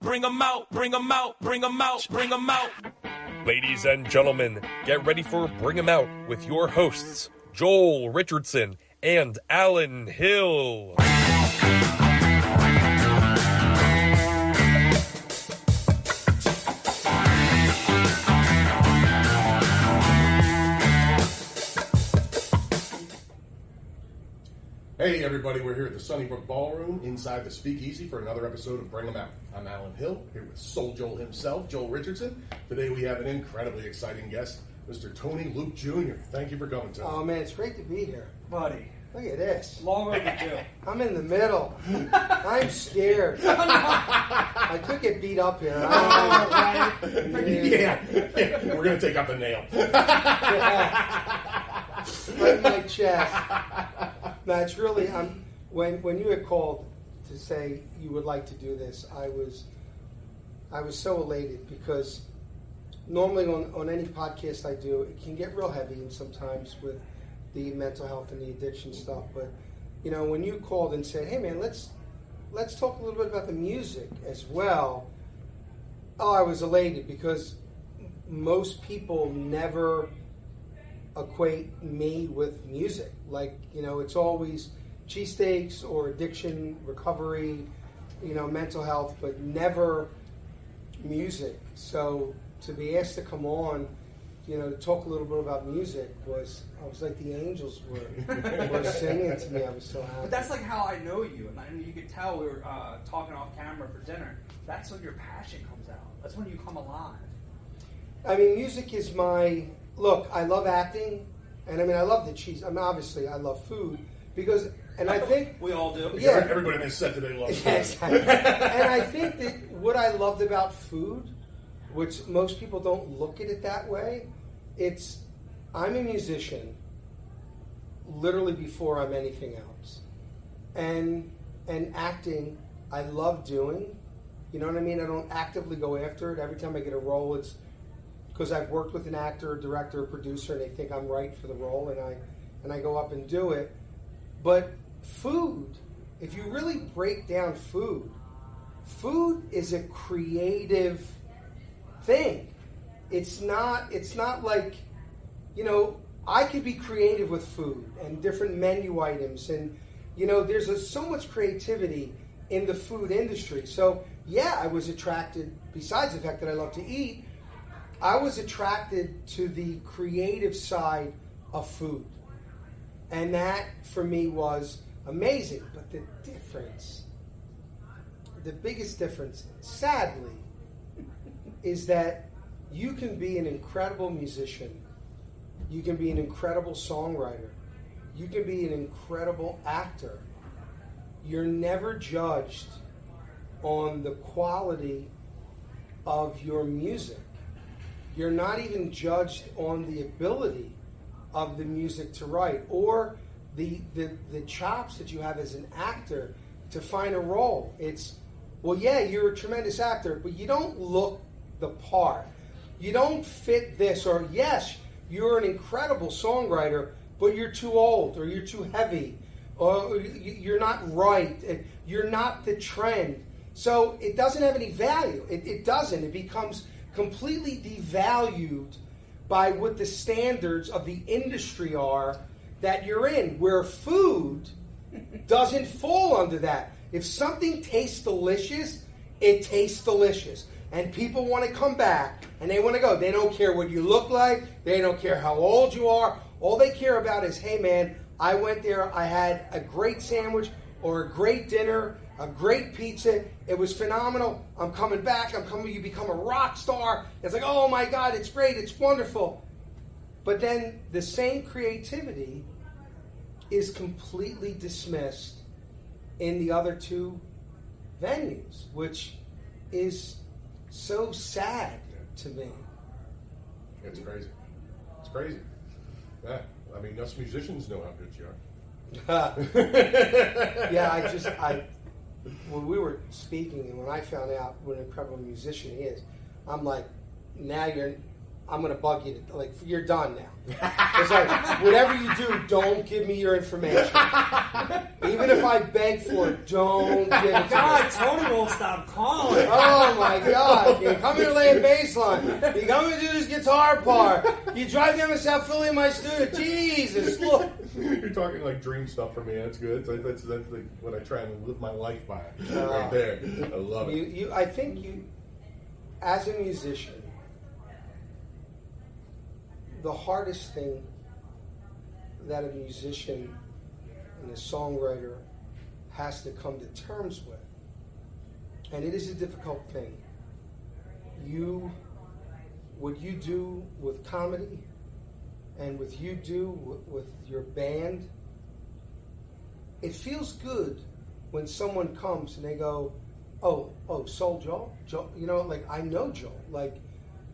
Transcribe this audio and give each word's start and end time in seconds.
bring 0.00 0.24
'em 0.24 0.40
out, 0.42 0.70
bring 0.70 0.94
'em 0.94 1.12
out, 1.12 1.38
bring 1.40 1.62
'em 1.62 1.80
out, 1.80 2.06
bring 2.10 2.32
'em 2.32 2.50
out. 2.50 2.70
Ladies 3.46 3.84
and 3.84 4.08
gentlemen, 4.08 4.60
get 4.84 5.04
ready 5.04 5.22
for 5.22 5.48
Bring 5.58 5.78
'em 5.78 5.88
Out 5.88 6.08
with 6.28 6.46
your 6.46 6.68
hosts, 6.68 7.30
Joel 7.52 8.10
Richardson 8.10 8.76
and 9.02 9.38
Alan 9.48 10.06
Hill. 10.06 10.94
Everybody, 25.30 25.60
we're 25.60 25.76
here 25.76 25.86
at 25.86 25.92
the 25.92 26.00
Sunnybrook 26.00 26.44
Ballroom 26.48 27.00
inside 27.04 27.44
the 27.44 27.50
Speakeasy 27.52 28.08
for 28.08 28.18
another 28.20 28.44
episode 28.44 28.80
of 28.80 28.90
Bring 28.90 29.06
'em 29.06 29.14
Out. 29.16 29.28
I'm 29.54 29.64
Alan 29.68 29.94
Hill, 29.94 30.20
here 30.32 30.42
with 30.42 30.58
Soul 30.58 30.92
Joel 30.92 31.16
himself, 31.18 31.68
Joel 31.68 31.86
Richardson. 31.86 32.42
Today 32.68 32.88
we 32.88 33.02
have 33.02 33.20
an 33.20 33.28
incredibly 33.28 33.86
exciting 33.86 34.28
guest, 34.28 34.58
Mr. 34.90 35.14
Tony 35.14 35.52
Luke 35.54 35.76
Jr. 35.76 36.14
Thank 36.32 36.50
you 36.50 36.58
for 36.58 36.66
coming, 36.66 36.92
Tony. 36.92 37.08
Oh 37.08 37.24
man, 37.24 37.42
it's 37.42 37.52
great 37.52 37.76
to 37.76 37.82
be 37.84 38.04
here. 38.04 38.26
Buddy, 38.50 38.90
Look 39.14 39.24
at 39.24 39.38
this. 39.38 39.80
long 39.84 40.08
overdue. 40.08 40.58
I'm 40.88 41.00
in 41.00 41.14
the 41.14 41.22
middle. 41.22 41.78
I'm 42.12 42.68
scared. 42.68 43.38
I 43.44 44.80
could 44.84 45.00
get 45.00 45.22
beat 45.22 45.38
up 45.38 45.60
here. 45.60 45.80
I 45.88 46.96
don't 47.00 47.32
know. 47.32 47.38
yeah, 47.38 48.00
yeah, 48.36 48.74
we're 48.74 48.82
gonna 48.82 49.00
take 49.00 49.14
out 49.14 49.28
the 49.28 49.36
nail. 49.38 49.64
Right 52.40 52.56
in 52.56 52.62
my 52.62 52.80
chest. 52.80 53.32
No, 54.46 54.54
it's 54.54 54.78
really. 54.78 55.08
I'm 55.10 55.44
when 55.70 56.02
when 56.02 56.18
you 56.18 56.28
had 56.28 56.44
called 56.44 56.86
to 57.28 57.38
say 57.38 57.80
you 58.00 58.10
would 58.10 58.24
like 58.24 58.46
to 58.46 58.54
do 58.54 58.76
this, 58.76 59.06
I 59.14 59.28
was 59.28 59.64
I 60.72 60.80
was 60.80 60.98
so 60.98 61.22
elated 61.22 61.68
because 61.68 62.22
normally 63.06 63.46
on, 63.46 63.72
on 63.74 63.90
any 63.90 64.04
podcast 64.04 64.64
I 64.64 64.80
do, 64.80 65.02
it 65.02 65.22
can 65.22 65.36
get 65.36 65.54
real 65.56 65.70
heavy 65.70 65.94
and 65.94 66.12
sometimes 66.12 66.76
with 66.82 67.00
the 67.54 67.72
mental 67.72 68.06
health 68.06 68.30
and 68.30 68.40
the 68.40 68.50
addiction 68.50 68.92
stuff. 68.92 69.24
But 69.34 69.52
you 70.04 70.10
know, 70.10 70.24
when 70.24 70.42
you 70.42 70.54
called 70.60 70.94
and 70.94 71.04
said, 71.04 71.28
"Hey, 71.28 71.38
man, 71.38 71.60
let's 71.60 71.90
let's 72.52 72.74
talk 72.74 72.98
a 72.98 73.02
little 73.02 73.22
bit 73.22 73.32
about 73.32 73.46
the 73.46 73.52
music 73.52 74.08
as 74.26 74.46
well," 74.46 75.10
oh, 76.18 76.32
I 76.32 76.42
was 76.42 76.62
elated 76.62 77.06
because 77.06 77.54
most 78.28 78.82
people 78.82 79.30
never 79.32 80.08
equate 81.20 81.82
me 81.82 82.26
with 82.28 82.64
music. 82.66 83.12
Like, 83.28 83.58
you 83.74 83.82
know, 83.82 84.00
it's 84.00 84.16
always 84.16 84.70
cheesesteaks 85.08 85.88
or 85.88 86.08
addiction, 86.08 86.76
recovery, 86.84 87.66
you 88.22 88.34
know, 88.34 88.46
mental 88.46 88.82
health, 88.82 89.16
but 89.20 89.40
never 89.40 90.08
music. 91.02 91.58
So 91.74 92.34
to 92.62 92.72
be 92.72 92.96
asked 92.98 93.14
to 93.16 93.22
come 93.22 93.46
on, 93.46 93.88
you 94.46 94.58
know, 94.58 94.70
to 94.70 94.76
talk 94.76 95.06
a 95.06 95.08
little 95.08 95.26
bit 95.26 95.38
about 95.38 95.66
music 95.66 96.14
was, 96.26 96.62
I 96.82 96.86
was 96.88 97.02
like 97.02 97.18
the 97.18 97.34
angels 97.34 97.82
were, 97.88 98.68
were 98.72 98.84
singing 98.84 99.36
to 99.36 99.50
me. 99.50 99.62
I 99.64 99.70
was 99.70 99.84
so 99.84 100.02
happy. 100.02 100.22
But 100.22 100.30
that's 100.30 100.50
like 100.50 100.62
how 100.62 100.84
I 100.84 100.98
know 100.98 101.22
you, 101.22 101.48
and, 101.48 101.60
I, 101.60 101.66
and 101.66 101.86
you 101.86 101.92
could 101.92 102.08
tell 102.08 102.38
we 102.38 102.46
were 102.46 102.62
uh, 102.66 102.98
talking 103.04 103.34
off 103.34 103.54
camera 103.56 103.88
for 103.88 104.00
dinner. 104.00 104.38
That's 104.66 104.90
when 104.90 105.02
your 105.02 105.12
passion 105.12 105.64
comes 105.68 105.88
out. 105.88 106.22
That's 106.22 106.36
when 106.36 106.48
you 106.48 106.58
come 106.64 106.76
alive. 106.76 107.16
I 108.26 108.36
mean, 108.36 108.56
music 108.56 108.92
is 108.92 109.14
my 109.14 109.64
look. 110.00 110.28
I 110.32 110.44
love 110.44 110.66
acting, 110.66 111.26
and 111.66 111.80
I 111.80 111.84
mean, 111.84 111.96
I 111.96 112.02
love 112.02 112.26
the 112.26 112.32
cheese. 112.32 112.62
I 112.64 112.68
mean, 112.68 112.78
obviously, 112.78 113.28
I 113.28 113.36
love 113.36 113.64
food 113.66 113.98
because, 114.34 114.68
and 114.98 115.08
I 115.10 115.18
think 115.20 115.56
We 115.60 115.72
all 115.72 115.94
do. 115.94 116.10
Yeah. 116.18 116.46
Everybody 116.50 116.76
in 116.76 116.82
this 116.82 116.96
set 116.96 117.14
today 117.14 117.34
loves 117.36 117.58
Yeah, 117.64 117.82
food. 117.82 118.14
exactly. 118.16 118.20
and 118.20 118.90
I 118.90 119.00
think 119.00 119.38
that 119.38 119.70
what 119.72 119.96
I 119.96 120.12
loved 120.12 120.42
about 120.42 120.74
food, 120.74 121.30
which 121.92 122.26
most 122.26 122.58
people 122.58 122.80
don't 122.80 123.10
look 123.18 123.40
at 123.40 123.48
it 123.48 123.62
that 123.62 123.88
way, 123.88 124.26
it's 124.76 125.18
I'm 125.74 125.94
a 125.96 126.02
musician 126.02 126.74
literally 128.08 128.52
before 128.52 129.00
I'm 129.00 129.12
anything 129.14 129.56
else. 129.56 130.00
And 130.74 131.30
and 131.68 131.92
acting 131.94 132.58
I 132.92 133.02
love 133.02 133.44
doing. 133.44 133.96
You 134.52 134.58
know 134.58 134.66
what 134.66 134.76
I 134.76 134.80
mean? 134.80 135.00
I 135.00 135.06
don't 135.06 135.30
actively 135.30 135.76
go 135.76 135.96
after 135.96 136.32
it. 136.32 136.40
Every 136.40 136.56
time 136.56 136.74
I 136.74 136.80
get 136.80 136.92
a 136.92 136.98
role 136.98 137.34
it's 137.36 137.54
because 138.40 138.52
I've 138.52 138.70
worked 138.70 138.94
with 138.94 139.06
an 139.06 139.14
actor, 139.14 139.52
a 139.52 139.60
director, 139.60 140.02
producer, 140.04 140.54
and 140.54 140.62
they 140.62 140.70
think 140.70 140.90
I'm 140.90 141.06
right 141.06 141.36
for 141.36 141.46
the 141.46 141.52
role 141.52 141.90
and 141.90 142.00
I 142.00 142.16
and 142.64 142.72
I 142.72 142.80
go 142.80 142.96
up 142.96 143.12
and 143.12 143.28
do 143.28 143.50
it. 143.50 143.70
But 144.42 144.70
food, 145.02 145.76
if 146.22 146.32
you 146.34 146.44
really 146.44 146.78
break 146.78 147.28
down 147.28 147.54
food, 147.54 148.10
food 148.86 149.46
is 149.50 149.74
a 149.74 149.82
creative 149.82 151.06
thing. 152.04 152.48
It's 153.10 153.42
not 153.42 153.92
it's 153.92 154.16
not 154.16 154.42
like 154.42 154.76
you 155.54 155.62
know, 155.62 155.98
I 156.26 156.44
could 156.44 156.64
be 156.64 156.72
creative 156.72 157.28
with 157.28 157.46
food 157.46 157.92
and 158.02 158.22
different 158.22 158.54
menu 158.54 159.00
items 159.02 159.50
and 159.50 159.78
you 160.16 160.26
know, 160.26 160.42
there's 160.42 160.70
a, 160.70 160.78
so 160.78 161.02
much 161.02 161.30
creativity 161.30 162.14
in 162.48 162.64
the 162.64 162.74
food 162.74 163.10
industry. 163.10 163.66
So, 163.66 164.02
yeah, 164.26 164.58
I 164.58 164.66
was 164.66 164.88
attracted 164.88 165.54
besides 165.74 166.14
the 166.14 166.20
fact 166.20 166.40
that 166.40 166.48
I 166.48 166.54
love 166.54 166.72
to 166.72 166.86
eat, 166.86 167.24
I 168.02 168.16
was 168.16 168.38
attracted 168.38 169.26
to 169.28 169.48
the 169.48 169.76
creative 169.80 170.56
side 170.56 171.12
of 171.52 171.68
food. 171.68 172.06
And 173.10 173.34
that 173.34 173.66
for 173.82 174.04
me 174.04 174.28
was 174.28 174.82
amazing. 175.06 175.62
But 175.74 175.90
the 175.90 176.02
difference, 176.24 177.04
the 178.44 178.52
biggest 178.52 178.98
difference, 178.98 179.44
sadly, 179.60 180.32
is 181.62 181.86
that 181.86 182.30
you 182.72 182.94
can 182.94 183.16
be 183.16 183.38
an 183.38 183.46
incredible 183.46 184.08
musician, 184.08 184.80
you 185.68 185.82
can 185.82 185.96
be 185.96 186.10
an 186.10 186.18
incredible 186.18 186.72
songwriter, 186.72 187.50
you 188.16 188.28
can 188.28 188.44
be 188.44 188.66
an 188.66 188.72
incredible 188.72 189.60
actor. 189.66 190.18
You're 191.26 191.44
never 191.44 191.94
judged 191.94 192.68
on 193.62 194.02
the 194.02 194.12
quality 194.12 195.06
of 196.06 196.42
your 196.42 196.64
music. 196.64 197.18
You're 198.16 198.30
not 198.30 198.58
even 198.58 198.92
judged 198.92 199.44
on 199.56 199.86
the 199.90 200.02
ability 200.02 200.72
of 201.32 201.58
the 201.58 201.64
music 201.64 202.12
to 202.14 202.26
write 202.26 202.62
or 202.68 203.16
the, 203.56 203.80
the, 203.94 204.10
the 204.32 204.40
chops 204.42 204.98
that 204.98 205.12
you 205.12 205.20
have 205.20 205.38
as 205.38 205.54
an 205.54 205.66
actor 205.76 206.34
to 206.70 206.80
find 206.80 207.14
a 207.14 207.20
role. 207.20 207.74
It's, 207.78 208.16
well, 208.62 208.76
yeah, 208.76 209.00
you're 209.00 209.32
a 209.32 209.36
tremendous 209.36 209.80
actor, 209.80 210.20
but 210.22 210.32
you 210.32 210.46
don't 210.46 210.78
look 210.78 211.20
the 211.60 211.68
part. 211.68 212.26
You 212.78 212.92
don't 212.92 213.24
fit 213.24 213.76
this, 213.78 214.06
or 214.06 214.26
yes, 214.32 214.76
you're 215.10 215.38
an 215.38 215.44
incredible 215.44 216.08
songwriter, 216.08 216.92
but 217.18 217.36
you're 217.36 217.52
too 217.52 217.72
old, 217.72 218.16
or 218.18 218.24
you're 218.26 218.46
too 218.46 218.62
heavy, 218.62 219.18
or 219.56 219.96
you- 219.98 220.32
you're 220.32 220.60
not 220.60 220.94
right, 220.94 221.64
you're 221.86 222.08
not 222.08 222.44
the 222.44 222.56
trend. 222.56 223.22
So 223.52 223.98
it 224.00 224.16
doesn't 224.16 224.42
have 224.42 224.54
any 224.54 224.70
value. 224.70 225.26
It, 225.28 225.46
it 225.46 225.64
doesn't. 225.64 226.02
It 226.02 226.12
becomes 226.12 226.66
completely 227.00 227.56
devalued 227.56 228.76
by 229.28 229.50
what 229.52 229.78
the 229.78 229.86
standards 229.86 230.68
of 230.68 230.84
the 230.84 231.02
industry 231.06 231.74
are 231.74 232.18
that 232.60 232.84
you're 232.84 233.08
in, 233.08 233.38
where 233.38 233.64
food 233.64 234.48
doesn't 235.26 235.66
fall 235.66 236.16
under 236.16 236.38
that. 236.38 236.72
If 236.92 237.06
something 237.06 237.62
tastes 237.62 238.00
delicious, 238.00 238.84
it 239.20 239.42
tastes 239.42 239.82
delicious. 239.82 240.46
And 240.72 240.92
people 240.92 241.26
want 241.26 241.44
to 241.46 241.52
come 241.52 241.74
back 241.74 242.24
and 242.40 242.50
they 242.50 242.60
want 242.60 242.76
to 242.76 242.82
go. 242.82 242.96
They 242.96 243.10
don't 243.10 243.32
care 243.32 243.52
what 243.52 243.70
you 243.70 243.82
look 243.82 244.10
like, 244.10 244.64
they 244.64 244.80
don't 244.80 245.00
care 245.00 245.18
how 245.18 245.34
old 245.34 245.74
you 245.74 245.88
are. 245.88 246.18
All 246.40 246.58
they 246.58 246.70
care 246.70 246.98
about 246.98 247.24
is, 247.24 247.38
hey 247.38 247.58
man, 247.58 247.96
I 248.18 248.34
went 248.34 248.62
there, 248.62 248.94
I 248.94 249.06
had 249.06 249.46
a 249.52 249.60
great 249.60 250.02
sandwich 250.02 250.50
or 250.82 251.04
a 251.04 251.08
great 251.08 251.48
dinner, 251.48 251.96
a 252.20 252.26
great 252.26 252.74
pizza. 252.74 253.24
It 253.48 253.58
was 253.58 253.72
phenomenal. 253.72 254.44
I'm 254.58 254.72
coming 254.72 255.00
back. 255.00 255.34
I'm 255.34 255.46
coming. 255.46 255.74
You 255.74 255.80
become 255.80 256.08
a 256.10 256.14
rock 256.14 256.56
star. 256.56 257.06
It's 257.22 257.32
like, 257.32 257.42
oh 257.44 257.66
my 257.66 257.86
God, 257.86 258.14
it's 258.14 258.28
great. 258.28 258.58
It's 258.58 258.78
wonderful. 258.78 259.44
But 260.22 260.38
then 260.38 260.80
the 260.92 261.00
same 261.00 261.42
creativity 261.42 262.44
is 263.50 263.70
completely 263.70 264.54
dismissed 264.54 265.36
in 266.18 266.38
the 266.38 266.52
other 266.52 266.74
two 266.76 267.18
venues, 268.02 268.66
which 268.74 269.14
is 269.72 270.16
so 270.68 271.12
sad 271.12 271.80
to 272.18 272.28
me. 272.28 272.48
It's 273.82 273.98
crazy. 273.98 274.28
It's 275.00 275.08
crazy. 275.08 275.40
Yeah. 276.22 276.42
I 276.76 276.80
mean, 276.80 277.00
us 277.00 277.16
musicians 277.16 277.68
know 277.68 277.82
how 277.82 277.92
good 277.92 278.14
you 278.16 278.26
are. 278.26 278.34
yeah, 280.70 280.90
I 280.92 281.00
just 281.02 281.26
I 281.26 281.64
when 282.50 282.66
we 282.66 282.78
were 282.78 283.00
speaking 283.10 283.60
and 283.60 283.78
when 283.78 283.88
I 283.88 284.00
found 284.00 284.30
out 284.32 284.56
what 284.64 284.76
an 284.76 284.84
incredible 284.84 285.18
musician 285.18 285.70
he 285.70 285.84
is, 285.84 286.02
I'm 286.46 286.64
like, 286.64 286.86
now 287.38 287.66
you're 287.66 287.94
I'm 288.50 288.62
gonna 288.62 288.74
bug 288.74 289.06
you. 289.06 289.22
To, 289.28 289.36
like 289.36 289.52
you're 289.64 289.84
done 289.84 290.16
now. 290.16 290.26
It's 290.98 291.10
like 291.10 291.62
whatever 291.62 291.94
you 291.94 292.14
do, 292.16 292.42
don't 292.48 292.84
give 292.84 293.06
me 293.06 293.14
your 293.14 293.36
information. 293.36 293.84
Even 295.04 295.30
if 295.30 295.44
I 295.44 295.60
beg 295.60 296.02
for 296.02 296.30
it, 296.30 296.46
don't 296.46 297.04
give 297.04 297.24
it 297.24 297.32
to 297.32 297.42
me. 297.42 297.48
God, 297.48 297.90
Tony 297.90 298.30
won't 298.30 298.50
stop 298.50 298.86
calling. 298.88 299.46
Oh 299.48 299.96
my 299.98 300.18
God! 300.18 300.82
You 300.82 300.94
come 300.94 301.16
here 301.16 301.26
to 301.26 301.32
lay 301.32 301.56
a 301.56 301.60
bass 301.60 301.96
line. 301.96 302.26
You 302.26 302.66
come 302.66 302.86
here 302.86 302.98
to 302.98 303.06
do 303.06 303.12
this 303.12 303.26
guitar 303.26 303.80
part. 303.80 304.26
You 304.54 304.68
drive 304.68 304.98
down 304.98 305.10
to 305.10 305.18
South 305.18 305.46
Philly 305.46 305.68
in 305.68 305.74
my 305.74 305.90
studio. 305.90 306.26
Jesus, 306.36 307.18
look. 307.20 307.50
You're 307.78 308.10
talking 308.10 308.42
like 308.42 308.60
dream 308.62 308.86
stuff 308.86 309.14
for 309.14 309.22
me. 309.24 309.36
That's 309.36 309.58
good. 309.58 309.84
That's 309.86 310.02
that's, 310.02 310.22
that's 310.22 310.50
like 310.50 310.66
what 310.80 310.94
I 310.94 310.98
try 311.00 311.20
and 311.20 311.46
live 311.46 311.60
my 311.60 311.70
life 311.70 312.06
by. 312.06 312.22
Oh. 312.52 312.66
Right 312.68 312.90
there. 312.90 313.20
I 313.52 313.56
love 313.56 313.90
You, 313.90 314.02
it. 314.02 314.08
you, 314.08 314.32
I 314.32 314.44
think 314.44 314.82
you, 314.82 315.04
as 316.02 316.26
a 316.28 316.32
musician, 316.34 317.00
the 319.82 319.92
hardest 319.92 320.54
thing 320.54 320.82
that 322.26 322.44
a 322.44 322.48
musician 322.48 323.34
and 324.22 324.30
a 324.30 324.34
songwriter 324.34 325.16
has 325.90 326.22
to 326.24 326.30
come 326.32 326.58
to 326.58 326.66
terms 326.82 327.22
with, 327.26 327.38
and 328.72 328.84
it 328.84 328.94
is 328.94 329.08
a 329.10 329.14
difficult 329.14 329.62
thing. 329.70 329.96
You, 331.24 331.70
what 332.78 333.00
you 333.00 333.12
do 333.12 333.62
with 333.78 334.04
comedy, 334.04 334.58
and 335.60 335.78
with 335.78 336.00
you 336.00 336.14
do 336.14 336.58
with, 336.88 337.06
your 337.28 337.42
band, 337.42 338.08
it 339.82 339.94
feels 339.94 340.32
good 340.32 340.80
when 341.30 341.46
someone 341.46 341.94
comes 341.94 342.36
and 342.36 342.44
they 342.44 342.54
go, 342.54 342.92
"Oh, 343.40 343.72
oh, 343.88 344.04
Soul 344.04 344.40
Joel, 344.40 344.76
Joel, 344.86 345.12
you 345.16 345.28
know, 345.28 345.42
like 345.42 345.64
I 345.70 345.82
know 345.82 346.10
Joel. 346.10 346.40
Like, 346.50 346.80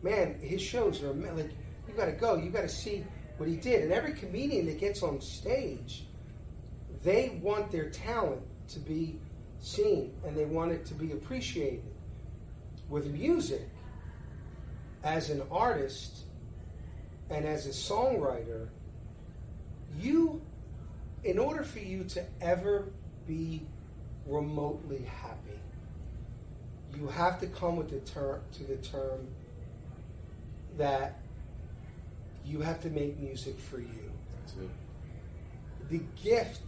man, 0.03 0.37
his 0.39 0.61
shows 0.61 1.01
are 1.01 1.13
like 1.13 1.51
you 1.87 1.93
got 1.95 2.05
to 2.05 2.11
go. 2.11 2.35
You 2.35 2.51
got 2.51 2.61
to 2.61 2.69
see 2.69 3.03
what 3.37 3.49
he 3.49 3.55
did." 3.55 3.81
And 3.83 3.91
every 3.91 4.13
comedian 4.13 4.67
that 4.67 4.79
gets 4.79 5.01
on 5.01 5.19
stage, 5.19 6.05
they 7.03 7.39
want 7.41 7.71
their 7.71 7.89
talent 7.89 8.43
to 8.69 8.79
be 8.79 9.19
seen 9.59 10.13
and 10.23 10.37
they 10.37 10.45
want 10.45 10.71
it 10.71 10.85
to 10.85 10.93
be 10.93 11.13
appreciated. 11.13 11.83
With 12.89 13.07
music, 13.07 13.67
as 15.03 15.29
an 15.29 15.41
artist 15.49 16.26
and 17.29 17.45
as 17.45 17.65
a 17.65 17.69
songwriter, 17.69 18.67
you, 19.99 20.41
in 21.23 21.37
order 21.37 21.63
for 21.63 21.79
you 21.79 22.03
to 22.05 22.23
ever 22.41 22.89
be 23.27 23.61
remotely 24.25 25.03
happy, 25.03 25.59
you 26.95 27.07
have 27.07 27.39
to 27.41 27.47
come 27.47 27.75
with 27.75 27.89
the 27.89 27.99
term 28.11 28.41
to 28.53 28.63
the 28.63 28.77
term 28.77 29.27
that 30.77 31.19
you 32.45 32.61
have 32.61 32.81
to 32.81 32.89
make 32.89 33.19
music 33.19 33.59
for 33.59 33.79
you. 33.79 34.11
The 35.89 36.01
gift 36.23 36.61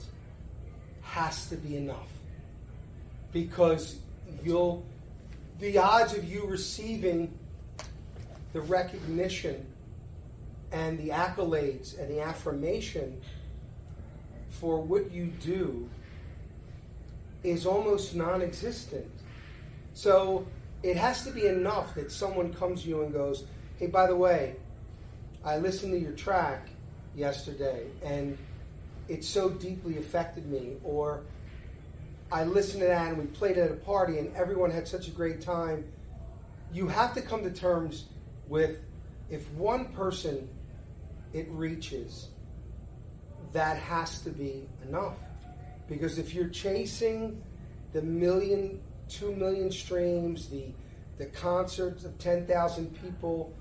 has 1.02 1.48
to 1.48 1.56
be 1.56 1.78
enough 1.78 2.10
because 3.32 3.98
you'll 4.44 4.86
the 5.60 5.78
odds 5.78 6.14
of 6.14 6.24
you 6.24 6.46
receiving 6.46 7.38
the 8.54 8.62
recognition 8.62 9.66
and 10.72 11.00
the 11.00 11.10
accolades 11.10 12.00
and 12.00 12.10
the 12.10 12.22
affirmation 12.22 13.20
for 14.50 14.82
what 14.82 15.12
you 15.12 15.28
do 15.42 15.90
is 17.44 17.66
almost 17.66 18.16
non-existent. 18.16 19.10
So 19.94 20.46
it 20.84 20.98
has 20.98 21.24
to 21.24 21.32
be 21.32 21.48
enough 21.48 21.96
that 21.96 22.12
someone 22.12 22.54
comes 22.54 22.84
to 22.84 22.90
you 22.90 23.04
and 23.04 23.14
goes, 23.14 23.46
"Hey, 23.78 23.88
by 23.88 24.08
the 24.08 24.16
way, 24.16 24.56
I 25.44 25.58
listened 25.58 25.94
to 25.94 26.00
your 26.00 26.14
track 26.14 26.70
yesterday 27.16 27.88
and 28.04 28.38
it 29.08 29.24
so 29.24 29.50
deeply 29.50 29.98
affected 29.98 30.46
me," 30.48 30.78
or 30.84 31.22
I 32.32 32.44
listened 32.44 32.82
to 32.82 32.88
that 32.88 33.10
and 33.10 33.18
we 33.18 33.26
played 33.26 33.58
it 33.58 33.62
at 33.62 33.72
a 33.72 33.76
party 33.76 34.20
and 34.20 34.36
everyone 34.36 34.70
had 34.70 34.88
such 34.88 35.08
a 35.08 35.12
great 35.12 35.42
time. 35.42 35.86
You 36.72 36.88
have 36.88 37.16
to 37.16 37.22
come 37.22 37.44
to 37.44 37.52
terms 37.52 38.06
with 38.48 38.80
if 39.30 39.50
one 39.54 39.86
person 39.94 40.48
it 41.34 41.48
reaches, 41.50 42.30
that 43.54 43.78
has 43.78 44.22
to 44.22 44.30
be 44.30 44.68
enough. 44.88 45.16
Because 45.88 46.18
if 46.20 46.34
you're 46.34 46.50
chasing 46.50 47.42
the 47.94 48.02
million, 48.02 48.80
two 49.08 49.34
million 49.36 49.72
streams, 49.72 50.50
the 50.50 50.66
the 51.18 51.26
concerts 51.26 52.06
of 52.06 52.18
ten 52.18 52.46
thousand 52.46 52.96
people, 53.02 53.54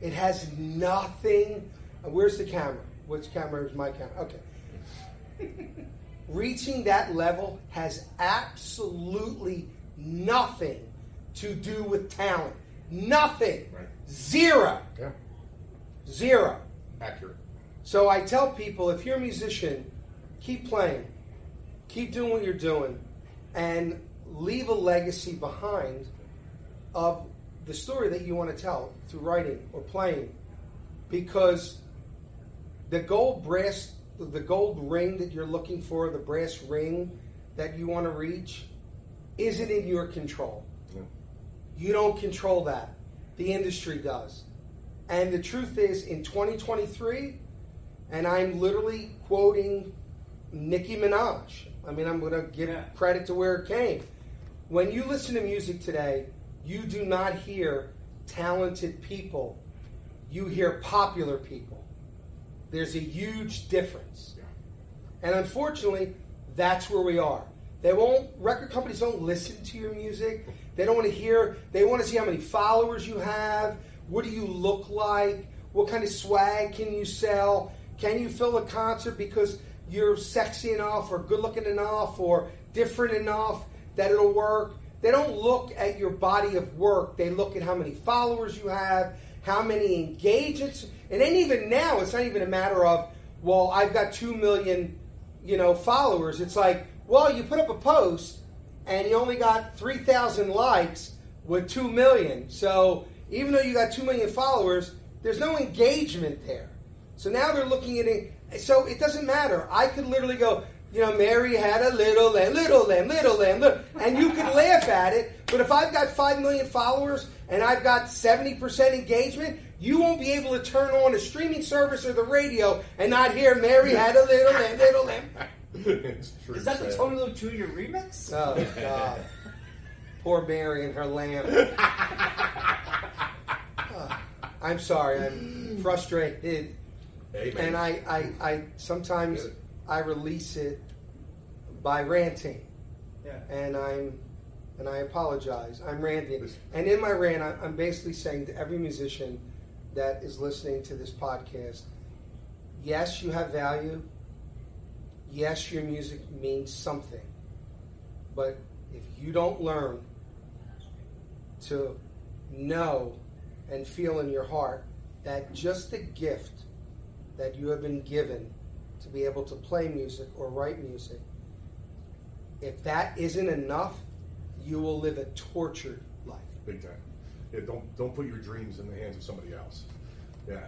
it 0.00 0.12
has 0.12 0.50
nothing. 0.58 1.70
uh, 2.04 2.08
Where's 2.08 2.38
the 2.38 2.44
camera? 2.44 2.82
Which 3.06 3.32
camera 3.32 3.64
is 3.64 3.74
my 3.74 3.90
camera? 3.90 4.26
Okay. 5.38 5.68
Reaching 6.28 6.82
that 6.84 7.14
level 7.14 7.60
has 7.70 8.06
absolutely 8.18 9.68
nothing 9.96 10.80
to 11.34 11.54
do 11.54 11.84
with 11.84 12.10
talent. 12.10 12.54
Nothing. 12.90 13.66
Right. 13.72 13.86
Zero. 14.08 14.80
Yeah. 14.98 15.10
Zero. 16.08 16.60
Accurate. 17.00 17.36
So 17.82 18.08
I 18.08 18.20
tell 18.20 18.50
people 18.52 18.90
if 18.90 19.04
you're 19.04 19.16
a 19.16 19.20
musician, 19.20 19.90
keep 20.40 20.68
playing, 20.68 21.06
keep 21.88 22.12
doing 22.12 22.32
what 22.32 22.42
you're 22.42 22.54
doing, 22.54 22.98
and 23.54 24.00
leave 24.32 24.68
a 24.68 24.74
legacy 24.74 25.34
behind 25.34 26.06
of 26.94 27.26
the 27.64 27.74
story 27.74 28.08
that 28.08 28.22
you 28.22 28.34
want 28.34 28.54
to 28.54 28.60
tell 28.60 28.92
through 29.08 29.20
writing 29.20 29.68
or 29.72 29.80
playing. 29.80 30.32
Because 31.08 31.78
the 32.90 33.00
gold 33.00 33.44
brass, 33.44 33.92
the 34.18 34.40
gold 34.40 34.78
ring 34.90 35.18
that 35.18 35.32
you're 35.32 35.46
looking 35.46 35.82
for, 35.82 36.10
the 36.10 36.18
brass 36.18 36.62
ring 36.62 37.16
that 37.56 37.78
you 37.78 37.86
want 37.86 38.06
to 38.06 38.10
reach, 38.10 38.64
isn't 39.38 39.70
in 39.70 39.86
your 39.86 40.06
control. 40.06 40.64
Yeah. 40.94 41.02
You 41.78 41.92
don't 41.92 42.18
control 42.18 42.64
that. 42.64 42.94
The 43.36 43.52
industry 43.52 43.98
does. 43.98 44.44
And 45.08 45.32
the 45.32 45.38
truth 45.38 45.78
is, 45.78 46.04
in 46.06 46.22
2023, 46.22 47.38
and 48.10 48.26
I'm 48.26 48.58
literally 48.60 49.12
quoting 49.26 49.92
Nicki 50.52 50.96
Minaj. 50.96 51.66
I 51.86 51.92
mean, 51.92 52.06
I'm 52.06 52.18
going 52.20 52.32
to 52.32 52.42
give 52.42 52.68
Yeah. 52.68 52.82
credit 52.94 53.26
to 53.26 53.34
where 53.34 53.56
it 53.56 53.68
came. 53.68 54.02
When 54.68 54.90
you 54.90 55.04
listen 55.04 55.34
to 55.36 55.40
music 55.40 55.80
today, 55.80 56.26
you 56.64 56.82
do 56.82 57.04
not 57.04 57.34
hear 57.34 57.90
talented 58.26 59.00
people, 59.02 59.56
you 60.30 60.46
hear 60.46 60.80
popular 60.82 61.38
people. 61.38 61.84
There's 62.72 62.96
a 62.96 63.00
huge 63.00 63.68
difference. 63.68 64.34
And 65.22 65.34
unfortunately, 65.34 66.14
that's 66.56 66.90
where 66.90 67.02
we 67.02 67.18
are. 67.18 67.44
They 67.82 67.92
won't, 67.92 68.30
record 68.38 68.70
companies 68.70 68.98
don't 68.98 69.22
listen 69.22 69.62
to 69.64 69.78
your 69.78 69.92
music. 69.92 70.48
They 70.74 70.84
don't 70.84 70.96
want 70.96 71.06
to 71.06 71.14
hear, 71.14 71.58
they 71.72 71.84
want 71.84 72.02
to 72.02 72.08
see 72.08 72.16
how 72.16 72.24
many 72.24 72.38
followers 72.38 73.06
you 73.06 73.18
have. 73.18 73.76
What 74.08 74.24
do 74.24 74.30
you 74.30 74.46
look 74.46 74.88
like? 74.88 75.46
What 75.72 75.88
kind 75.88 76.04
of 76.04 76.10
swag 76.10 76.74
can 76.74 76.92
you 76.92 77.04
sell? 77.04 77.72
Can 77.98 78.20
you 78.20 78.28
fill 78.28 78.56
a 78.58 78.62
concert 78.62 79.18
because 79.18 79.58
you're 79.88 80.16
sexy 80.16 80.72
enough 80.72 81.10
or 81.10 81.18
good 81.18 81.40
looking 81.40 81.64
enough 81.64 82.18
or 82.18 82.50
different 82.72 83.16
enough 83.16 83.64
that 83.96 84.10
it'll 84.10 84.32
work? 84.32 84.76
They 85.02 85.10
don't 85.10 85.36
look 85.36 85.72
at 85.76 85.98
your 85.98 86.10
body 86.10 86.56
of 86.56 86.76
work. 86.76 87.16
They 87.16 87.30
look 87.30 87.56
at 87.56 87.62
how 87.62 87.74
many 87.74 87.92
followers 87.92 88.56
you 88.58 88.68
have, 88.68 89.16
how 89.42 89.62
many 89.62 89.94
engagements. 89.96 90.86
And 91.10 91.20
then 91.20 91.34
even 91.34 91.68
now, 91.68 92.00
it's 92.00 92.12
not 92.12 92.22
even 92.22 92.42
a 92.42 92.46
matter 92.46 92.84
of, 92.84 93.10
well, 93.42 93.70
I've 93.70 93.92
got 93.92 94.12
2 94.12 94.34
million, 94.34 94.98
you 95.44 95.56
know, 95.56 95.74
followers. 95.74 96.40
It's 96.40 96.56
like, 96.56 96.86
well, 97.06 97.32
you 97.32 97.42
put 97.44 97.60
up 97.60 97.68
a 97.68 97.74
post 97.74 98.38
and 98.86 99.08
you 99.08 99.16
only 99.16 99.36
got 99.36 99.76
3,000 99.78 100.48
likes 100.48 101.12
with 101.44 101.68
2 101.68 101.88
million. 101.88 102.48
So 102.50 103.06
even 103.30 103.52
though 103.52 103.60
you 103.60 103.74
got 103.74 103.92
2 103.92 104.02
million 104.04 104.28
followers, 104.28 104.92
there's 105.22 105.40
no 105.40 105.58
engagement 105.58 106.46
there. 106.46 106.70
So 107.16 107.30
now 107.30 107.52
they're 107.52 107.64
looking 107.66 107.98
at 107.98 108.06
it. 108.06 108.32
So 108.58 108.86
it 108.86 109.00
doesn't 109.00 109.26
matter. 109.26 109.66
I 109.70 109.88
could 109.88 110.06
literally 110.06 110.36
go, 110.36 110.64
you 110.92 111.00
know, 111.00 111.16
Mary 111.16 111.56
had 111.56 111.82
a 111.82 111.94
little 111.94 112.30
lamb, 112.30 112.54
little 112.54 112.86
lamb, 112.86 113.08
little 113.08 113.36
lamb, 113.36 113.60
little, 113.60 113.80
and 114.00 114.16
you 114.16 114.30
could 114.30 114.54
laugh 114.54 114.88
at 114.88 115.12
it. 115.12 115.40
But 115.46 115.60
if 115.60 115.72
I've 115.72 115.92
got 115.92 116.08
5 116.08 116.40
million 116.40 116.66
followers 116.66 117.28
and 117.48 117.62
I've 117.62 117.82
got 117.82 118.04
70% 118.04 118.94
engagement, 118.94 119.60
you 119.78 120.00
won't 120.00 120.20
be 120.20 120.32
able 120.32 120.58
to 120.58 120.62
turn 120.62 120.90
on 120.90 121.14
a 121.14 121.18
streaming 121.18 121.62
service 121.62 122.06
or 122.06 122.12
the 122.12 122.22
radio 122.22 122.82
and 122.98 123.10
not 123.10 123.34
hear 123.34 123.54
Mary 123.54 123.94
had 123.94 124.16
a 124.16 124.24
little 124.24 124.52
lamb, 124.52 124.78
little 124.78 125.04
lamb. 125.04 125.24
it's 125.74 126.32
true. 126.44 126.54
Is 126.54 126.64
that 126.64 126.78
the 126.78 126.90
sad. 126.90 126.96
Tony 126.96 127.16
Luke 127.16 127.36
Jr. 127.36 127.66
remix? 127.66 128.32
Oh 128.32 128.66
God, 128.80 129.20
poor 130.22 130.46
Mary 130.46 130.86
and 130.86 130.94
her 130.94 131.06
lamb. 131.06 131.44
I'm 134.66 134.80
sorry, 134.80 135.20
I'm 135.20 135.76
mm. 135.78 135.82
frustrated, 135.82 136.74
Hey, 137.32 137.52
man. 137.52 137.66
and 137.66 137.76
I, 137.76 137.88
I, 138.08 138.50
I 138.50 138.64
sometimes 138.76 139.42
Good. 139.42 139.56
I 139.88 139.98
release 140.00 140.56
it 140.56 140.82
by 141.82 142.02
ranting, 142.02 142.66
Yeah. 143.24 143.38
and 143.48 143.76
I'm 143.76 144.18
and 144.78 144.88
I 144.88 144.98
apologize. 144.98 145.80
I'm 145.86 146.02
ranting, 146.02 146.50
and 146.74 146.86
in 146.86 147.00
my 147.00 147.12
rant, 147.12 147.42
I'm 147.62 147.76
basically 147.76 148.12
saying 148.12 148.46
to 148.46 148.56
every 148.56 148.76
musician 148.76 149.40
that 149.94 150.22
is 150.24 150.38
listening 150.40 150.82
to 150.82 150.94
this 150.94 151.10
podcast, 151.10 151.82
yes, 152.82 153.22
you 153.22 153.30
have 153.30 153.52
value. 153.52 154.02
Yes, 155.30 155.70
your 155.72 155.84
music 155.84 156.20
means 156.40 156.72
something. 156.72 157.20
But 158.34 158.58
if 158.92 159.02
you 159.18 159.32
don't 159.32 159.60
learn 159.60 160.00
to 161.68 161.98
know 162.50 163.14
and 163.70 163.86
feel 163.86 164.20
in 164.20 164.30
your 164.30 164.44
heart 164.44 164.84
that 165.24 165.52
just 165.52 165.90
the 165.90 165.98
gift 165.98 166.62
that 167.36 167.56
you 167.56 167.68
have 167.68 167.82
been 167.82 168.00
given 168.02 168.52
to 169.00 169.08
be 169.08 169.24
able 169.24 169.44
to 169.44 169.54
play 169.54 169.88
music 169.88 170.28
or 170.36 170.48
write 170.48 170.82
music, 170.82 171.20
if 172.60 172.82
that 172.84 173.18
isn't 173.18 173.48
enough, 173.48 173.96
you 174.64 174.78
will 174.78 174.98
live 174.98 175.18
a 175.18 175.24
tortured 175.26 176.00
life. 176.24 176.38
Big 176.64 176.82
time. 176.82 176.92
Yeah, 177.52 177.60
don't 177.60 177.96
don't 177.96 178.14
put 178.14 178.26
your 178.26 178.38
dreams 178.38 178.80
in 178.80 178.88
the 178.88 178.96
hands 178.96 179.16
of 179.16 179.22
somebody 179.22 179.52
else. 179.52 179.84
Yeah, 180.48 180.60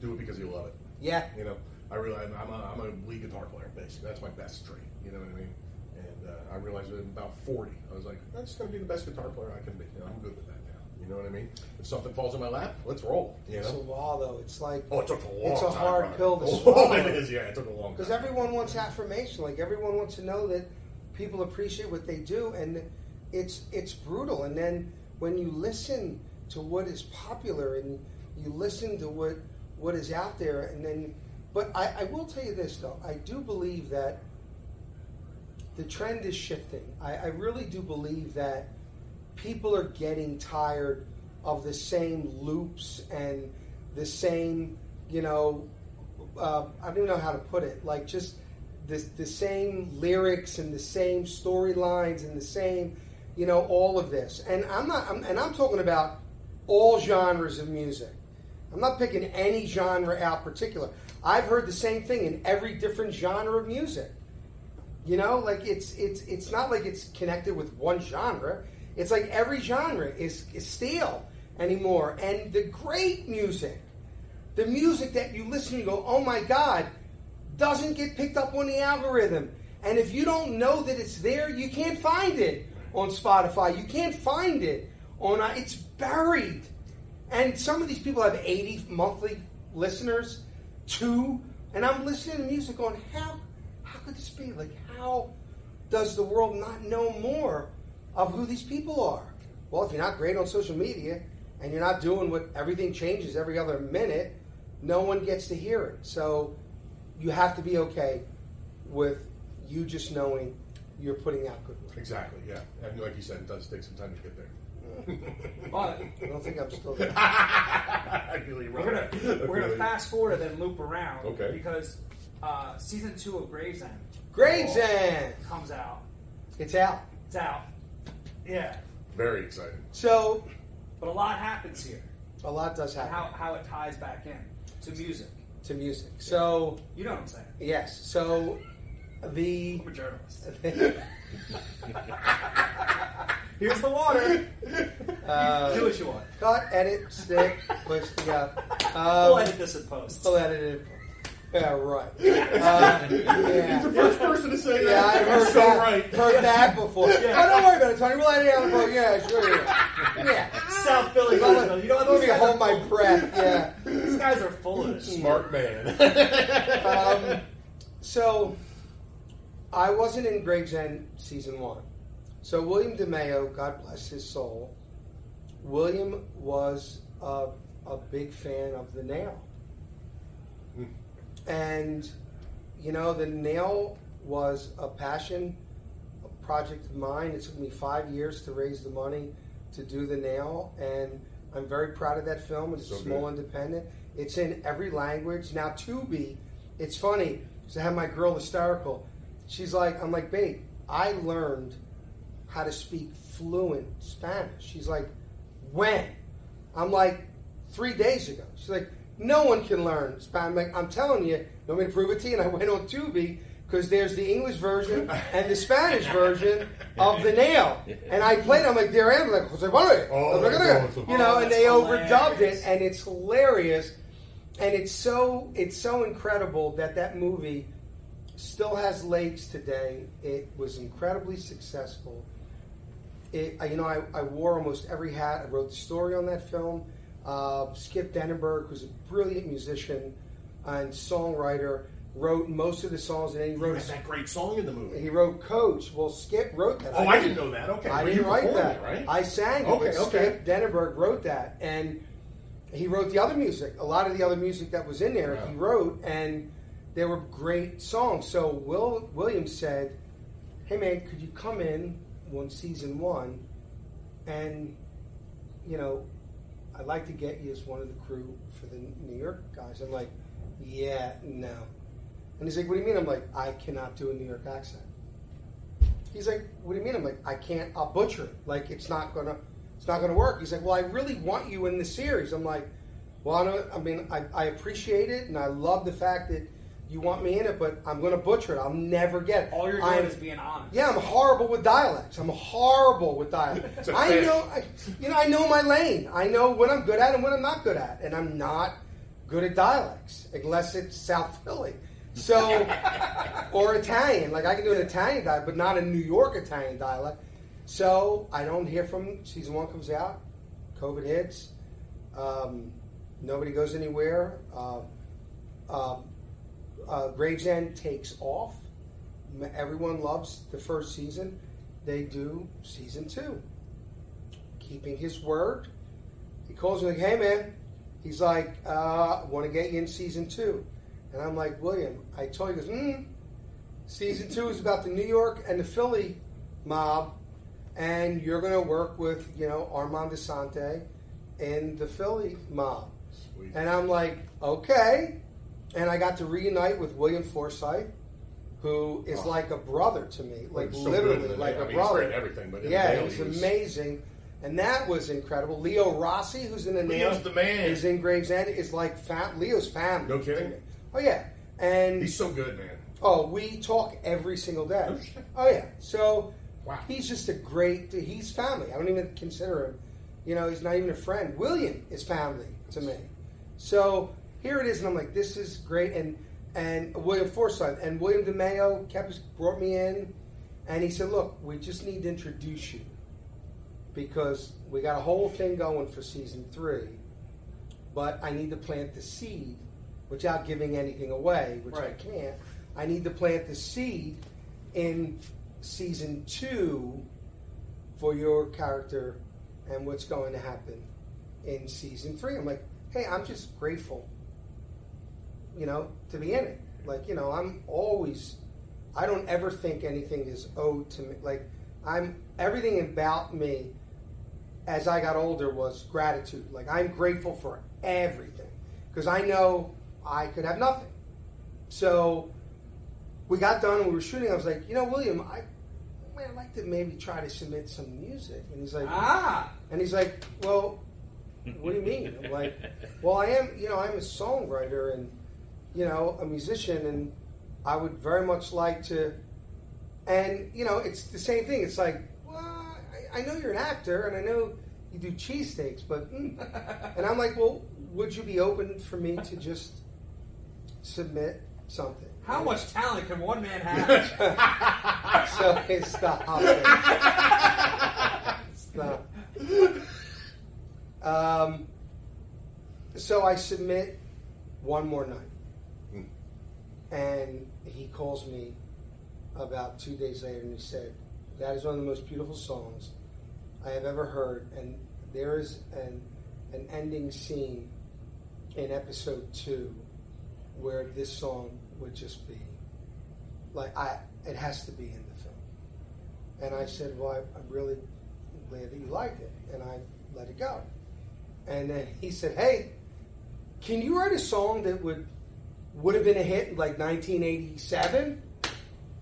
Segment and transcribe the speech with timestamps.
[0.00, 0.74] do it because you love it.
[1.00, 1.26] Yeah.
[1.36, 1.56] You know,
[1.90, 4.08] I realize I'm a, I'm a lead guitar player, basically.
[4.08, 4.80] That's my best trait.
[5.04, 5.54] You know what I mean?
[5.98, 8.78] And uh, I realized at about 40, I was like, I'm just going to be
[8.78, 9.84] the best guitar player I can be.
[9.94, 10.61] You know, I'm good with that.
[11.02, 11.48] You know what I mean?
[11.80, 13.36] If something falls in my lap, let's roll.
[13.48, 13.78] You It's a know?
[13.80, 14.38] while though.
[14.38, 16.16] It's like Oh, it took a long It's a time, hard brother.
[16.16, 16.92] pill to Oh, swallow.
[16.94, 17.40] it is, yeah.
[17.40, 17.92] It took a long time.
[17.96, 19.42] because everyone wants affirmation.
[19.42, 20.66] Like everyone wants to know that
[21.14, 22.80] people appreciate what they do, and
[23.32, 24.44] it's it's brutal.
[24.44, 27.98] And then when you listen to what is popular and
[28.42, 29.36] you listen to what
[29.78, 31.14] what is out there, and then,
[31.52, 34.18] but I, I will tell you this though, I do believe that
[35.76, 36.84] the trend is shifting.
[37.00, 38.68] I, I really do believe that
[39.36, 41.06] people are getting tired
[41.44, 43.52] of the same loops and
[43.94, 44.78] the same,
[45.10, 45.68] you know,
[46.38, 48.36] uh, I don't even know how to put it, like just
[48.86, 52.96] the, the same lyrics and the same storylines and the same,
[53.36, 54.44] you know, all of this.
[54.48, 56.20] And I'm not, I'm, and I'm talking about
[56.66, 58.12] all genres of music.
[58.72, 60.90] I'm not picking any genre out particular.
[61.24, 64.10] I've heard the same thing in every different genre of music.
[65.04, 68.62] You know, like it's it's it's not like it's connected with one genre.
[68.96, 71.26] It's like every genre is, is stale
[71.58, 72.16] anymore.
[72.22, 73.80] And the great music,
[74.54, 76.86] the music that you listen you go, oh my God,
[77.56, 79.50] doesn't get picked up on the algorithm.
[79.82, 83.76] And if you don't know that it's there, you can't find it on Spotify.
[83.76, 86.62] You can't find it on uh, it's buried.
[87.30, 89.40] And some of these people have 80 monthly
[89.74, 90.42] listeners,
[90.86, 91.40] two,
[91.74, 93.40] and I'm listening to music on how
[93.82, 94.52] how could this be?
[94.52, 95.30] Like how
[95.90, 97.70] does the world not know more
[98.14, 99.34] of who these people are?
[99.70, 101.22] Well, if you're not great on social media
[101.60, 104.36] and you're not doing what everything changes every other minute,
[104.82, 105.98] no one gets to hear it.
[106.02, 106.56] So
[107.18, 108.22] you have to be okay
[108.86, 109.26] with
[109.68, 110.56] you just knowing
[111.00, 111.96] you're putting out good work.
[111.96, 112.60] Exactly, yeah.
[112.82, 114.48] And like you said, it does take some time to get there.
[115.70, 117.12] But I don't think I'm still there.
[117.16, 121.24] I feel we're gonna we're feel gonna fast forward and then loop around.
[121.24, 121.50] Okay.
[121.52, 121.96] Because
[122.42, 123.92] uh, season two of Gravesend
[124.32, 125.34] Gravesend!
[125.48, 126.02] comes out.
[126.58, 127.04] It's out.
[127.26, 127.62] It's out.
[128.52, 128.76] Yeah.
[129.16, 129.78] Very exciting.
[129.92, 130.44] So
[131.00, 132.02] But a lot happens here.
[132.44, 134.36] a lot does happen how, how it ties back in
[134.82, 135.28] to music.
[135.64, 136.10] to music.
[136.18, 137.46] So You know what I'm saying?
[137.60, 138.58] yes, so
[139.32, 140.48] the I'm a journalist.
[143.58, 144.48] Here's the water.
[145.28, 146.24] uh, Do what you want.
[146.40, 148.50] cut, edit, stick, push together.
[148.94, 150.24] We'll Um, edit this in post.
[150.24, 150.86] We'll edit it.
[151.54, 152.08] Yeah, right.
[152.22, 153.80] Uh, yeah.
[153.90, 155.16] First person to say Yeah, that.
[155.16, 155.78] I've heard so that.
[155.78, 156.04] right.
[156.14, 157.08] Heard that before.
[157.10, 158.16] Oh, don't worry about it, Tony.
[158.16, 158.70] We'll edit it out.
[158.70, 158.86] Bro.
[158.86, 159.50] Yeah, sure.
[159.56, 160.24] Yeah.
[160.24, 160.68] yeah.
[160.84, 161.38] South Philly.
[161.38, 161.74] Don't Louisville.
[161.76, 163.32] let, You know don't These let me guys hold my full- breath.
[163.36, 163.72] Yeah.
[163.84, 165.14] These guys are full of this.
[165.16, 165.96] Smart man.
[167.34, 167.40] Um,
[168.00, 168.56] so,
[169.72, 171.82] I wasn't in Gravesend season one.
[172.42, 174.74] So William DeMeo, God bless his soul,
[175.62, 177.46] William was a,
[177.86, 179.40] a big fan of the nail.
[181.46, 182.08] And,
[182.80, 185.56] you know, the nail was a passion
[186.24, 187.30] a project of mine.
[187.32, 189.30] It took me five years to raise the money
[189.72, 191.20] to do the nail, and
[191.54, 192.74] I'm very proud of that film.
[192.74, 193.38] It's So a small good.
[193.38, 193.86] independent.
[194.16, 195.52] It's in every language.
[195.54, 196.36] Now, Tubi,
[196.78, 199.06] it's funny, because I have my girl hysterical.
[199.46, 201.74] She's like, I'm like, babe, I learned
[202.48, 204.62] how to speak fluent Spanish.
[204.64, 205.08] She's like,
[205.72, 206.06] when?
[206.76, 207.26] I'm like,
[207.70, 208.44] three days ago.
[208.56, 208.90] She's like,
[209.22, 210.72] no one can learn Spanish.
[210.74, 212.38] I'm telling you, you want me to prove it to you?
[212.38, 217.22] And I went on Tubi because there's the English version and the Spanish version of
[217.22, 217.82] the nail.
[218.10, 218.66] And I played.
[218.66, 219.30] I'm like, there I am.
[219.30, 220.08] Like, Jose Manuel.
[220.10, 223.92] Oh, you know, and they that's overdubbed it, and it's hilarious.
[224.58, 227.66] And it's so it's so incredible that that movie
[228.36, 230.04] still has legs today.
[230.22, 232.24] It was incredibly successful.
[233.32, 235.46] It, you know, I, I wore almost every hat.
[235.46, 236.84] I wrote the story on that film.
[237.24, 240.14] Uh, Skip Denenberg, who's a brilliant musician
[240.66, 244.58] and songwriter, wrote most of the songs, and then he wrote had that great song
[244.58, 245.00] in the movie.
[245.00, 245.92] he wrote Coach.
[245.94, 246.92] Well, Skip wrote that.
[246.94, 247.70] Oh, I didn't know that.
[247.70, 247.88] Okay.
[247.88, 248.76] I Well, didn't write that.
[248.76, 249.04] it, right?
[249.08, 249.68] I sang it.
[249.68, 250.08] Okay, okay.
[250.08, 252.04] Skip Denenberg wrote that, and
[252.72, 253.74] he wrote the other music.
[253.78, 255.46] A lot of the other music that was in there, Wow.
[255.46, 256.50] he wrote, and
[256.94, 258.26] they were great songs.
[258.28, 259.96] So Will Williams said,
[260.66, 261.98] "Hey man, could you come in
[262.34, 263.38] on season one,
[264.26, 264.76] and
[265.66, 266.04] you know,
[266.82, 269.80] I'd like to get you as one of the crew for the New York guys.
[269.82, 270.10] I'm like,
[270.60, 271.56] yeah, no.
[272.40, 272.96] And he's like, what do you mean?
[272.96, 274.82] I'm like, I cannot do a New York accent.
[276.12, 276.96] He's like, what do you mean?
[276.96, 277.70] I'm like, I can't.
[277.76, 278.34] I'll butcher it.
[278.46, 279.36] Like, it's not gonna,
[279.76, 280.40] it's not gonna work.
[280.40, 282.32] He's like, well, I really want you in the series.
[282.32, 282.68] I'm like,
[283.22, 286.48] well, I, don't, I mean, I, I appreciate it, and I love the fact that
[286.92, 288.58] you want me in it, but I'm gonna butcher it.
[288.58, 289.52] I'll never get it.
[289.52, 290.74] All you're doing I'm- is being honest.
[290.74, 292.18] yeah, I'm horrible with dialects.
[292.18, 293.88] I'm horrible with dialects.
[293.88, 294.26] I Spanish.
[294.26, 294.64] know, I,
[295.00, 296.10] you know, I know my lane.
[296.12, 298.74] I know what I'm good at and what I'm not good at, and I'm not
[299.26, 301.72] good at dialects unless it's South Philly.
[302.14, 302.66] So,
[303.52, 304.30] or Italian.
[304.30, 307.22] Like I can do an Italian dialect, but not a New York Italian dialect.
[307.64, 310.20] So I don't hear from season one comes out.
[310.78, 311.52] COVID hits.
[312.14, 312.70] Um,
[313.22, 314.40] nobody goes anywhere.
[314.54, 314.80] Uh,
[315.70, 316.04] um,
[316.88, 318.54] uh, Gravesend takes off.
[319.54, 321.38] Everyone loves the first season.
[321.84, 323.42] They do season two.
[324.58, 325.68] Keeping his word.
[326.46, 327.54] He calls me like, "Hey man,"
[328.02, 330.64] he's like, uh, "Want to get you in season two.
[331.12, 333.04] And I'm like, "William," I told you, he goes, mm,
[333.86, 336.16] "Season two is about the New York and the Philly
[336.64, 337.14] mob,
[337.76, 340.82] and you're going to work with you know Armand Assante
[341.40, 343.52] and the Philly mob." Sweet.
[343.54, 345.21] And I'm like, okay.
[345.74, 347.86] And I got to reunite with William Forsythe,
[348.60, 349.28] who is Oh.
[349.28, 351.74] like a brother to me, like so literally good in the like a mean, he's
[351.76, 352.02] brother.
[352.02, 354.02] in everything, but yeah, Daily, it was he was- amazing,
[354.42, 355.58] and that was incredible.
[355.60, 357.60] Leo Rossi, who's in the Leo's the man.
[357.70, 360.08] is in Gravesend, is like fam- Leo's family.
[360.08, 360.52] No kidding?
[360.94, 361.24] Oh yeah,
[361.58, 362.76] and He's so good, man.
[363.00, 364.86] Oh, we talk every single day.
[364.88, 364.98] Oh.
[365.38, 365.64] Oh yeah.
[365.80, 366.32] So
[366.64, 366.78] Wow.
[366.86, 367.92] he's just a great.
[367.92, 368.72] He's family.
[368.72, 369.78] I don't even consider him.
[370.24, 371.36] You know, he's not even a friend.
[371.36, 372.94] William is family to me.
[373.56, 375.92] So here it is, and I'm like, this is great.
[375.92, 376.18] And
[376.54, 380.12] and William Forsythe and William DeMeo kept brought me in,
[380.68, 382.80] and he said, look, we just need to introduce you
[383.94, 386.88] because we got a whole thing going for season three,
[387.94, 389.56] but I need to plant the seed
[390.08, 392.36] without giving anything away, which I can't.
[392.76, 394.16] I need to plant the seed
[394.74, 395.18] in
[395.60, 397.02] season two
[397.98, 399.16] for your character
[399.70, 400.82] and what's going to happen
[401.46, 402.36] in season three.
[402.36, 404.08] I'm like, hey, I'm just grateful,
[405.58, 406.60] you know, to be in it.
[406.84, 408.36] Like, you know, I'm always,
[408.96, 411.16] I don't ever think anything is owed to me.
[411.22, 411.48] Like,
[411.86, 413.72] I'm, everything about me
[414.66, 416.52] as I got older was gratitude.
[416.52, 418.46] Like, I'm grateful for everything
[418.90, 419.74] because I know
[420.06, 420.88] I could have nothing.
[421.68, 422.30] So
[423.28, 424.30] we got done and we were shooting.
[424.30, 425.42] I was like, you know, William, I,
[426.16, 428.44] man, I'd like to maybe try to submit some music.
[428.52, 430.80] And he's like, Ah, and he's like, well,
[431.60, 432.16] what do you mean?
[432.24, 432.58] I'm like,
[433.02, 435.10] well, I am, you know, I'm a songwriter and,
[435.74, 437.12] you know, a musician, and
[437.64, 439.12] I would very much like to.
[440.06, 441.62] And you know, it's the same thing.
[441.62, 442.76] It's like, well,
[443.14, 444.52] I, I know you're an actor, and I know
[444.92, 446.36] you do cheesesteaks, but, mm.
[446.96, 449.80] and I'm like, well, would you be open for me to just
[450.82, 452.08] submit something?
[452.24, 455.28] how And- much talent can one man have?
[455.38, 456.22] so hey, stop.
[458.54, 459.06] stop.
[461.02, 461.66] Um,
[462.94, 463.98] so I submit
[464.62, 465.18] one more night.
[466.92, 468.54] And he calls me
[469.34, 470.94] about two days later, and he said,
[471.38, 472.90] "That is one of the most beautiful songs
[473.64, 474.78] I have ever heard, and
[475.12, 476.02] there is an
[476.52, 477.70] an ending scene
[478.56, 479.74] in episode two
[480.60, 482.38] where this song would just be
[483.54, 485.34] like I it has to be in the film.
[486.42, 487.76] And I said, Well, I, I'm really
[488.48, 489.32] glad that you liked it.
[489.52, 489.78] And I
[490.14, 490.62] let it go.
[491.46, 492.72] And then he said, Hey,
[493.60, 495.06] can you write a song that would
[495.74, 498.22] would have been a hit in like 1987?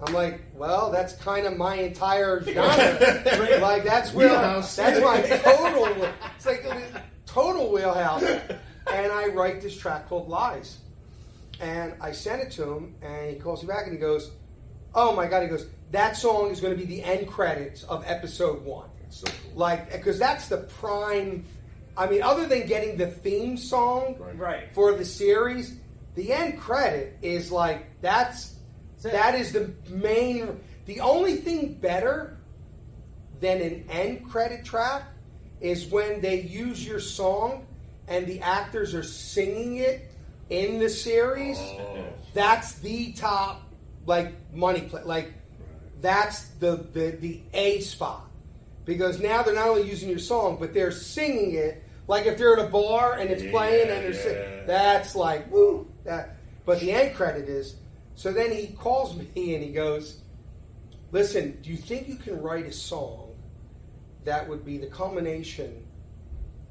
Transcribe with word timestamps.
I'm 0.02 0.14
like, 0.14 0.40
well, 0.54 0.90
that's 0.90 1.12
kind 1.16 1.46
of 1.46 1.56
my 1.59 1.74
entire 1.76 2.42
genre. 2.44 3.59
like 3.61 3.85
that's 3.85 4.12
where 4.14 4.28
Wheelhouse. 4.28 4.74
that's 4.76 5.00
my 5.00 5.20
total. 5.44 6.09
It's 6.37 6.46
like 6.46 6.64
total 7.26 7.70
wheelhouse. 7.72 8.22
And 8.22 9.12
I 9.12 9.26
write 9.28 9.61
this 9.61 9.76
track 9.76 10.09
called 10.09 10.28
Lies. 10.28 10.78
And 11.61 11.92
I 12.00 12.12
sent 12.12 12.40
it 12.40 12.50
to 12.52 12.72
him, 12.72 12.94
and 13.02 13.30
he 13.30 13.37
calls 13.37 13.62
me 13.62 13.68
back 13.68 13.85
and 13.85 13.92
he 13.92 13.98
goes, 13.98 14.30
"Oh 14.94 15.14
my 15.14 15.26
god!" 15.26 15.42
He 15.42 15.48
goes, 15.48 15.66
"That 15.90 16.16
song 16.16 16.50
is 16.50 16.59
going 16.59 16.72
to 16.72 16.78
be 16.78 16.87
the 16.87 17.04
end 17.04 17.28
credits 17.28 17.83
of 17.85 18.02
episode 18.06 18.64
one." 18.64 18.88
So 19.11 19.26
cool. 19.26 19.59
Like, 19.59 19.92
because 19.92 20.18
that's 20.18 20.48
the 20.48 20.56
prime. 20.80 21.44
I 21.98 22.06
mean, 22.09 22.22
other 22.22 22.46
than 22.46 22.66
getting 22.66 22.96
the 22.96 23.09
theme 23.09 23.59
song 23.59 24.16
Right. 24.18 24.38
right. 24.38 24.74
for 24.74 24.94
the 24.94 25.04
series, 25.04 25.76
the 26.20 26.33
end 26.35 26.59
credit 26.61 27.16
is 27.22 27.50
like 27.50 27.87
that's 28.02 28.54
that 29.02 29.35
is 29.35 29.52
the 29.52 29.72
main. 29.88 30.61
The 30.85 31.00
only 31.00 31.37
thing 31.37 31.74
better 31.74 32.37
than 33.40 33.62
an 33.62 33.85
end 33.88 34.28
credit 34.30 34.64
track 34.64 35.04
is 35.61 35.87
when 35.87 36.20
they 36.20 36.42
use 36.42 36.87
your 36.87 37.00
song 37.00 37.66
and 38.09 38.26
the 38.26 38.40
actors 38.40 38.94
are 38.94 39.02
singing 39.02 39.76
it 39.76 40.11
in 40.50 40.78
the 40.78 40.90
series. 40.90 41.59
Oh. 41.59 42.04
That's 42.35 42.74
the 42.80 43.12
top 43.12 43.62
like 44.04 44.35
money 44.52 44.83
play. 44.83 45.02
Like 45.04 45.33
that's 46.02 46.48
the, 46.61 46.85
the 46.92 47.12
the 47.18 47.40
A 47.54 47.80
spot 47.80 48.26
because 48.85 49.20
now 49.20 49.42
they're 49.42 49.54
not 49.54 49.68
only 49.68 49.88
using 49.88 50.11
your 50.11 50.18
song 50.18 50.59
but 50.61 50.74
they're 50.74 50.92
singing 50.92 51.54
it. 51.54 51.83
Like 52.09 52.26
if 52.26 52.37
they're 52.37 52.59
at 52.59 52.66
a 52.66 52.68
bar 52.68 53.14
and 53.14 53.30
it's 53.30 53.42
playing 53.50 53.88
and 53.88 54.02
they're 54.04 54.12
Yeah. 54.12 54.22
singing, 54.22 54.66
that's 54.66 55.14
like 55.16 55.50
woo. 55.50 55.87
That, 56.04 56.36
but 56.64 56.80
the 56.80 56.92
end 56.92 57.14
credit 57.14 57.48
is. 57.48 57.76
So 58.14 58.32
then 58.32 58.52
he 58.52 58.68
calls 58.68 59.16
me 59.16 59.28
and 59.54 59.62
he 59.64 59.72
goes, 59.72 60.20
"Listen, 61.12 61.58
do 61.62 61.70
you 61.70 61.76
think 61.76 62.08
you 62.08 62.16
can 62.16 62.40
write 62.40 62.66
a 62.66 62.72
song 62.72 63.34
that 64.24 64.48
would 64.48 64.64
be 64.64 64.78
the 64.78 64.86
culmination 64.86 65.84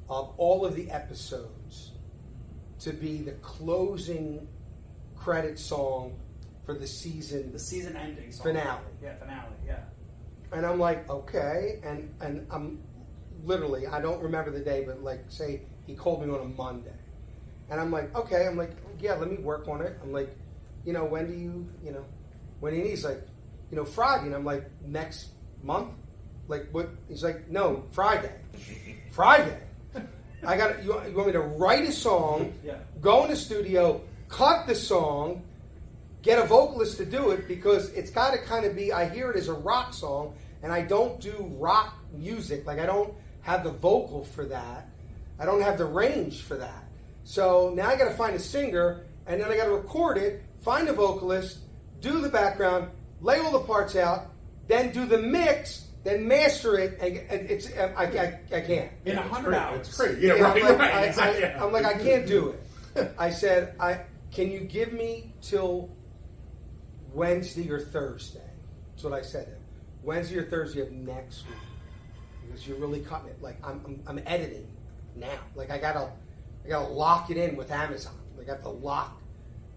of 0.08 0.32
all 0.36 0.64
of 0.64 0.74
the 0.74 0.90
episodes 0.90 1.92
to 2.80 2.92
be 2.92 3.18
the 3.18 3.32
closing 3.32 4.48
credit 5.16 5.58
song 5.58 6.16
for 6.64 6.74
the 6.74 6.86
season 6.86 7.52
The 7.52 7.58
season 7.58 7.96
ending 7.96 8.32
song. 8.32 8.46
Finale. 8.46 8.80
Yeah, 9.02 9.16
finale. 9.16 9.54
Yeah. 9.66 9.80
And 10.52 10.66
I'm 10.66 10.78
like, 10.78 11.08
okay, 11.08 11.80
and 11.84 12.12
and 12.20 12.46
I'm 12.50 12.82
literally, 13.44 13.86
I 13.86 14.00
don't 14.00 14.22
remember 14.22 14.50
the 14.50 14.60
day, 14.60 14.84
but 14.84 15.02
like, 15.02 15.24
say 15.28 15.62
he 15.86 15.94
called 15.94 16.24
me 16.24 16.32
on 16.32 16.40
a 16.40 16.44
Monday, 16.44 16.90
and 17.70 17.80
I'm 17.80 17.90
like, 17.90 18.14
okay, 18.16 18.46
I'm 18.46 18.56
like, 18.56 18.72
yeah, 19.02 19.14
let 19.14 19.30
me 19.30 19.36
work 19.38 19.68
on 19.68 19.80
it. 19.82 19.98
I'm 20.02 20.12
like, 20.12 20.36
you 20.84 20.92
know, 20.92 21.04
when 21.04 21.26
do 21.26 21.34
you, 21.34 21.68
you 21.84 21.92
know, 21.92 22.04
when 22.60 22.74
he 22.74 22.82
needs 22.82 23.04
like, 23.04 23.20
you 23.70 23.76
know, 23.76 23.84
Friday, 23.84 24.26
and 24.26 24.34
I'm 24.34 24.44
like, 24.44 24.64
next 24.84 25.28
month, 25.62 25.90
like 26.48 26.68
what? 26.72 26.88
He's 27.08 27.22
like, 27.22 27.48
no, 27.48 27.84
Friday, 27.92 28.32
Friday. 29.12 29.58
I 30.46 30.56
got 30.56 30.82
you. 30.82 30.94
You 31.08 31.14
want 31.14 31.26
me 31.26 31.32
to 31.34 31.40
write 31.40 31.86
a 31.86 31.92
song, 31.92 32.54
Yeah. 32.64 32.76
go 33.00 33.24
in 33.24 33.30
the 33.30 33.36
studio, 33.36 34.00
cut 34.28 34.66
the 34.66 34.74
song, 34.74 35.42
get 36.22 36.38
a 36.38 36.46
vocalist 36.46 36.96
to 36.96 37.04
do 37.04 37.30
it 37.30 37.46
because 37.46 37.90
it's 37.90 38.10
got 38.10 38.32
to 38.32 38.38
kind 38.38 38.64
of 38.64 38.74
be. 38.74 38.92
I 38.92 39.06
hear 39.08 39.30
it 39.30 39.36
as 39.36 39.48
a 39.48 39.52
rock 39.52 39.92
song, 39.92 40.34
and 40.62 40.72
I 40.72 40.80
don't 40.82 41.20
do 41.20 41.34
rock 41.58 41.94
music. 42.14 42.64
Like 42.66 42.78
I 42.78 42.86
don't 42.86 43.12
have 43.42 43.64
the 43.64 43.70
vocal 43.70 44.24
for 44.24 44.46
that. 44.46 44.88
I 45.38 45.44
don't 45.44 45.60
have 45.60 45.76
the 45.78 45.84
range 45.86 46.42
for 46.42 46.56
that. 46.56 46.84
So 47.30 47.72
now 47.76 47.88
I 47.88 47.94
got 47.94 48.08
to 48.08 48.14
find 48.14 48.34
a 48.34 48.40
singer, 48.40 49.04
and 49.24 49.40
then 49.40 49.52
I 49.52 49.56
got 49.56 49.66
to 49.66 49.70
record 49.70 50.18
it, 50.18 50.42
find 50.62 50.88
a 50.88 50.92
vocalist, 50.92 51.58
do 52.00 52.20
the 52.20 52.28
background, 52.28 52.90
lay 53.20 53.38
all 53.38 53.52
the 53.52 53.60
parts 53.60 53.94
out, 53.94 54.32
then 54.66 54.90
do 54.90 55.06
the 55.06 55.18
mix, 55.18 55.86
then 56.02 56.26
master 56.26 56.76
it. 56.76 56.98
And 57.00 57.18
and 57.30 57.48
it's 57.48 57.68
I, 57.78 58.02
I, 58.02 58.40
I 58.52 58.60
can't. 58.62 58.90
In 59.04 59.16
a 59.16 59.22
hundred 59.22 59.54
hours. 59.54 59.86
It's 59.86 59.96
crazy. 59.96 60.26
Yeah, 60.26 60.32
right, 60.32 60.56
I'm 60.56 60.70
like, 60.70 60.78
right. 60.80 60.94
I, 60.94 61.04
exactly. 61.04 61.44
I, 61.44 61.64
am 61.64 61.72
like, 61.72 61.84
I 61.84 61.94
can't 61.94 62.26
do 62.26 62.56
it. 62.96 63.14
I 63.16 63.30
said, 63.30 63.76
I 63.78 64.00
can 64.32 64.50
you 64.50 64.58
give 64.62 64.92
me 64.92 65.32
till 65.40 65.88
Wednesday 67.14 67.70
or 67.70 67.78
Thursday? 67.78 68.40
That's 68.90 69.04
what 69.04 69.12
I 69.12 69.22
said. 69.22 69.44
to 69.44 69.52
him. 69.52 69.62
Wednesday 70.02 70.38
or 70.38 70.50
Thursday 70.50 70.80
of 70.80 70.90
next 70.90 71.46
week, 71.46 71.58
because 72.44 72.66
you're 72.66 72.78
really 72.78 73.02
cutting 73.02 73.28
it. 73.28 73.40
Like 73.40 73.64
I'm, 73.64 73.80
I'm, 73.86 74.02
I'm 74.08 74.22
editing 74.26 74.66
now. 75.14 75.38
Like 75.54 75.70
I 75.70 75.78
gotta, 75.78 76.10
I 76.64 76.68
gotta 76.68 76.88
lock 76.88 77.30
it 77.30 77.36
in 77.36 77.56
with 77.56 77.70
Amazon. 77.70 78.14
I 78.40 78.48
have 78.50 78.62
to 78.62 78.68
lock 78.68 79.20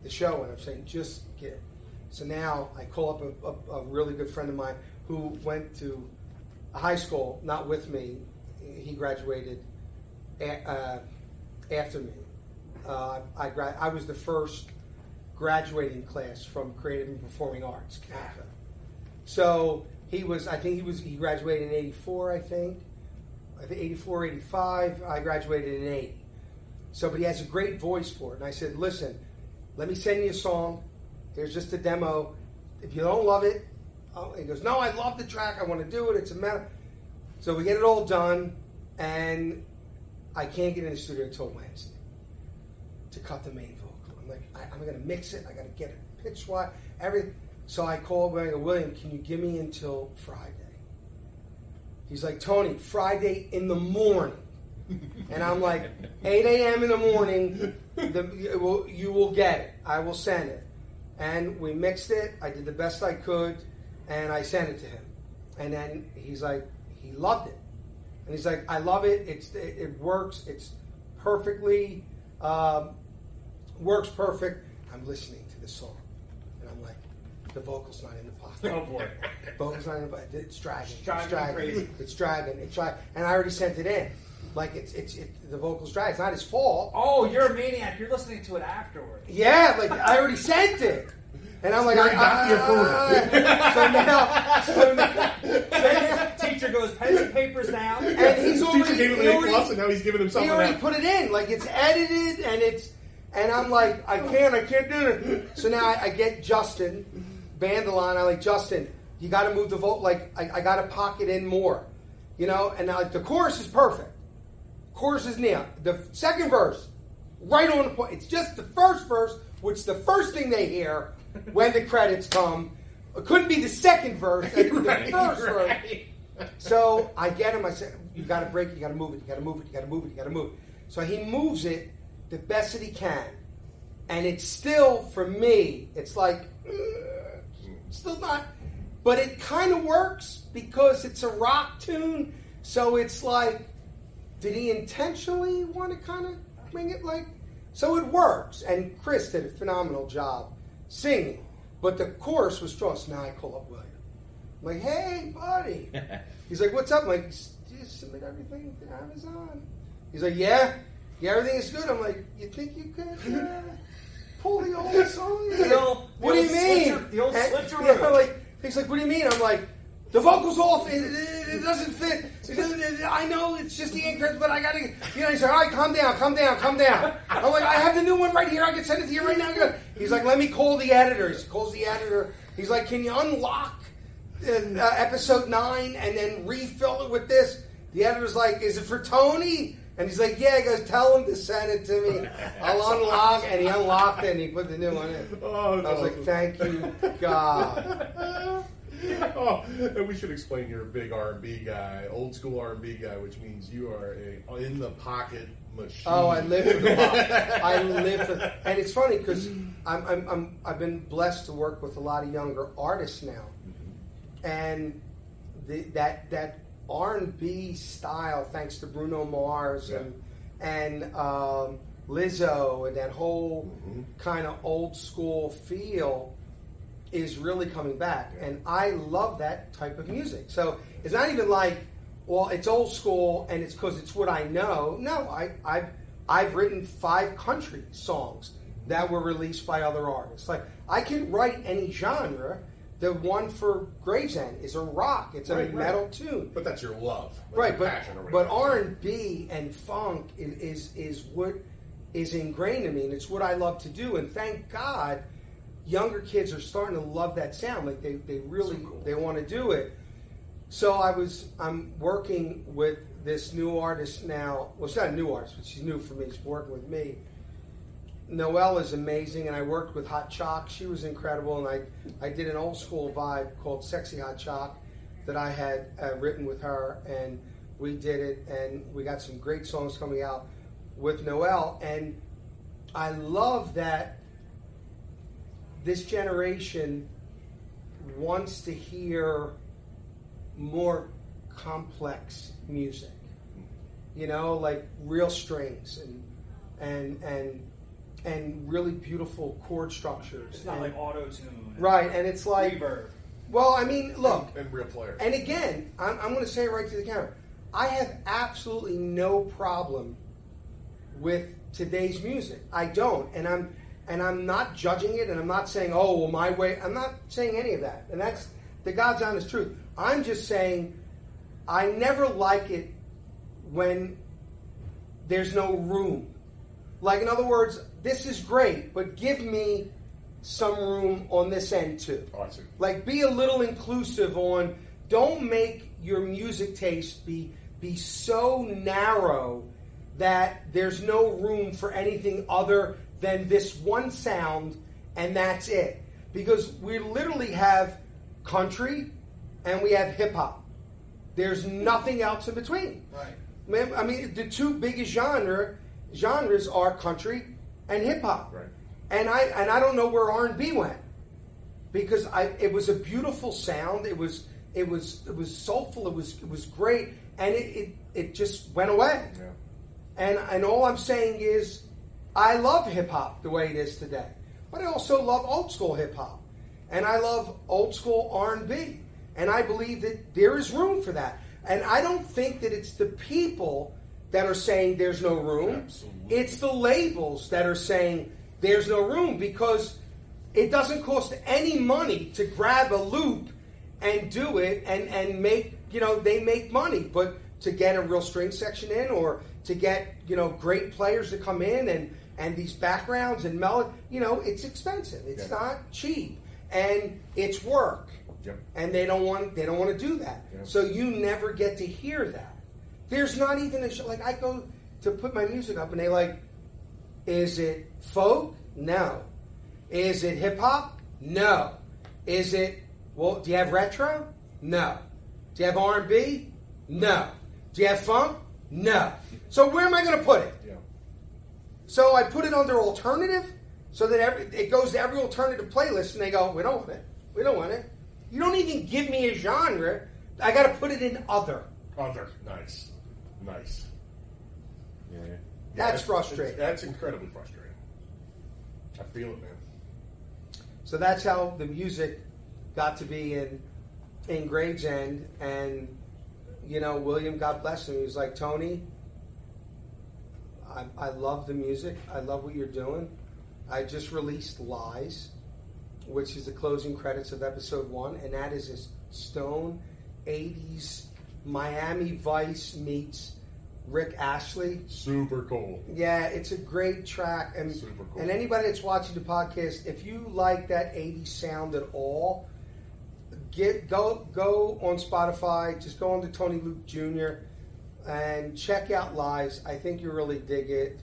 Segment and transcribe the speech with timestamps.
[0.04, 1.54] the show, and I'm saying just get.
[1.54, 1.62] It.
[2.10, 4.76] So now I call up a, a, a really good friend of mine
[5.08, 6.08] who went to
[6.74, 8.18] high school, not with me.
[8.62, 9.64] He graduated
[10.40, 11.00] a, uh,
[11.72, 12.14] after me.
[12.88, 14.70] Uh, I, gra- I was the first
[15.36, 18.00] graduating class from Creative and Performing Arts.
[19.26, 22.80] So he was, I think he was, he graduated in 84, I think.
[23.60, 25.04] I think 84, 85.
[25.04, 26.23] I graduated in 80.
[26.94, 28.38] So, but he has a great voice for it.
[28.38, 29.20] And I said, listen,
[29.76, 30.84] let me send you a song.
[31.36, 32.36] Here's just a demo.
[32.82, 33.68] If you don't love it,
[34.16, 35.58] oh, he goes, no, I love the track.
[35.60, 36.18] I want to do it.
[36.18, 36.68] It's a matter.
[37.40, 38.56] So we get it all done,
[39.00, 39.66] and
[40.36, 41.98] I can't get in the studio until Wednesday
[43.12, 44.16] to cut the main vocal.
[44.22, 45.46] I'm like, I, I'm going to mix it.
[45.50, 46.70] I got to get it pitch wise,
[47.02, 47.34] everything.
[47.66, 50.54] So I go, William, can you give me until Friday?
[52.08, 54.38] He's like, Tony, Friday in the morning.
[55.30, 55.90] And I'm like,
[56.24, 56.84] 8 a.m.
[56.84, 59.74] in the morning, the, you, will, you will get it.
[59.86, 60.64] I will send it.
[61.20, 62.36] And we mixed it.
[62.42, 63.58] I did the best I could,
[64.08, 65.04] and I sent it to him.
[65.58, 66.68] And then he's like,
[67.02, 67.58] he loved it.
[68.26, 69.28] And he's like, I love it.
[69.28, 70.46] It's it, it works.
[70.48, 70.72] It's
[71.20, 72.04] perfectly
[72.42, 72.90] um,
[73.80, 74.66] works perfect.
[74.94, 75.98] I'm listening to the song,
[76.62, 76.98] and I'm like,
[77.54, 78.72] the vocal's not in the pocket.
[78.72, 79.08] Oh boy.
[79.58, 80.30] vocal's not in the pocket.
[80.34, 80.84] It's dragging.
[80.84, 81.96] It's It's driving dragging.
[82.00, 82.60] It's dragging.
[82.60, 83.00] It's dragging.
[83.16, 84.12] And I already sent it in.
[84.56, 86.10] Like it's it's it, the vocals dry.
[86.10, 86.92] It's not his fault.
[86.94, 88.00] Oh, you're a maniac.
[88.00, 89.28] You're listening to it afterwards.
[89.30, 91.08] Yeah, like I already sent it.
[91.64, 97.34] And I'm like, I, got your I- so now, so now, Teacher goes, pens and
[97.34, 98.04] papers down.
[98.04, 100.20] and he's Teacher already, gave him he an A already- plus, and now he's giving
[100.20, 100.82] himself he an already F.
[100.82, 101.32] put it in.
[101.32, 102.90] Like it's edited and it's
[103.34, 105.58] and I'm like, I can't, I can't do it.
[105.58, 107.06] So now I, I get Justin
[107.60, 108.18] Bandalon.
[108.18, 108.92] I like Justin.
[109.22, 110.02] You got to move the vote.
[110.02, 111.86] Like I, I got to pocket in more,
[112.38, 112.74] you know.
[112.78, 114.10] And now like the chorus is perfect.
[114.94, 116.88] Chorus is near the second verse,
[117.42, 118.14] right on the point.
[118.14, 121.14] It's just the first verse, which the first thing they hear
[121.52, 122.72] when the credits come.
[123.16, 124.46] It couldn't be the second verse.
[124.56, 126.48] It could be Right, the first verse.
[126.58, 127.66] So I get him.
[127.66, 128.76] I said, "You got to break it.
[128.76, 129.22] You got to move it.
[129.22, 129.68] You got to move it.
[129.68, 130.10] You got to move it.
[130.10, 131.92] You got to move it." So he moves it
[132.30, 133.26] the best that he can,
[134.10, 135.90] and it's still for me.
[135.96, 136.74] It's like uh,
[137.92, 138.46] still not,
[139.04, 142.34] but it kind of works because it's a rock tune.
[142.64, 143.68] So it's like,
[144.44, 146.34] did he intentionally want to kind of
[146.72, 147.26] bring it like?
[147.72, 148.62] So it works.
[148.62, 150.54] And Chris did a phenomenal job
[150.90, 151.46] singing,
[151.82, 152.98] but the chorus was strong.
[152.98, 153.88] So now I call up William.
[154.62, 155.90] I'm like, hey, buddy.
[156.50, 157.04] He's like, what's up?
[157.04, 159.62] I'm like, do you submit everything to Amazon?
[160.12, 160.74] He's like, yeah.
[161.22, 161.90] Yeah, everything is good.
[161.90, 163.62] I'm like, you think you could uh,
[164.42, 165.50] pull the old song?
[165.52, 166.84] The old- what the do you mean?
[166.94, 167.86] switcher- the old And- switcheroo.
[168.02, 169.26] Yeah, like, he's like, what do you mean?
[169.26, 169.62] I'm like,
[170.14, 170.88] the vocal's off.
[170.88, 172.26] It, it, it doesn't fit.
[172.48, 174.80] It I know it's just the anchors, but I gotta.
[175.16, 177.18] You know, he's like, all right, calm down, calm down, calm down.
[177.30, 178.64] I'm like, I have the new one right here.
[178.64, 179.74] I can send it to you right now.
[179.98, 181.30] He's like, let me call the editor.
[181.30, 182.36] He calls the editor.
[182.56, 183.84] He's like, can you unlock
[184.48, 187.64] uh, uh, episode nine and then refill it with this?
[187.94, 189.78] The editor's like, is it for Tony?
[189.98, 190.60] And he's like, yeah.
[190.60, 192.28] He goes, tell him to send it to me.
[192.62, 193.46] I'll unlock.
[193.48, 195.40] And he unlocked it and he put the new one in.
[195.42, 198.64] Oh, I was like, thank you, God.
[199.36, 203.38] oh, and we should explain you're a big R&B guy, old school R&B guy, which
[203.40, 204.18] means you are
[204.50, 206.04] a in the pocket machine.
[206.06, 207.64] Oh, I live for the pop.
[207.64, 208.34] I live for,
[208.66, 209.48] and it's funny because
[209.86, 213.46] I'm, I'm, I'm, I've been blessed to work with a lot of younger artists now,
[214.44, 215.02] and
[215.68, 219.98] the, that that R and B style, thanks to Bruno Mars Yeah.
[220.00, 220.24] and
[220.62, 224.04] and um, Lizzo, and that whole Mhm.
[224.18, 226.33] kind of old school feel
[227.14, 230.46] is really coming back, and I love that type of music.
[230.48, 231.78] So it's not even like,
[232.26, 234.98] well, it's old school and it's because it's what I know.
[235.00, 235.90] No, I I've
[236.28, 238.52] I've written five country songs
[238.88, 240.50] that were released by other artists.
[240.50, 242.60] Like I can write any genre.
[243.00, 245.34] The one for Gravesend is a rock.
[245.36, 245.76] It's a Right, right.
[245.76, 246.52] metal tune.
[246.54, 248.48] But that's your love, Right, your but or but.
[248.48, 251.56] R and B and funk is, is is what
[252.14, 254.16] is ingrained in me, and it's what I love to do.
[254.16, 255.24] And thank God,
[255.86, 257.86] younger kids are starting to love that sound.
[257.86, 259.02] Like they, they really So cool.
[259.04, 259.94] they want to do it.
[260.70, 264.70] So I was I'm working with this new artist now.
[264.78, 266.26] Well, she's not a new artist, but she's new for me.
[266.30, 267.16] She's working with me.
[268.28, 270.70] Noelle is amazing, and I worked with Hot Chalk.
[270.70, 271.86] She was incredible, and
[272.22, 274.78] I, I did an old school vibe called Sexy Hot Chalk
[275.26, 277.40] that I had uh, written with her, and
[277.80, 280.48] we did it, and we got some great songs coming out
[280.98, 281.80] with Noelle.
[281.84, 282.20] And
[282.96, 284.20] I love that
[285.84, 287.08] this generation
[288.18, 289.52] wants to hear
[290.58, 291.10] more
[291.50, 293.10] complex music.
[294.16, 296.24] You know, like real strings and
[296.80, 297.68] and and
[298.26, 300.56] and really beautiful chord structures.
[300.56, 301.76] It's not And- like auto tune.
[301.80, 303.08] right, and it's like reverb.
[303.52, 305.20] well, I mean, look, and, and real players.
[305.20, 307.34] and again, I'm, I'm going to say it right to the camera.
[307.74, 310.16] I have absolutely no problem
[311.20, 312.62] with today's music.
[312.72, 313.76] I don't, and I'm
[314.08, 316.80] and I'm not judging it, and I'm not saying, oh, well, my way.
[316.82, 318.48] I'm not saying any of that, and that's
[318.84, 319.76] the God's honest truth.
[319.98, 320.98] I'm just saying,
[321.68, 322.94] I never like it
[323.72, 324.18] when
[325.28, 326.28] there's no room.
[327.02, 329.90] Like, in other words, this is great, but give me
[330.42, 332.26] some room on this end too.
[332.34, 332.62] oh, I see.
[332.80, 334.76] Like, be a little inclusive on.
[335.08, 339.64] Don't make your music taste be be so narrow
[340.18, 344.78] that there's no room for anything other than this one sound,
[345.16, 346.04] and that's it.
[346.34, 347.98] Because we literally have
[348.44, 349.12] country
[349.66, 350.64] and we have hip hop.
[351.36, 353.06] There's nothing else in between.
[353.12, 353.94] Right.
[353.96, 355.76] I mean, the two biggest genre
[356.14, 357.46] genres are country
[357.88, 358.54] and hip hop.
[358.54, 358.66] Right.
[359.10, 360.98] And I and I don't know where R and B went
[361.92, 364.06] because I it was a beautiful sound.
[364.06, 366.08] It was it was it was soulful.
[366.08, 369.32] It was it was great, and it it, it just went away.
[369.38, 369.44] Yeah.
[370.18, 371.83] And and all I'm saying is,
[372.36, 374.28] I love hip hop the way it is today,
[374.72, 376.42] but I also love old school hip hop,
[376.90, 379.00] and I love old school R and B,
[379.36, 381.40] and I believe that there is room for that.
[381.66, 383.96] And I don't think that it's the people
[384.32, 385.84] that are saying there's no room.
[385.86, 386.36] Absolutely.
[386.36, 389.98] It's the labels that are saying there's no room because
[390.54, 393.50] it doesn't cost any money to grab a loop
[394.02, 397.02] and do it and, and make, you know, they make money.
[397.02, 401.30] But to get a real string section in or to get, you know, great players
[401.30, 405.26] to come in and, and these backgrounds and melody, you know, it's expensive.
[405.28, 405.58] It's Yeah.
[405.58, 406.40] not cheap.
[406.72, 408.10] And it's work.
[408.44, 408.58] Yep.
[408.76, 410.46] And they don't want they don't want to do that.
[410.54, 410.60] Yeah.
[410.64, 412.56] So you never get to hear that.
[413.10, 414.64] There's not even a show like I go
[415.02, 416.40] to put my music up and they like
[417.26, 418.56] is it folk?
[418.76, 419.22] No.
[419.90, 421.00] Is it hip hop?
[421.22, 421.76] No.
[422.26, 422.80] Is it
[423.16, 423.40] well?
[423.40, 424.28] Do you have retro?
[424.62, 424.98] No.
[425.56, 426.52] Do you have R and B?
[426.90, 427.28] No.
[427.74, 428.38] Do you have funk?
[428.72, 429.14] No.
[429.50, 430.54] So where am I going to put it?
[430.68, 430.74] Yeah.
[431.88, 433.52] So I put it under alternative,
[433.92, 436.90] so that every, it goes to every alternative playlist, and they go, "We don't want
[436.90, 437.06] it.
[437.36, 437.92] We don't want it.
[438.32, 440.02] You don't even give me a genre.
[440.42, 441.64] I got to put it in other."
[441.98, 442.30] Other.
[442.46, 442.92] Nice.
[443.46, 443.86] Nice.
[445.12, 445.20] Yeah.
[445.20, 445.36] yeah
[445.76, 446.54] That's it's- frustrating.
[446.54, 447.60] it's- That's incredibly frustrating.
[449.00, 449.50] I feel it, man.
[450.86, 452.20] So that's how the music
[452.76, 453.62] got to be in
[454.30, 455.88] in Gravesend, and
[456.66, 458.82] you know, William, God bless him, he was like, Tony,
[460.76, 461.98] I, I love the music.
[462.12, 463.10] I love what you're doing.
[463.70, 465.30] I just released Lies,
[466.08, 469.80] which is the closing credits of episode one, and that is this stone
[470.26, 471.06] 80s
[471.46, 473.34] Miami Vice meets
[473.88, 474.82] Rick Astley.
[474.88, 475.84] Super cool.
[475.94, 478.22] Yeah, it's a great track, and Super cool.
[478.22, 482.48] and anybody that's watching the podcast, if you like that '80s sound at all,
[483.52, 485.82] get go go on Spotify.
[485.82, 487.44] Just go on to Tony Luke Jr.
[488.08, 489.62] and check out Lies.
[489.66, 491.00] I think you really dig it.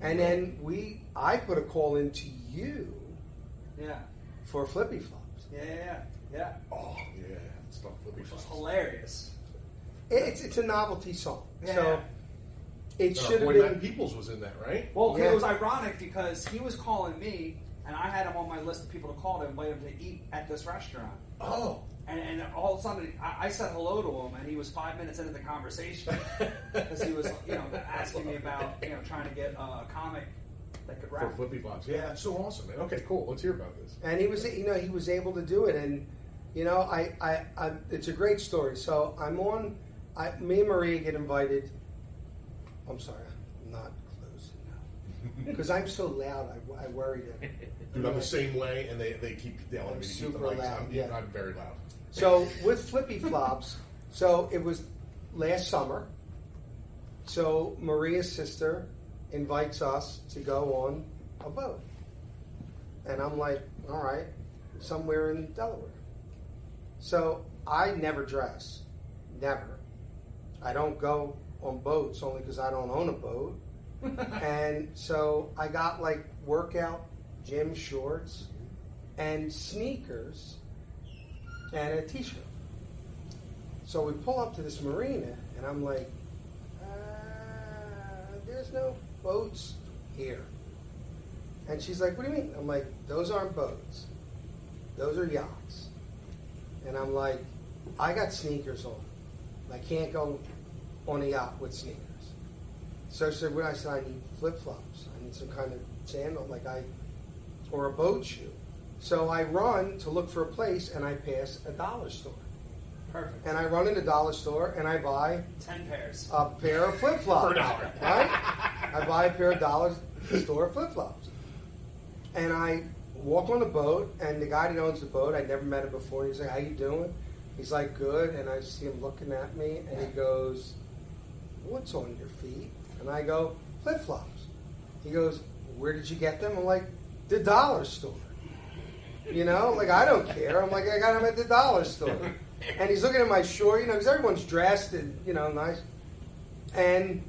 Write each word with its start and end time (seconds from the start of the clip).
And 0.00 0.18
then 0.18 0.58
we, 0.60 1.02
I 1.14 1.36
put 1.38 1.56
a 1.58 1.62
call 1.62 1.96
into 1.96 2.28
you 2.50 2.92
Yeah. 3.80 3.98
for 4.44 4.66
Flippy 4.66 4.98
Flops. 5.00 5.44
Yeah, 5.52 5.62
yeah, 5.64 5.74
yeah. 5.74 5.98
yeah. 6.32 6.52
Oh 6.70 6.96
yeah. 7.18 7.36
Stuff 7.70 7.92
flippy 8.02 8.20
Which 8.22 8.32
was 8.32 8.42
flops. 8.42 8.56
hilarious. 8.58 9.30
It's 10.10 10.44
it's 10.44 10.58
a 10.58 10.62
novelty 10.62 11.12
song, 11.12 11.46
Yeah. 11.64 11.74
so 11.74 12.00
it 12.98 13.18
Uh, 13.18 13.22
should 13.22 13.40
have 13.40 13.48
Boy 13.48 13.54
been. 13.54 13.72
Matt 13.72 13.80
Peoples 13.80 14.14
was 14.14 14.28
in 14.28 14.40
that, 14.40 14.54
right? 14.64 14.94
Well, 14.94 15.16
Yeah. 15.18 15.30
it 15.30 15.34
was 15.34 15.42
ironic 15.44 15.98
because 15.98 16.46
he 16.46 16.58
was 16.60 16.76
calling 16.76 17.18
me, 17.18 17.56
and 17.86 17.96
I 17.96 18.08
had 18.08 18.26
him 18.26 18.36
on 18.36 18.48
my 18.48 18.60
list 18.60 18.84
of 18.84 18.90
people 18.90 19.12
to 19.12 19.20
call 19.20 19.40
to 19.40 19.46
invite 19.46 19.68
him 19.68 19.80
to 19.82 20.02
eat 20.02 20.22
at 20.32 20.46
this 20.48 20.66
restaurant. 20.66 21.12
Oh. 21.40 21.80
And, 22.08 22.20
and 22.20 22.42
all 22.54 22.74
of 22.74 22.80
a 22.80 22.82
sudden, 22.82 23.12
I, 23.20 23.46
I 23.46 23.48
said 23.48 23.72
hello 23.72 24.00
to 24.00 24.08
him, 24.08 24.40
and 24.40 24.48
he 24.48 24.54
was 24.54 24.70
five 24.70 24.96
minutes 24.96 25.18
into 25.18 25.32
the 25.32 25.40
conversation 25.40 26.16
because 26.72 27.02
he 27.02 27.12
was, 27.12 27.26
you 27.48 27.54
know, 27.54 27.64
asking 27.92 28.26
me 28.26 28.36
about, 28.36 28.76
you 28.82 28.90
know, 28.90 28.98
trying 29.04 29.28
to 29.28 29.34
get 29.34 29.56
uh, 29.58 29.82
a 29.82 29.86
comic 29.92 30.24
that 30.86 31.00
could 31.00 31.10
write 31.10 31.28
For 31.30 31.36
flippy 31.36 31.58
flops. 31.58 31.88
Yeah, 31.88 32.02
that's 32.02 32.22
so 32.22 32.36
awesome, 32.36 32.68
man. 32.68 32.78
Okay, 32.80 33.02
cool. 33.08 33.26
Let's 33.28 33.42
hear 33.42 33.54
about 33.54 33.74
this. 33.82 33.96
and 34.04 34.20
he 34.20 34.28
was 34.28 34.44
you 34.44 34.66
know 34.66 34.74
he 34.74 34.88
was 34.88 35.08
able 35.08 35.32
to 35.32 35.42
do 35.42 35.64
it 35.64 35.74
and 35.74 36.06
you 36.54 36.64
know 36.64 36.82
i 36.82 37.12
i, 37.20 37.44
I 37.58 37.72
it's 37.90 38.06
a 38.08 38.12
great 38.12 38.40
story 38.40 38.76
so 38.76 39.14
i'm 39.20 39.38
on 39.40 39.76
I, 40.16 40.30
me 40.38 40.60
and 40.60 40.68
maria 40.68 40.98
get 41.00 41.14
invited 41.14 41.70
i'm 42.88 42.98
sorry 43.00 43.24
i'm 43.64 43.72
not 43.72 43.92
closing 44.18 44.56
now 44.70 45.44
because 45.44 45.70
i'm 45.76 45.88
so 45.88 46.06
loud 46.06 46.50
i, 46.78 46.84
I 46.84 46.88
worry 46.88 47.22
that 47.40 47.50
Dude, 47.94 48.04
I'm 48.04 48.14
the 48.14 48.22
same 48.22 48.54
way, 48.56 48.88
and 48.90 49.00
they, 49.00 49.14
they 49.14 49.32
keep 49.34 49.58
telling 49.70 49.94
I'm 49.94 50.00
me 50.00 50.06
to 50.06 50.12
keep 50.12 50.26
the 50.26 50.32
super 50.32 50.54
loud, 50.54 50.80
I'm, 50.82 50.92
yeah. 50.92 51.08
I'm 51.16 51.28
very 51.28 51.54
loud. 51.54 51.72
So 52.16 52.48
with 52.64 52.88
flippy 52.88 53.18
flops 53.18 53.76
so 54.10 54.48
it 54.52 54.62
was 54.62 54.82
last 55.34 55.68
summer 55.68 56.06
so 57.24 57.76
maria's 57.78 58.30
sister 58.30 58.86
invites 59.32 59.82
us 59.82 60.20
to 60.30 60.40
go 60.40 60.72
on 60.74 61.04
a 61.44 61.50
boat 61.50 61.80
and 63.06 63.20
i'm 63.20 63.38
like 63.38 63.60
all 63.90 64.02
right 64.02 64.26
somewhere 64.78 65.32
in 65.32 65.52
delaware 65.52 65.90
So 66.98 67.44
I 67.66 67.92
never 67.92 68.24
dress, 68.24 68.82
never. 69.40 69.78
I 70.62 70.72
don't 70.72 70.98
go 70.98 71.36
on 71.62 71.78
boats 71.78 72.22
only 72.22 72.40
because 72.40 72.58
I 72.58 72.70
don't 72.70 72.90
own 72.90 73.08
a 73.08 73.12
boat. 73.12 73.60
and 74.42 74.88
so 74.94 75.52
I 75.58 75.68
got 75.68 76.00
like 76.00 76.26
workout 76.44 77.06
gym 77.44 77.74
shorts 77.74 78.46
and 79.18 79.52
sneakers 79.52 80.56
and 81.76 81.98
a 81.98 82.02
t-shirt. 82.02 82.38
So 83.84 84.02
we 84.02 84.12
pull 84.12 84.40
up 84.40 84.54
to 84.56 84.62
this 84.62 84.80
marina 84.80 85.36
and 85.56 85.66
I'm 85.66 85.84
like, 85.84 86.10
uh, 86.82 86.86
there's 88.46 88.72
no 88.72 88.96
boats 89.22 89.74
here. 90.16 90.42
And 91.68 91.80
she's 91.80 92.00
like, 92.00 92.16
what 92.16 92.26
do 92.26 92.32
you 92.32 92.38
mean? 92.38 92.54
I'm 92.58 92.66
like, 92.66 92.86
those 93.08 93.30
aren't 93.30 93.54
boats. 93.54 94.06
Those 94.96 95.18
are 95.18 95.26
yachts. 95.26 95.88
And 96.86 96.96
I'm 96.96 97.12
like, 97.12 97.44
I 97.98 98.12
got 98.12 98.32
sneakers 98.32 98.84
on. 98.84 98.94
I 99.72 99.78
can't 99.78 100.12
go 100.12 100.38
on 101.06 101.22
a 101.22 101.26
yacht 101.26 101.60
with 101.60 101.74
sneakers. 101.74 102.00
So 103.08 103.30
she 103.30 103.38
said, 103.38 103.54
"What?" 103.54 103.64
I 103.64 103.72
said, 103.72 103.92
"I 103.92 104.00
need 104.00 104.20
flip 104.38 104.58
flops. 104.58 105.06
I 105.16 105.24
need 105.24 105.34
some 105.34 105.48
kind 105.48 105.72
of 105.72 105.78
sandal, 106.04 106.46
like 106.50 106.66
I, 106.66 106.82
or 107.70 107.86
a 107.86 107.92
boat 107.92 108.24
shoe." 108.24 108.50
So 109.00 109.28
I 109.28 109.44
run 109.44 109.98
to 109.98 110.10
look 110.10 110.28
for 110.28 110.42
a 110.42 110.46
place, 110.46 110.90
and 110.94 111.04
I 111.04 111.14
pass 111.14 111.60
a 111.66 111.72
dollar 111.72 112.10
store. 112.10 112.32
Perfect. 113.12 113.46
And 113.46 113.56
I 113.56 113.64
run 113.66 113.86
in 113.88 113.94
the 113.94 114.02
dollar 114.02 114.32
store, 114.32 114.74
and 114.76 114.86
I 114.88 114.98
buy 114.98 115.42
Ten 115.60 115.86
pairs. 115.86 116.28
a 116.32 116.46
pair 116.46 116.84
of 116.86 116.98
flip 116.98 117.20
flops. 117.20 117.46
For 117.46 117.52
a 117.60 117.62
dollar. 117.62 117.92
Right? 118.02 118.30
I 118.94 119.04
buy 119.06 119.26
a 119.26 119.32
pair 119.32 119.52
of 119.52 119.60
dollar 119.60 119.94
store 120.42 120.68
flip 120.70 120.92
flops. 120.92 121.28
And 122.34 122.52
I 122.52 122.82
walk 123.14 123.48
on 123.48 123.60
the 123.60 123.66
boat, 123.66 124.14
and 124.20 124.42
the 124.42 124.46
guy 124.46 124.72
that 124.72 124.78
owns 124.80 125.00
the 125.00 125.06
boat, 125.06 125.34
I'd 125.34 125.48
never 125.48 125.62
met 125.62 125.84
him 125.84 125.90
before. 125.90 126.26
He's 126.26 126.40
like, 126.40 126.50
"How 126.50 126.58
you 126.58 126.74
doing?" 126.74 127.14
He's 127.56 127.72
like, 127.72 127.96
"Good." 127.98 128.34
And 128.34 128.48
I 128.48 128.60
see 128.60 128.86
him 128.86 129.00
looking 129.00 129.32
at 129.32 129.56
me, 129.56 129.78
and 129.90 130.00
he 130.00 130.06
goes, 130.08 130.74
"What's 131.64 131.94
on 131.94 132.16
your 132.18 132.28
feet?" 132.28 132.70
And 133.00 133.08
I 133.08 133.22
go, 133.22 133.56
"Flip 133.82 134.00
flops." 134.00 134.46
He 135.04 135.10
goes, 135.10 135.40
"Where 135.78 135.92
did 135.92 136.10
you 136.10 136.16
get 136.16 136.40
them?" 136.40 136.58
I'm 136.58 136.64
like, 136.64 136.84
"The 137.28 137.38
dollar 137.38 137.84
store." 137.84 138.12
You 139.30 139.44
know, 139.44 139.72
like 139.72 139.90
I 139.90 140.04
don't 140.04 140.28
care. 140.28 140.62
I'm 140.62 140.70
like, 140.70 140.84
I 140.88 140.98
got 140.98 141.20
him 141.20 141.26
at 141.26 141.36
the 141.36 141.44
dollar 141.44 141.84
store. 141.84 142.18
And 142.78 142.88
he's 142.88 143.02
looking 143.02 143.20
at 143.20 143.28
my 143.28 143.42
short, 143.42 143.82
you 143.82 143.86
know, 143.86 143.92
because 143.92 144.08
everyone's 144.08 144.42
dressed 144.42 144.94
and 144.94 145.16
you 145.26 145.34
know 145.34 145.52
nice. 145.52 145.82
And 146.74 147.22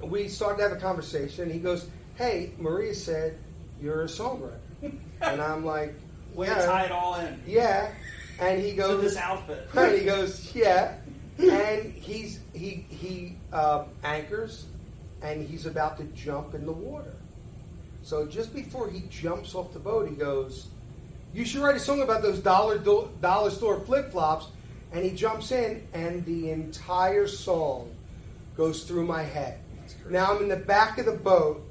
we 0.00 0.28
started 0.28 0.58
to 0.58 0.62
have 0.68 0.72
a 0.72 0.80
conversation. 0.80 1.50
He 1.50 1.58
goes, 1.58 1.88
"Hey, 2.14 2.52
Maria 2.56 2.94
said 2.94 3.36
you're 3.82 4.02
a 4.02 4.06
songwriter," 4.06 4.58
and 5.20 5.42
I'm 5.42 5.64
like, 5.64 5.94
Way 6.32 6.46
to 6.46 6.54
tie 6.54 6.84
it 6.84 6.92
all 6.92 7.16
in. 7.16 7.42
yeah." 7.44 7.90
And 8.38 8.62
he 8.62 8.70
To 8.70 8.76
goes, 8.76 9.02
this 9.02 9.16
outfit. 9.16 9.68
Right, 9.74 9.98
he 9.98 10.04
goes, 10.04 10.54
yeah, 10.54 10.94
and 11.38 11.92
he's 11.92 12.38
he 12.54 12.86
he 12.88 13.36
uh, 13.52 13.84
anchors, 14.04 14.66
and 15.22 15.46
he's 15.46 15.66
about 15.66 15.96
to 15.98 16.04
jump 16.14 16.54
in 16.54 16.64
the 16.66 16.72
water. 16.72 17.14
So 18.04 18.26
just 18.26 18.54
before 18.54 18.88
he 18.88 19.02
jumps 19.10 19.54
off 19.56 19.72
the 19.72 19.80
boat, 19.80 20.08
he 20.08 20.14
goes, 20.14 20.68
"You 21.36 21.44
should 21.44 21.60
write 21.62 21.76
a 21.76 21.80
song 21.80 22.00
about 22.02 22.22
those 22.22 22.38
dollar 22.40 22.78
do- 22.78 23.10
dollar 23.20 23.50
store 23.50 23.80
flip 23.80 24.10
flops." 24.10 24.46
And 24.92 25.04
he 25.04 25.10
jumps 25.10 25.50
in, 25.52 25.86
and 25.92 26.24
the 26.24 26.50
entire 26.50 27.26
song 27.26 27.90
goes 28.56 28.84
through 28.84 29.04
my 29.04 29.22
head. 29.22 29.58
Now 30.08 30.32
I'm 30.34 30.42
in 30.42 30.48
the 30.48 30.56
back 30.56 30.98
of 30.98 31.04
the 31.06 31.12
boat, 31.12 31.62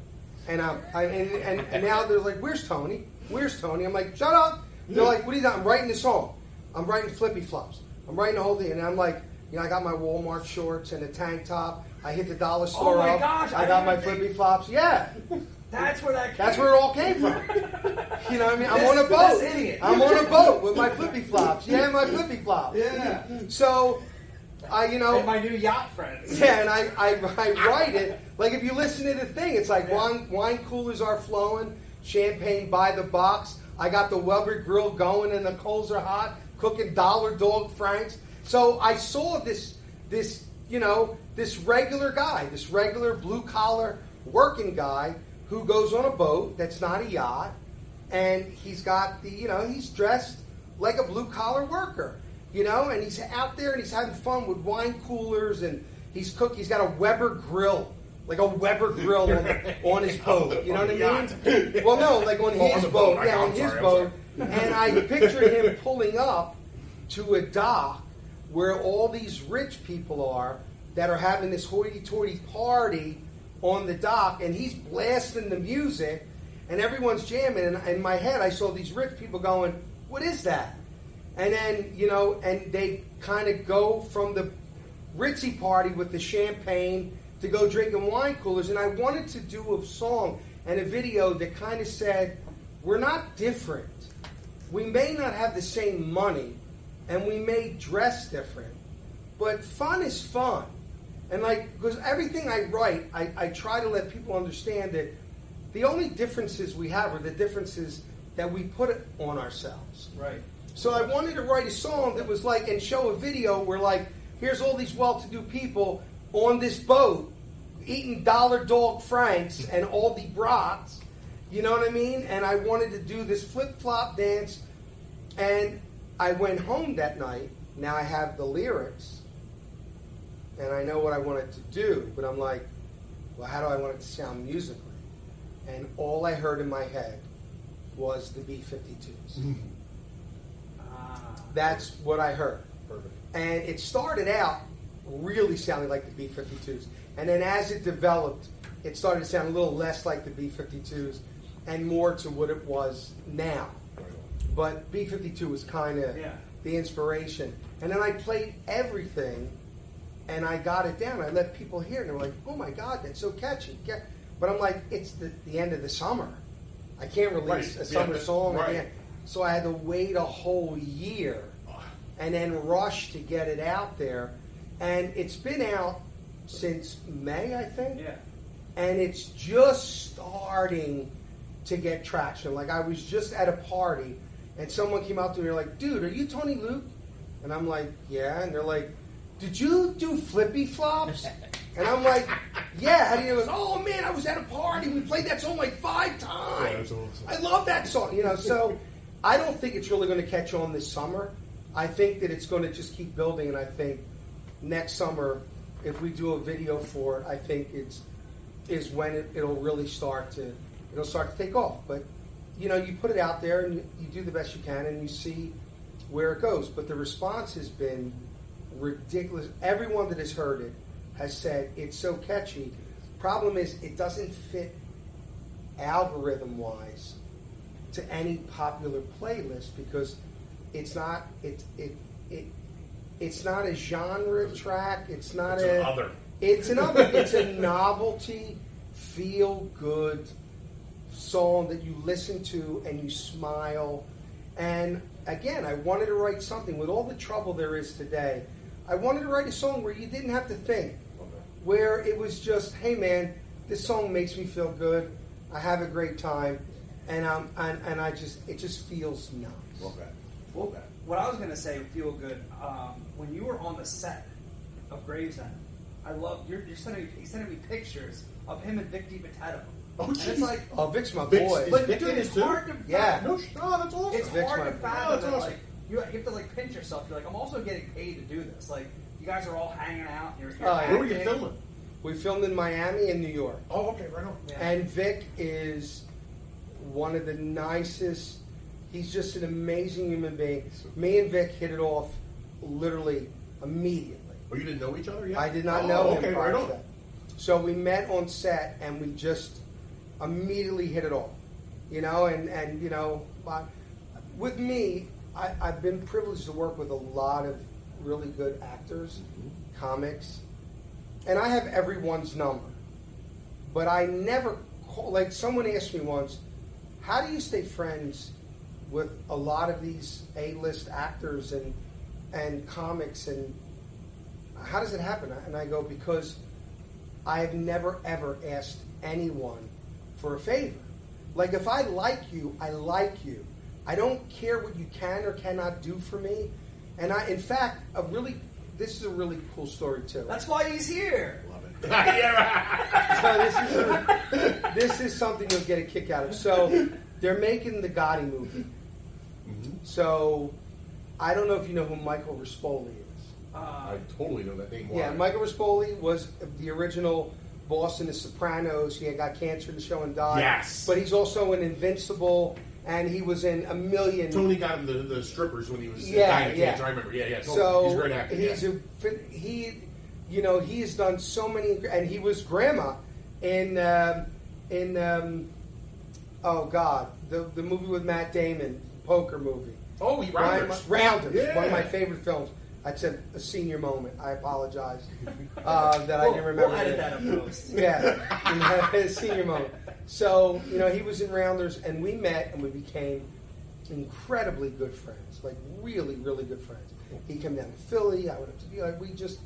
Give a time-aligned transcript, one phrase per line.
[0.47, 3.05] and I'm I, and, and, and now they're like, "Where's Tony?
[3.29, 5.95] Where's Tony?" I'm like, "Shut up!" They're like, "What are you doing?" I'm writing the
[5.95, 6.35] song.
[6.75, 7.79] I'm writing flippy flops.
[8.07, 10.91] I'm writing the whole thing, and I'm like, you know, I got my Walmart shorts
[10.91, 11.85] and a tank top.
[12.03, 13.19] I hit the dollar store Oh my up.
[13.19, 14.69] gosh, I I got my flippy flops.
[14.69, 15.09] Yeah,
[15.71, 16.37] That's where that.
[16.37, 17.35] that's where it all came from.
[18.31, 18.69] You know what I mean?
[18.71, 19.43] I'm This- on a boat.
[19.43, 19.79] idiot.
[19.83, 21.67] I'm on a boat with my flippy flops.
[21.67, 22.75] Yeah, my flippy flops.
[22.75, 23.23] Yeah.
[23.49, 24.01] So,
[24.71, 26.39] I, you know, And my new yacht friends.
[26.39, 28.19] yeah, and I, I, I write it.
[28.39, 32.67] Like if you listen to the thing, it's like wine, wine coolers are flowing, champagne
[32.71, 33.59] by the box.
[33.77, 38.17] I got the Weber grill going and the coals are hot, cooking dollar dog franks.
[38.43, 39.77] So I saw this,
[40.09, 45.13] this, you know, this regular guy, this regular blue collar working guy
[45.49, 47.51] who goes on a boat that's not a yacht,
[48.11, 50.39] and he's got the, you know, he's dressed
[50.79, 52.19] like a blue collar worker,
[52.53, 56.31] you know, and he's out there and he's having fun with wine coolers and he's
[56.31, 56.55] cook.
[56.55, 57.93] He's got a Weber grill,
[58.27, 60.65] like a Weber grill on, on his boat.
[60.65, 61.73] You know what I mean?
[61.85, 63.25] Well, no, like on Oh, on his the boat, boat.
[63.25, 64.11] Yeah, on his sorry, boat.
[64.39, 66.55] And I pictured him pulling up
[67.09, 68.03] to a dock
[68.51, 70.59] where all these rich people are
[70.95, 73.17] that are having this hoity-toity party
[73.65, 76.27] on the dock, and he's blasting the music,
[76.69, 77.63] and everyone's jamming.
[77.63, 79.73] And in my head, I saw these rich people going,
[80.07, 80.77] "What is that?"
[81.35, 84.51] And then you know, and they kind of go from the
[85.17, 88.69] ritzy party with the champagne to go drinking wine coolers.
[88.69, 92.37] And I wanted to do a song and a video that kind of said,
[92.83, 93.89] "We're not different.
[94.71, 96.55] We may not have the same money,
[97.09, 98.75] and we may dress different,
[99.39, 100.65] but fun is fun."
[101.31, 105.13] And like, because everything I write, I, I try to let people understand that
[105.73, 108.01] the only differences we have are the differences
[108.35, 110.09] that we put on ourselves.
[110.17, 110.41] Right.
[110.75, 113.79] So I wanted to write a song that was like, and show a video where
[113.79, 114.07] like,
[114.39, 116.03] here's all these well-to-do people
[116.33, 117.31] on this boat
[117.85, 120.99] eating dollar dog franks and all the brats.
[121.51, 122.23] You know what I mean?
[122.23, 124.61] And I wanted to do this flip-flop dance.
[125.37, 125.79] And
[126.19, 127.49] I went home that night.
[127.77, 129.14] Now I have the lyrics.
[130.59, 132.11] And I know what I wanted to do.
[132.15, 132.65] But I'm like,
[133.37, 134.81] well, how do I want it to sound musically?
[135.67, 137.19] And all I heard in my head
[137.97, 139.39] was the B-52s.
[139.39, 139.53] Mm-hmm.
[141.53, 142.61] That's what I heard.
[142.87, 143.13] Perfect.
[143.33, 144.61] And it started out
[145.07, 146.85] really sounding like the B 52s.
[147.17, 148.47] And then as it developed,
[148.83, 151.19] it started to sound a little less like the B 52s
[151.67, 153.69] and more to what it was now.
[154.55, 156.33] But B 52 was kind of Yeah.
[156.63, 157.53] the inspiration.
[157.81, 159.49] And then I played everything
[160.27, 161.21] and I got it down.
[161.21, 163.77] I let people hear it and they're like, oh my God, that's so catchy.
[164.39, 166.27] But I'm like, it's the, the end of the summer.
[166.99, 167.83] I can't release Right.
[167.83, 168.69] a summer but- song right.
[168.69, 168.87] again.
[169.25, 171.43] So I had to wait a whole year
[172.19, 174.31] and then rush to get it out there.
[174.79, 176.01] And it's been out
[176.47, 178.01] since May, I think.
[178.01, 178.15] Yeah.
[178.75, 181.11] And it's just starting
[181.65, 182.53] to get traction.
[182.53, 184.15] Like I was just at a party
[184.57, 186.83] and someone came up to me and they're like, dude, are you Tony Luke?
[187.43, 188.41] And I'm like, yeah.
[188.41, 188.91] And they're like,
[189.39, 191.25] did you do flippy flops?
[191.77, 192.25] And I'm like,
[192.79, 193.13] yeah.
[193.13, 194.87] And he goes, oh man, I was at a party.
[194.87, 196.89] We played that song like five times.
[196.89, 197.27] that's awesome.
[197.27, 198.15] I love that song.
[198.15, 198.79] You know, so
[199.25, 201.31] I don't think it's really going to catch on this summer.
[201.75, 203.99] I think that it's going to just keep building, and I think
[204.61, 205.41] next summer,
[205.83, 208.01] if we do a video for it, I think it's
[208.69, 210.51] is when it, it'll really start to
[210.93, 211.79] it'll start to take off.
[211.87, 212.03] But
[212.57, 214.85] you know, you put it out there and you, you do the best you can,
[214.85, 215.51] and you see
[216.09, 216.69] where it goes.
[216.69, 218.13] But the response has been
[218.79, 219.47] ridiculous.
[219.61, 220.73] Everyone that has heard it
[221.17, 222.71] has said it's so catchy.
[223.19, 224.75] Problem is, it doesn't fit
[225.79, 227.15] algorithm wise
[227.93, 230.15] to any popular playlist because
[230.73, 231.95] it's not it it
[232.29, 232.45] it
[233.19, 235.05] it's not a genre track.
[235.09, 236.11] It's not It's a an other.
[236.41, 237.01] It's an other.
[237.13, 238.57] it's a novelty,
[238.93, 240.27] feel good
[241.11, 244.03] song that you listen to and you smile.
[244.57, 248.43] And again, I wanted to write something with all the trouble there is today.
[248.87, 250.93] I wanted to write a song where you didn't have to think,
[251.63, 253.33] where it was just, hey man,
[253.67, 255.11] this song makes me feel good.
[255.53, 256.59] I have a great time,
[257.07, 259.49] and um, and, and I just it just feels nice.
[259.81, 260.13] Love that.
[260.53, 260.73] Well,
[261.05, 262.43] what I was going to say, feel good.
[262.61, 264.27] Um, when you were on the set
[264.91, 265.51] of Gravesend,
[266.05, 269.61] I love you're, you're sending me, he's sending me pictures of him and Vic DiMatteo.
[269.97, 270.27] Oh, and jeez.
[270.27, 271.61] it's like, Oh, Vic's my Vic's- boy.
[271.61, 272.41] is but Vic dude, in it's it too?
[272.43, 273.21] hard to Yeah.
[273.23, 274.19] No, sh- oh, that's awesome.
[274.19, 275.49] It's Vic's hard my- to Yeah, fathom that's that, awesome.
[275.51, 275.59] like
[275.89, 277.05] you, you have to like pinch yourself.
[277.09, 278.69] You're like, I'm also getting paid to do this.
[278.69, 278.87] Like
[279.19, 280.33] you guys are all hanging out.
[280.39, 280.89] You're, you're Oh, yeah.
[280.91, 281.27] Where were you acting.
[281.27, 281.57] filming?
[282.03, 283.57] We filmed in Miami and New York.
[283.71, 284.37] Oh, okay, right on.
[284.47, 284.59] Yeah.
[284.59, 286.03] And Vic is
[286.91, 288.37] one of the nicest.
[288.91, 290.69] He's just an amazing human being.
[290.95, 292.13] Me and Vic hit it off
[292.61, 293.27] literally
[293.63, 294.19] immediately.
[294.51, 295.39] Oh, you didn't know each other yet?
[295.39, 296.69] I did not oh, know him Okay, prior right to on.
[296.69, 296.83] that.
[297.37, 299.59] So we met on set and we just
[300.21, 301.31] immediately hit it off.
[301.91, 303.63] You know, and, and you know, uh,
[304.37, 307.61] with me, I, I've been privileged to work with a lot of
[308.03, 309.49] really good actors, mm-hmm.
[309.79, 310.39] comics,
[311.27, 312.65] and I have everyone's number.
[313.73, 314.57] But I never
[314.87, 316.39] call, like someone asked me once,
[317.01, 318.31] how do you stay friends
[318.89, 321.73] with a lot of these A-list actors and
[322.33, 323.53] and comics and
[324.63, 325.31] how does it happen?
[325.45, 326.37] And I go because
[327.25, 329.69] I have never ever asked anyone
[330.17, 330.79] for a favor.
[331.35, 333.45] Like if I like you, I like you.
[333.87, 336.49] I don't care what you can or cannot do for me.
[336.97, 338.35] And I, in fact, a really
[338.77, 340.25] this is a really cool story too.
[340.27, 341.43] That's why he's here.
[341.49, 341.71] Love it.
[341.89, 343.21] yeah.
[343.21, 346.35] So this is this is something you'll get a kick out of.
[346.35, 346.89] So
[347.21, 348.65] they're making the Gotti movie.
[349.83, 350.53] So
[351.19, 353.23] I don't know if you know who Michael Rispoli is.
[353.53, 354.89] Uh, I totally know that name.
[354.93, 356.27] Yeah, Michael Rispoli was
[356.59, 357.33] the original
[357.69, 358.99] boss in The Sopranos.
[358.99, 360.39] He had got cancer in the show and died.
[360.39, 360.85] Yes.
[360.85, 364.31] But he's also an Invincible, and he was in a million.
[364.31, 366.65] Tony got him the, the strippers when he was Yeah, dying of yeah.
[366.71, 366.85] cancer.
[366.85, 367.13] I remember.
[367.13, 367.39] Yeah, yeah.
[367.39, 367.55] Totally.
[367.57, 368.35] So he's a great actor.
[368.35, 368.69] he's yeah.
[369.09, 369.73] a he,
[370.29, 372.95] you know, he has done so many, and he was grandma
[373.41, 374.25] in um,
[374.69, 375.49] in um,
[376.43, 379.73] oh god, the the movie with Matt Damon, poker movie.
[380.01, 380.85] oh, he Ryan- Rounders.
[380.87, 381.55] Rounders, Yeah.
[381.55, 382.49] one of my favorite films.
[382.83, 384.13] That's a, a senior moment.
[384.21, 385.01] I apologize
[385.65, 386.69] uh, that I we'll, didn't remember.
[386.69, 386.97] we'll edit it.
[386.97, 387.71] that up post.
[387.71, 389.73] Yeah, senior moment.
[390.07, 393.23] So you know, he was in Rounders, and we met, and we became
[393.89, 395.43] incredibly good friends.
[395.43, 396.91] Like really, really good friends.
[397.27, 398.29] He came down to Philly.
[398.29, 399.39] I went up to like we just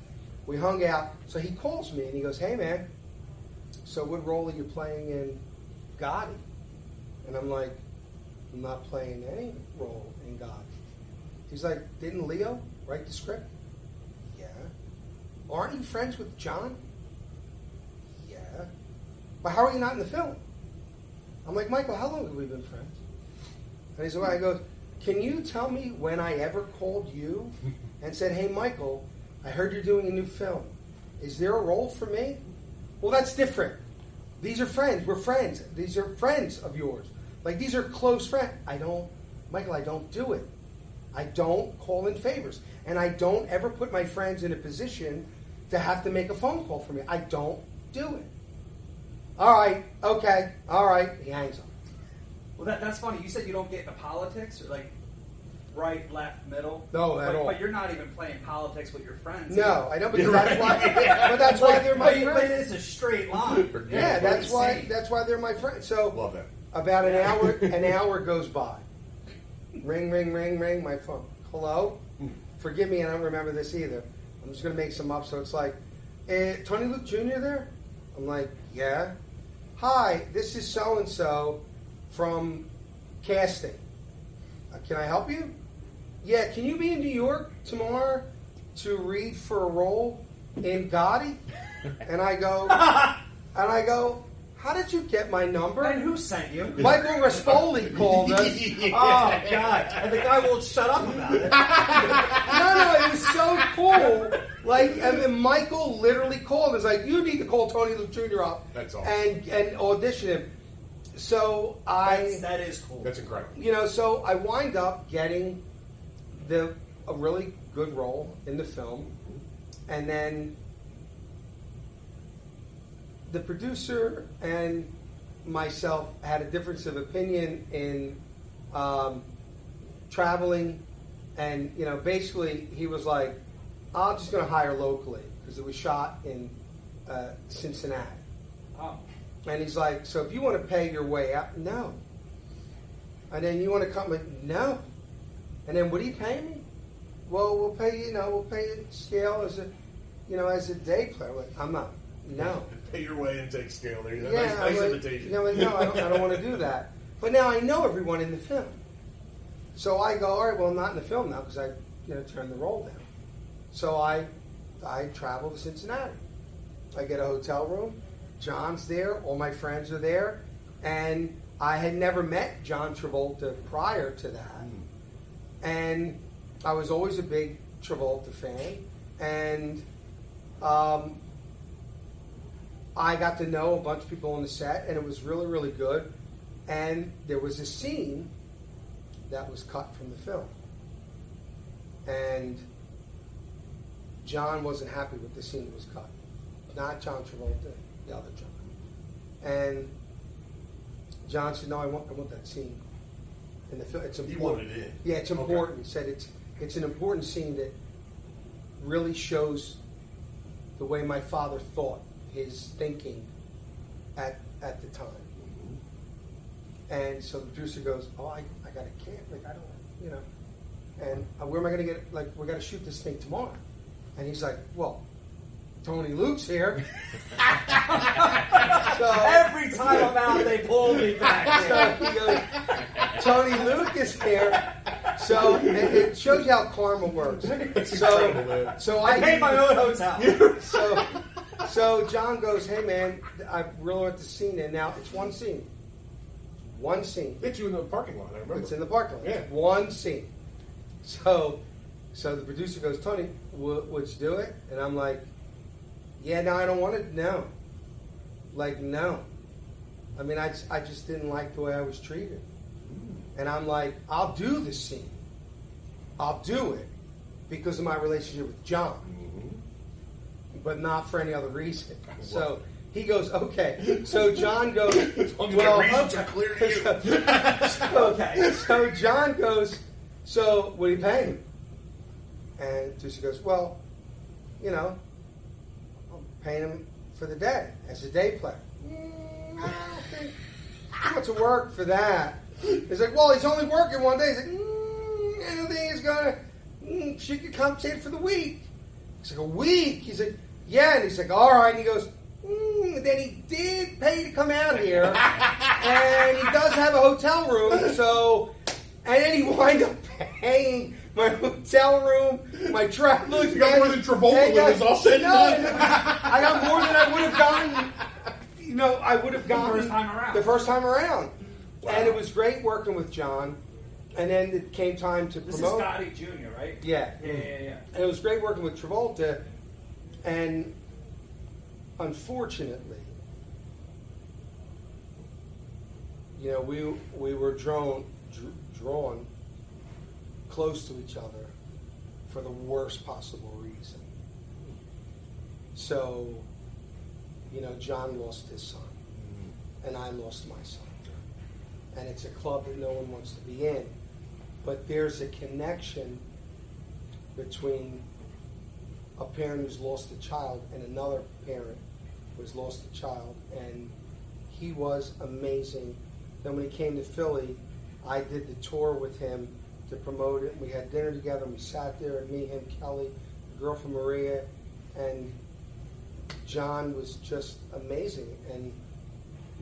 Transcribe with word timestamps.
we 0.48 0.58
hung 0.58 0.84
out. 0.84 1.14
So 1.28 1.40
he 1.40 1.52
calls 1.52 1.94
me 1.94 2.06
and 2.06 2.14
he 2.14 2.22
goes, 2.22 2.38
"Hey 2.38 2.56
man, 2.56 2.90
so 3.86 4.04
what 4.04 4.26
role 4.26 4.50
are 4.50 4.54
you 4.54 4.64
playing 4.64 5.10
in 5.10 5.40
Gotti?" 6.00 6.36
And 7.28 7.36
I'm 7.36 7.50
like, 7.50 7.72
"I'm 8.54 8.62
not 8.62 8.84
playing 8.86 9.24
any 9.26 9.54
role 9.78 10.12
in 10.28 10.38
Gotti." 10.38 10.64
He's 11.50 11.64
like, 11.64 11.82
"Didn't 12.00 12.28
Leo 12.28 12.62
write 12.88 13.06
the 13.06 13.14
script?" 13.14 13.48
Yeah. 14.38 14.48
Aren't 15.50 15.76
you 15.76 15.84
friends 15.84 16.18
with 16.18 16.38
John? 16.38 16.76
Yeah. 18.30 18.66
But 19.44 19.52
how 19.52 19.66
are 19.66 19.74
you 19.74 19.80
not 19.80 19.94
in 19.94 20.00
the 20.00 20.06
film? 20.06 20.36
I'm 21.50 21.56
like, 21.56 21.72
Michael, 21.72 21.96
how 21.96 22.10
long 22.10 22.26
have 22.26 22.36
we 22.36 22.46
been 22.46 22.62
friends? 22.62 22.96
And 23.98 24.06
he's 24.06 24.16
like, 24.16 24.34
I 24.34 24.38
go, 24.38 24.60
can 25.00 25.20
you 25.20 25.42
tell 25.42 25.68
me 25.68 25.94
when 25.98 26.20
I 26.20 26.36
ever 26.36 26.62
called 26.78 27.12
you 27.12 27.52
and 28.04 28.16
said, 28.16 28.34
hey, 28.34 28.48
Michael, 28.48 29.04
I 29.44 29.50
heard 29.50 29.74
you're 29.74 29.82
doing 29.82 30.08
a 30.08 30.12
new 30.12 30.28
film. 30.28 30.62
Is 31.24 31.40
there 31.40 31.56
a 31.56 31.60
role 31.60 31.90
for 31.90 32.06
me? 32.06 32.38
Well, 33.02 33.12
that's 33.12 33.36
different. 33.36 33.80
These 34.44 34.62
are 34.62 34.68
friends. 34.68 35.08
We're 35.08 35.16
friends. 35.16 35.64
These 35.76 35.98
are 35.98 36.16
friends 36.18 36.60
of 36.60 36.78
yours. 36.78 37.08
Like, 37.44 37.58
these 37.58 37.74
are 37.74 37.82
close 37.82 38.28
friends. 38.28 38.54
I 38.68 38.78
don't, 38.78 39.10
Michael, 39.52 39.74
I 39.74 39.82
don't 39.82 40.10
do 40.12 40.34
it. 40.34 40.48
I 41.16 41.24
don't 41.24 41.76
call 41.80 42.06
in 42.06 42.14
favors. 42.14 42.60
And 42.86 43.00
I 43.00 43.10
don't 43.10 43.50
ever 43.50 43.72
put 43.72 43.92
my 43.92 44.04
friends 44.04 44.44
in 44.44 44.54
a 44.54 44.56
position 44.56 45.26
to 45.72 45.80
have 45.80 46.04
to 46.04 46.12
make 46.12 46.30
a 46.30 46.36
phone 46.36 46.66
call 46.66 46.78
for 46.78 46.94
me. 46.94 47.02
I 47.08 47.18
don't 47.18 47.60
do 47.92 48.06
it. 48.06 48.26
All 49.40 49.54
right, 49.54 49.86
okay, 50.04 50.52
all 50.68 50.86
right. 50.86 51.12
He 51.24 51.32
hangs 51.32 51.60
up. 51.60 51.66
Well, 52.58 52.66
that, 52.66 52.82
that's 52.82 53.00
funny. 53.00 53.22
You 53.24 53.30
said 53.30 53.48
you 53.48 53.54
don't 53.54 53.72
get 53.72 53.82
into 53.82 53.94
politics, 53.94 54.62
or 54.62 54.68
like 54.70 54.92
right, 55.74 56.12
left, 56.12 56.46
middle. 56.48 56.88
No, 56.94 57.20
at 57.20 57.28
but, 57.28 57.36
all. 57.36 57.46
But 57.46 57.60
you're 57.60 57.72
not 57.72 57.92
even 57.92 58.10
playing 58.16 58.40
politics 58.46 58.94
with 58.94 59.06
your 59.06 59.16
friends. 59.24 59.56
No, 59.56 59.90
I 59.92 59.98
know, 59.98 60.10
because 60.10 60.26
You're 60.26 60.34
that's 60.34 60.60
right. 60.60 60.60
why. 60.60 61.30
But 61.30 61.40
that's 61.40 61.62
why 61.62 61.80
they're 61.80 61.96
my 61.96 62.14
but, 62.14 62.26
but 62.26 62.34
friends. 62.48 62.72
it's 62.72 62.72
a 62.72 62.82
straight 62.82 63.30
line. 63.30 63.70
Forget 63.72 64.02
Yeah, 64.02 64.20
that's 64.20 64.52
why. 64.52 64.72
Insane. 64.72 64.90
That's 64.90 65.10
why 65.10 65.24
they're 65.24 65.38
my 65.38 65.54
friends. 65.54 65.88
So 65.88 66.10
Love 66.10 66.34
that. 66.34 66.48
About 66.74 67.06
an 67.06 67.16
hour, 67.16 67.52
an 67.62 67.86
hour 67.86 68.20
goes 68.20 68.48
by. 68.48 68.76
Ring, 69.84 70.12
ring, 70.12 70.34
ring, 70.34 70.60
ring. 70.60 70.84
My 70.84 70.98
phone. 70.98 71.26
Hello. 71.52 71.98
Forgive 72.58 72.90
me, 72.90 73.04
I 73.04 73.08
don't 73.10 73.22
remember 73.22 73.54
this 73.54 73.74
either. 73.74 74.04
I'm 74.44 74.52
just 74.52 74.64
gonna 74.64 74.76
make 74.76 74.92
some 74.92 75.12
up. 75.12 75.26
So 75.26 75.40
it's 75.40 75.54
like, 75.54 75.76
eh, 76.28 76.58
Tony 76.66 76.86
Luke 76.86 77.06
Jr. 77.06 77.40
there. 77.40 77.70
I'm 78.18 78.28
like, 78.28 78.50
yeah. 78.74 79.12
Hi, 79.82 80.26
this 80.34 80.58
is 80.58 80.68
so 80.68 80.98
and 81.00 81.08
so 81.08 81.62
from 82.10 82.66
casting. 83.24 83.74
Uh, 84.74 84.78
can 84.86 84.98
I 84.98 85.06
help 85.06 85.32
you? 85.32 85.54
Yeah. 86.26 86.52
Can 86.52 86.66
you 86.66 86.78
be 86.78 86.92
in 86.92 87.00
New 87.00 87.08
York 87.08 87.52
tomorrow 87.64 88.24
to 88.78 88.98
read 88.98 89.38
for 89.38 89.64
a 89.64 89.68
role 89.68 90.26
in 90.58 90.90
Gotti? 90.90 91.36
And 92.02 92.22
I 92.22 92.36
go, 92.36 92.64
and 92.64 93.72
I 93.72 93.86
go. 93.86 94.26
How 94.58 94.74
did 94.74 94.92
you 94.92 95.00
get 95.04 95.32
my 95.32 95.46
number? 95.46 95.86
And 95.86 96.02
who 96.02 96.18
sent 96.18 96.52
you? 96.52 96.74
Michael 96.78 97.22
Rispoli 97.22 97.96
called 97.96 98.34
us. 98.34 98.52
Oh 98.94 99.42
God! 99.50 99.88
And 99.94 100.12
the 100.12 100.18
guy 100.18 100.40
won't 100.40 100.62
shut 100.62 100.90
up 100.90 101.08
about 101.08 101.34
it. 101.36 101.50
No, 102.60 102.74
no, 102.76 103.06
it 103.06 103.12
was 103.12 103.28
so 103.30 103.58
cool. 103.76 104.30
Like, 104.64 104.92
and 104.92 105.20
then 105.20 105.40
Michael 105.40 106.00
literally 106.00 106.40
called. 106.40 106.76
It's 106.76 106.84
like, 106.84 107.06
you 107.06 107.24
need 107.24 107.38
to 107.38 107.46
call 107.46 107.70
Tony 107.70 107.96
Luke 107.96 108.12
Jr. 108.12 108.44
up 108.44 108.74
That's 108.74 108.94
awesome. 108.94 109.12
and 109.12 109.48
and 109.48 109.78
audition 109.78 110.30
him. 110.30 110.52
So 111.16 111.78
I, 111.88 112.18
That's, 112.18 112.42
that 112.42 112.60
is 112.62 112.80
cool. 112.80 113.04
That's 113.04 113.20
incredible. 113.20 113.62
you 113.62 113.72
know, 113.72 113.88
so 113.88 114.24
I 114.24 114.36
wind 114.36 114.76
up 114.76 115.10
getting 115.10 115.64
the 116.48 116.74
a 117.08 117.14
really 117.14 117.54
good 117.74 117.96
role 117.96 118.36
in 118.46 118.58
the 118.58 118.64
film, 118.64 119.12
and 119.88 120.10
then 120.10 120.56
the 123.32 123.40
producer 123.40 124.28
and 124.42 124.92
myself 125.46 126.10
had 126.22 126.42
a 126.42 126.46
difference 126.46 126.86
of 126.86 126.98
opinion 126.98 127.66
in 127.72 128.20
um, 128.74 129.22
traveling, 130.10 130.82
and 131.38 131.74
you 131.78 131.86
know, 131.86 131.98
basically 131.98 132.68
he 132.76 132.88
was 132.88 133.06
like, 133.06 133.40
"I'm 133.94 134.18
just 134.18 134.32
going 134.32 134.44
to 134.44 134.50
hire 134.50 134.74
locally 134.74 135.22
because 135.42 135.60
it 135.60 135.66
was 135.66 135.76
shot 135.76 136.20
in 136.26 136.50
uh, 137.10 137.30
Cincinnati." 137.48 138.08
Oh. 138.80 138.98
And 139.48 139.62
he's 139.62 139.78
like, 139.78 140.06
so 140.06 140.24
if 140.24 140.34
you 140.34 140.42
want 140.42 140.62
to 140.62 140.68
pay 140.68 140.92
your 140.92 141.06
way 141.06 141.34
out, 141.34 141.58
no. 141.58 141.94
And 143.32 143.44
then 143.44 143.62
you 143.62 143.72
want 143.72 143.84
to 143.84 143.90
come 143.90 144.10
with, 144.10 144.26
no. 144.44 144.80
And 145.68 145.78
then 145.78 145.90
would 145.92 146.02
he 146.02 146.12
pay 146.12 146.42
me? 146.42 146.62
Well, 147.30 147.58
we'll 147.58 147.76
pay 147.76 148.00
you, 148.00 148.06
you 148.08 148.14
know, 148.14 148.30
we'll 148.30 148.44
pay 148.44 148.64
you 148.64 148.88
scale 148.90 149.44
as 149.46 149.60
a, 149.60 149.68
you 150.30 150.36
know, 150.36 150.48
as 150.48 150.70
a 150.70 150.76
day 150.76 151.14
player. 151.16 151.32
Like, 151.32 151.52
I'm 151.60 151.72
not, 151.72 151.92
no. 152.28 152.64
Pay 152.92 153.04
your 153.04 153.16
way 153.16 153.38
and 153.38 153.52
take 153.52 153.70
scale. 153.70 154.02
There 154.02 154.16
you. 154.16 154.24
Yeah, 154.24 154.46
nice, 154.46 154.58
nice 154.58 154.78
like, 154.80 154.92
invitation. 154.92 155.28
You 155.28 155.34
know, 155.34 155.52
no, 155.52 155.78
I 155.78 155.86
don't, 155.86 155.98
I 155.98 156.10
don't 156.10 156.22
want 156.22 156.36
to 156.36 156.42
do 156.42 156.58
that. 156.58 156.92
But 157.22 157.32
now 157.32 157.48
I 157.48 157.60
know 157.60 157.86
everyone 157.86 158.20
in 158.20 158.32
the 158.32 158.38
film. 158.38 158.66
So 159.76 160.00
I 160.00 160.18
go, 160.18 160.26
all 160.26 160.50
right, 160.50 160.58
well, 160.58 160.70
I'm 160.70 160.76
not 160.76 160.90
in 160.90 160.96
the 160.96 161.04
film 161.04 161.30
now 161.30 161.42
because 161.42 161.60
I, 161.60 161.68
you 162.08 162.16
know, 162.16 162.24
turned 162.24 162.52
the 162.52 162.56
role 162.56 162.84
down. 162.84 162.99
So 163.72 163.96
I, 163.96 164.26
I 164.86 165.06
travel 165.14 165.52
to 165.52 165.58
Cincinnati. 165.58 166.14
I 166.98 167.04
get 167.06 167.20
a 167.20 167.26
hotel 167.26 167.68
room. 167.68 168.02
John's 168.40 168.88
there. 168.88 169.22
All 169.22 169.38
my 169.38 169.52
friends 169.52 169.92
are 169.92 169.98
there, 169.98 170.42
and 170.84 171.40
I 171.60 171.78
had 171.78 171.94
never 171.94 172.24
met 172.24 172.64
John 172.64 172.96
Travolta 172.96 173.54
prior 173.70 174.12
to 174.12 174.30
that, 174.30 174.64
and 175.62 176.18
I 176.64 176.74
was 176.74 176.90
always 176.90 177.20
a 177.20 177.24
big 177.24 177.58
Travolta 177.82 178.32
fan, 178.32 178.78
and 179.20 179.84
um, 180.62 181.20
I 182.96 183.18
got 183.18 183.38
to 183.40 183.48
know 183.48 183.76
a 183.76 183.82
bunch 183.82 184.04
of 184.04 184.10
people 184.10 184.34
on 184.34 184.42
the 184.42 184.48
set, 184.48 184.88
and 184.88 184.96
it 184.96 185.04
was 185.04 185.22
really, 185.22 185.46
really 185.46 185.72
good. 185.72 186.12
And 186.68 187.12
there 187.28 187.40
was 187.40 187.60
a 187.60 187.66
scene 187.66 188.30
that 189.32 189.50
was 189.50 189.64
cut 189.64 189.94
from 189.96 190.12
the 190.12 190.18
film, 190.18 190.48
and 192.08 192.58
John 194.30 194.64
wasn't 194.64 194.92
happy 194.92 195.18
with 195.18 195.34
the 195.34 195.42
scene 195.42 195.66
that 195.66 195.74
was 195.74 195.86
cut. 195.92 196.08
Not 196.76 197.02
John 197.02 197.24
Travolta, 197.24 197.72
the 198.08 198.16
other 198.16 198.30
John. 198.38 198.48
And 199.44 199.90
John 201.28 201.56
said, 201.56 201.68
"No, 201.70 201.80
I 201.80 201.88
want, 201.88 202.06
I 202.12 202.14
want 202.14 202.30
that 202.30 202.48
scene 202.48 202.80
in 203.72 203.80
the 203.80 203.86
film. 203.86 204.04
It's 204.04 204.20
He 204.20 204.34
important. 204.34 204.68
wanted 204.70 204.84
it. 204.84 204.94
Yeah, 205.04 205.16
it's 205.16 205.32
Okay. 205.32 205.42
important." 205.42 205.80
He 205.80 205.84
said, 205.84 206.08
"It's 206.08 206.28
it's 206.62 206.76
an 206.76 206.84
important 206.84 207.26
scene 207.26 207.56
that 207.56 207.74
really 208.84 209.16
shows 209.16 209.78
the 210.78 210.86
way 210.86 211.02
my 211.02 211.20
father 211.20 211.58
thought, 211.58 212.00
his 212.32 212.68
thinking 212.78 213.26
at 214.16 214.40
at 214.62 214.80
the 214.82 214.88
time." 214.90 215.08
And 216.92 217.24
so 217.24 217.40
the 217.40 217.48
producer 217.48 217.80
goes, 217.80 218.08
"Oh, 218.20 218.28
I, 218.28 218.44
I 218.64 218.70
got 218.70 218.86
a 218.86 219.04
kid. 219.04 219.22
Like 219.32 219.44
I 219.48 219.54
don't, 219.54 219.64
you 220.04 220.12
know." 220.12 220.22
And 221.02 221.26
uh, 221.42 221.48
where 221.48 221.60
am 221.62 221.66
I 221.66 221.72
going 221.72 221.88
to 221.88 221.94
get? 221.94 222.14
Like, 222.14 222.30
we 222.38 222.46
got 222.46 222.56
to 222.56 222.62
shoot 222.62 222.84
this 222.86 223.02
thing 223.02 223.18
tomorrow. 223.20 223.54
And 224.18 224.28
he's 224.28 224.44
like, 224.44 224.58
"Well, 224.76 225.02
Tony 225.84 226.10
Luke's 226.10 226.48
here." 226.48 226.84
so 228.98 229.12
Every 229.26 229.72
time 229.72 230.04
I'm 230.04 230.18
out, 230.18 230.44
they 230.44 230.60
pull 230.60 230.94
me 230.94 231.14
back. 231.16 231.64
so 232.00 232.06
he 232.06 232.20
goes, 232.20 232.40
Tony 233.24 233.64
Luke 233.64 233.96
is 233.96 234.22
here. 234.22 234.74
So 235.18 235.56
it, 235.58 235.76
it 235.76 236.18
shows 236.18 236.46
you 236.46 236.52
how 236.52 236.66
karma 236.66 237.08
works. 237.08 237.46
So, 237.90 238.76
so 238.78 239.00
I 239.00 239.12
I 239.12 239.20
paid 239.20 239.40
my 239.40 239.56
own 239.58 239.76
hotel. 239.76 240.60
So, 240.62 241.06
so 241.68 242.08
John 242.08 242.40
goes, 242.40 242.66
"Hey 242.66 242.82
man, 242.84 243.20
I 243.50 243.66
really 243.82 244.02
want 244.02 244.18
the 244.18 244.24
scene 244.24 244.60
in. 244.60 244.72
Now 244.72 244.94
it's 245.00 245.12
one 245.14 245.32
scene, 245.32 245.66
one 246.80 247.04
scene. 247.04 247.38
Hit 247.42 247.60
you 247.60 247.68
in 247.68 247.74
the 247.74 247.80
parking 247.84 248.18
lot. 248.20 248.30
I 248.32 248.40
remember. 248.40 248.60
It's 248.62 248.72
in 248.72 248.80
the 248.80 248.86
parking 248.86 249.18
lot. 249.18 249.28
Yeah. 249.28 249.42
One 249.50 249.92
scene. 249.92 250.28
So, 251.04 251.60
so 252.14 252.36
the 252.36 252.42
producer 252.44 252.80
goes, 252.80 253.00
Tony, 253.00 253.24
w- 253.24 253.32
would 253.60 254.08
you 254.08 254.16
do 254.16 254.34
it? 254.36 254.56
And 254.72 254.80
I'm 254.80 254.96
like, 254.96 255.22
Yeah, 256.24 256.42
no, 256.42 256.56
I 256.56 256.66
don't 256.66 256.80
want 256.80 256.96
it. 256.96 257.14
No, 257.14 257.46
like 258.56 258.80
no. 258.80 259.20
I 260.20 260.24
mean, 260.24 260.38
I, 260.38 260.50
just- 260.50 260.70
I 260.70 260.80
just 260.82 261.08
didn't 261.08 261.30
like 261.30 261.56
the 261.56 261.62
way 261.62 261.74
I 261.74 261.82
was 261.82 262.00
treated. 262.00 262.42
And 263.38 263.48
I'm 263.48 263.66
like, 263.68 263.96
I'll 264.10 264.34
do 264.34 264.60
the 264.60 264.74
scene. 264.74 265.10
I'll 266.20 266.42
do 266.44 266.74
it 266.74 266.86
because 267.50 267.80
of 267.80 267.86
my 267.86 267.96
relationship 267.98 268.48
with 268.48 268.64
John, 268.66 269.00
Mhm. 269.10 270.64
but 270.64 270.80
not 270.80 271.10
for 271.10 271.22
any 271.22 271.34
other 271.34 271.48
reason. 271.48 271.96
So 272.22 272.60
he 272.94 273.04
goes, 273.04 273.32
okay. 273.32 274.02
So 274.04 274.36
John 274.36 274.74
goes, 274.74 274.94
well, 275.40 275.80
okay. 275.82 276.18
are 276.18 276.26
clear 276.26 276.56
to 276.56 276.68
you. 277.06 277.70
so, 277.70 277.98
okay. 278.14 278.52
So 278.52 278.90
John 278.92 279.34
goes, 279.34 279.80
so 280.26 280.74
what 280.76 280.88
do 280.88 280.92
you 280.94 280.98
pay 280.98 281.38
And 282.60 282.94
she 283.02 283.22
goes, 283.22 283.40
well, 283.42 283.78
you 284.62 284.72
know, 284.72 284.98
I'm 286.12 286.26
paying 286.44 286.64
him 286.64 286.88
for 287.14 287.26
the 287.26 287.36
day 287.36 287.72
as 287.88 288.04
a 288.04 288.10
day 288.10 288.38
player. 288.40 288.60
Mm, 288.88 289.60
I 289.62 289.62
don't 289.62 290.04
think 290.20 290.32
too 291.04 291.16
much 291.16 291.40
work 291.40 291.74
for 291.74 291.86
that. 291.86 292.40
He's 292.62 293.00
like, 293.00 293.16
well, 293.16 293.34
he's 293.34 293.46
only 293.46 293.66
working 293.66 294.02
one 294.02 294.18
day. 294.18 294.30
He's 294.30 294.38
like, 294.38 294.48
mm, 294.48 295.52
I 295.52 295.56
don't 295.56 295.68
think 295.68 295.92
he's 295.92 296.02
gonna. 296.02 296.38
Mm, 296.84 297.20
she 297.20 297.38
could 297.38 297.54
compensate 297.54 298.02
for 298.02 298.10
the 298.10 298.18
week. 298.18 298.62
He's 299.22 299.32
like, 299.32 299.40
a 299.40 299.44
week? 299.44 300.00
He's 300.00 300.20
like, 300.20 300.38
yeah. 300.68 300.96
And 300.96 301.04
he's 301.04 301.18
like, 301.18 301.30
all 301.30 301.52
right. 301.52 301.70
And 301.70 301.80
he 301.80 301.86
goes, 301.86 302.10
mm, 302.46 303.04
then 303.04 303.20
he 303.20 303.44
did 303.48 304.00
pay 304.00 304.26
to 304.26 304.32
come 304.32 304.52
out 304.52 304.80
here, 304.80 305.04
and 305.04 306.38
he 306.38 306.44
does 306.52 306.74
have 306.74 306.94
a 306.94 307.00
hotel 307.00 307.48
room. 307.48 307.94
So, 307.94 308.56
and 309.06 309.24
then 309.24 309.36
he 309.36 309.44
wind 309.44 309.84
up 309.84 309.96
paying 310.42 310.96
my 311.20 311.30
hotel 311.30 312.02
room, 312.08 312.72
my 312.72 312.88
travel 312.88 313.44
You 313.46 313.56
got 313.60 313.78
more 313.78 313.88
than 313.90 314.00
Travolta 314.00 314.46
And 314.48 314.54
when 314.56 314.64
I- 314.66 314.70
it's 314.72 314.82
all 314.82 314.96
said 314.96 315.14
and 315.22 315.24
done. 315.24 315.66
I 315.76 316.42
got 316.42 316.64
more 316.68 316.80
than 316.82 316.96
I 316.96 317.12
would 317.14 317.22
have 317.30 317.38
gotten. 317.38 317.94
You 318.60 318.76
know, 318.76 318.96
I 318.96 319.16
would 319.18 319.34
have 319.34 319.48
gotten 319.48 319.76
first 319.78 319.90
time 319.90 320.18
around. 320.18 320.34
The 320.36 320.44
first 320.44 320.66
time 320.66 320.86
around, 320.86 321.32
Wow. 321.82 321.92
and 321.92 322.08
it 322.08 322.16
was 322.16 322.32
great 322.32 322.64
working 322.64 322.96
with 322.96 323.12
John. 323.12 323.58
And 324.18 324.30
then 324.30 324.50
it 324.52 324.72
came 324.74 324.96
time 324.96 325.30
to 325.30 325.40
This 325.40 325.56
is 325.56 325.62
promote. 325.62 325.82
Gotti 325.82 326.16
Jr., 326.16 326.50
right? 326.58 326.78
Yeah. 326.82 327.12
Yeah, 327.24 327.34
yeah, 327.34 327.60
yeah. 327.62 327.78
And 327.94 328.04
it 328.04 328.06
was 328.08 328.20
great 328.20 328.42
working 328.42 328.64
with 328.64 328.80
Travolta. 328.82 329.42
And 330.26 330.74
unfortunately, 332.00 332.98
you 336.42 336.52
know, 336.52 336.62
we 336.62 336.84
we 337.18 337.34
were 337.34 337.54
drawn 337.56 338.04
dr- 338.34 338.54
drawn 338.82 339.26
close 340.50 340.88
to 340.88 341.00
each 341.00 341.16
other 341.16 341.46
for 342.30 342.42
the 342.42 342.50
worst 342.50 343.06
possible 343.06 343.54
reason. 343.62 344.00
So, 345.76 346.36
you 347.54 347.62
know, 347.62 347.74
John 347.80 348.20
lost 348.20 348.50
his 348.50 348.62
son, 348.62 348.82
mm-hmm. 348.82 349.88
and 349.88 349.98
I 349.98 350.10
lost 350.10 350.48
my 350.48 350.62
son. 350.64 350.84
And 351.98 352.08
it's 352.08 352.26
a 352.26 352.30
club 352.30 352.66
that 352.66 352.78
no 352.78 352.92
one 352.92 353.12
wants 353.12 353.34
to 353.34 353.42
be 353.42 353.68
in. 353.68 353.86
But 354.66 354.88
there's 354.88 355.22
a 355.22 355.28
connection 355.28 356.20
between 357.36 358.02
a 359.20 359.26
parent 359.26 359.64
who's 359.64 359.80
lost 359.80 360.12
a 360.12 360.18
child 360.18 360.62
and 360.74 360.84
another 360.84 361.22
parent 361.46 361.78
who's 362.38 362.56
lost 362.56 362.84
a 362.86 362.98
child. 362.98 363.36
And 363.58 363.90
he 364.50 364.72
was 364.72 365.14
amazing. 365.22 365.96
Then 366.44 366.56
when 366.56 366.70
he 366.70 366.76
came 366.76 366.96
to 366.98 367.04
Philly, 367.04 367.56
I 368.08 368.22
did 368.22 368.48
the 368.48 368.56
tour 368.62 368.94
with 368.94 369.20
him 369.20 369.48
to 369.90 369.96
promote 369.98 370.44
it. 370.44 370.56
We 370.60 370.70
had 370.70 370.92
dinner 370.92 371.12
together. 371.12 371.46
We 371.46 371.58
sat 371.58 372.00
there, 372.00 372.20
and 372.20 372.30
me, 372.30 372.46
him, 372.46 372.62
Kelly, 372.80 373.10
the 373.54 373.60
girl 373.60 373.76
from 373.76 373.94
Maria, 373.94 374.44
and 374.98 375.32
John 376.46 376.96
was 376.96 377.16
just 377.16 377.58
amazing. 377.76 378.36
And 378.52 378.72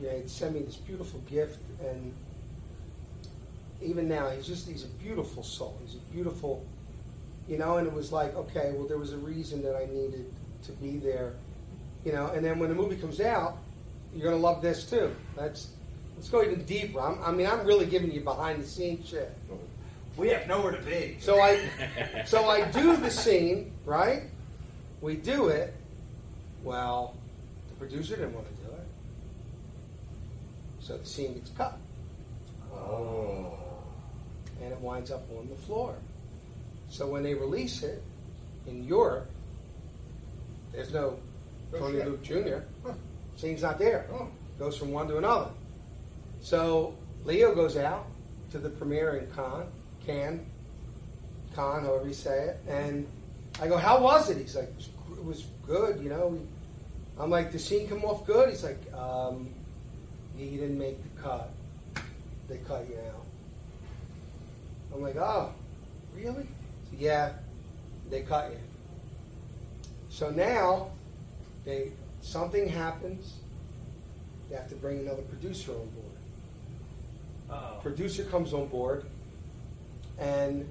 you 0.00 0.08
know, 0.08 0.16
he'd 0.16 0.30
send 0.30 0.54
me 0.54 0.60
this 0.60 0.76
beautiful 0.76 1.20
gift, 1.28 1.58
and 1.80 2.12
even 3.82 4.08
now, 4.08 4.28
he's 4.30 4.46
just 4.46 4.68
he's 4.68 4.84
a 4.84 4.88
beautiful 4.88 5.42
soul. 5.42 5.78
He's 5.84 5.94
a 5.94 6.12
beautiful, 6.12 6.64
you 7.48 7.58
know. 7.58 7.76
And 7.78 7.86
it 7.86 7.92
was 7.92 8.12
like, 8.12 8.34
okay, 8.34 8.72
well, 8.74 8.86
there 8.86 8.98
was 8.98 9.12
a 9.12 9.18
reason 9.18 9.62
that 9.62 9.76
I 9.76 9.86
needed 9.86 10.32
to 10.64 10.72
be 10.72 10.98
there, 10.98 11.34
you 12.04 12.12
know. 12.12 12.28
And 12.28 12.44
then 12.44 12.58
when 12.58 12.68
the 12.68 12.74
movie 12.74 12.96
comes 12.96 13.20
out, 13.20 13.58
you're 14.14 14.24
gonna 14.24 14.42
love 14.42 14.62
this 14.62 14.88
too. 14.88 15.14
That's 15.36 15.68
let's 16.16 16.28
go 16.28 16.42
even 16.42 16.64
deeper. 16.64 17.00
I'm, 17.00 17.22
I 17.22 17.30
mean, 17.30 17.46
I'm 17.46 17.64
really 17.64 17.86
giving 17.86 18.10
you 18.10 18.20
behind 18.20 18.62
the 18.62 18.66
scenes 18.66 19.08
shit. 19.08 19.32
We 20.18 20.28
have 20.30 20.48
nowhere 20.48 20.72
to 20.72 20.82
be. 20.82 21.16
So 21.20 21.40
I, 21.40 21.60
so 22.26 22.48
I 22.48 22.68
do 22.72 22.96
the 22.96 23.10
scene, 23.10 23.72
right? 23.86 24.24
We 25.00 25.14
do 25.14 25.48
it. 25.48 25.72
Well, 26.64 27.14
the 27.68 27.74
producer 27.76 28.16
didn't 28.16 28.34
want 28.34 28.48
to 28.48 28.64
do 28.66 28.72
it, 28.72 28.86
so 30.80 30.96
the 30.98 31.06
scene 31.06 31.34
gets 31.34 31.50
cut, 31.50 31.78
Oh. 32.74 33.56
and 34.60 34.72
it 34.72 34.80
winds 34.80 35.12
up 35.12 35.22
on 35.38 35.48
the 35.48 35.54
floor. 35.54 35.94
So 36.88 37.06
when 37.06 37.22
they 37.22 37.34
release 37.34 37.84
it 37.84 38.02
in 38.66 38.82
Europe, 38.82 39.30
there's 40.72 40.92
no 40.92 41.20
Tony. 41.72 42.02
Luke 42.02 42.22
Jr. 42.24 42.58
Scene's 43.36 43.62
not 43.62 43.78
there. 43.78 44.06
Oh. 44.12 44.26
Goes 44.58 44.76
from 44.76 44.90
one 44.90 45.06
to 45.08 45.18
another. 45.18 45.50
So 46.40 46.96
Leo 47.24 47.54
goes 47.54 47.76
out 47.76 48.06
to 48.50 48.58
the 48.58 48.68
premiere 48.70 49.16
in 49.18 49.30
Cannes, 49.32 49.68
Cannes, 50.08 50.46
Cannes, 51.54 51.84
however 51.84 52.08
you 52.08 52.14
say 52.14 52.46
it, 52.46 52.60
and 52.66 53.06
I 53.60 53.68
go, 53.68 53.76
"How 53.76 54.00
was 54.02 54.30
it?" 54.30 54.38
He's 54.38 54.56
like, 54.56 54.68
"It 54.68 54.76
was, 54.76 54.88
it 55.18 55.24
was 55.24 55.46
good, 55.66 56.00
you 56.02 56.08
know." 56.08 56.40
I'm 57.18 57.30
like, 57.30 57.52
"The 57.52 57.58
scene 57.58 57.86
come 57.88 58.04
off 58.04 58.26
good?" 58.26 58.48
He's 58.48 58.64
like, 58.64 58.80
um, 58.94 59.50
"You 60.36 60.58
didn't 60.58 60.78
make 60.78 60.96
the 61.02 61.20
cut. 61.20 61.50
They 62.48 62.56
cut 62.58 62.88
you 62.88 62.96
out." 62.96 63.26
I'm 64.94 65.02
like, 65.02 65.16
"Oh, 65.16 65.52
really?" 66.16 66.44
So, 66.90 66.96
yeah, 66.98 67.32
they 68.08 68.22
cut 68.22 68.50
you. 68.50 68.58
So 70.08 70.30
now, 70.30 70.90
they 71.66 71.92
something 72.22 72.66
happens. 72.66 73.34
They 74.48 74.56
have 74.56 74.70
to 74.70 74.76
bring 74.76 75.00
another 75.00 75.20
producer 75.22 75.72
on 75.72 75.88
board 75.90 76.16
Uh-oh. 77.50 77.80
producer 77.82 78.24
comes 78.24 78.54
on 78.54 78.66
board 78.68 79.04
and 80.18 80.68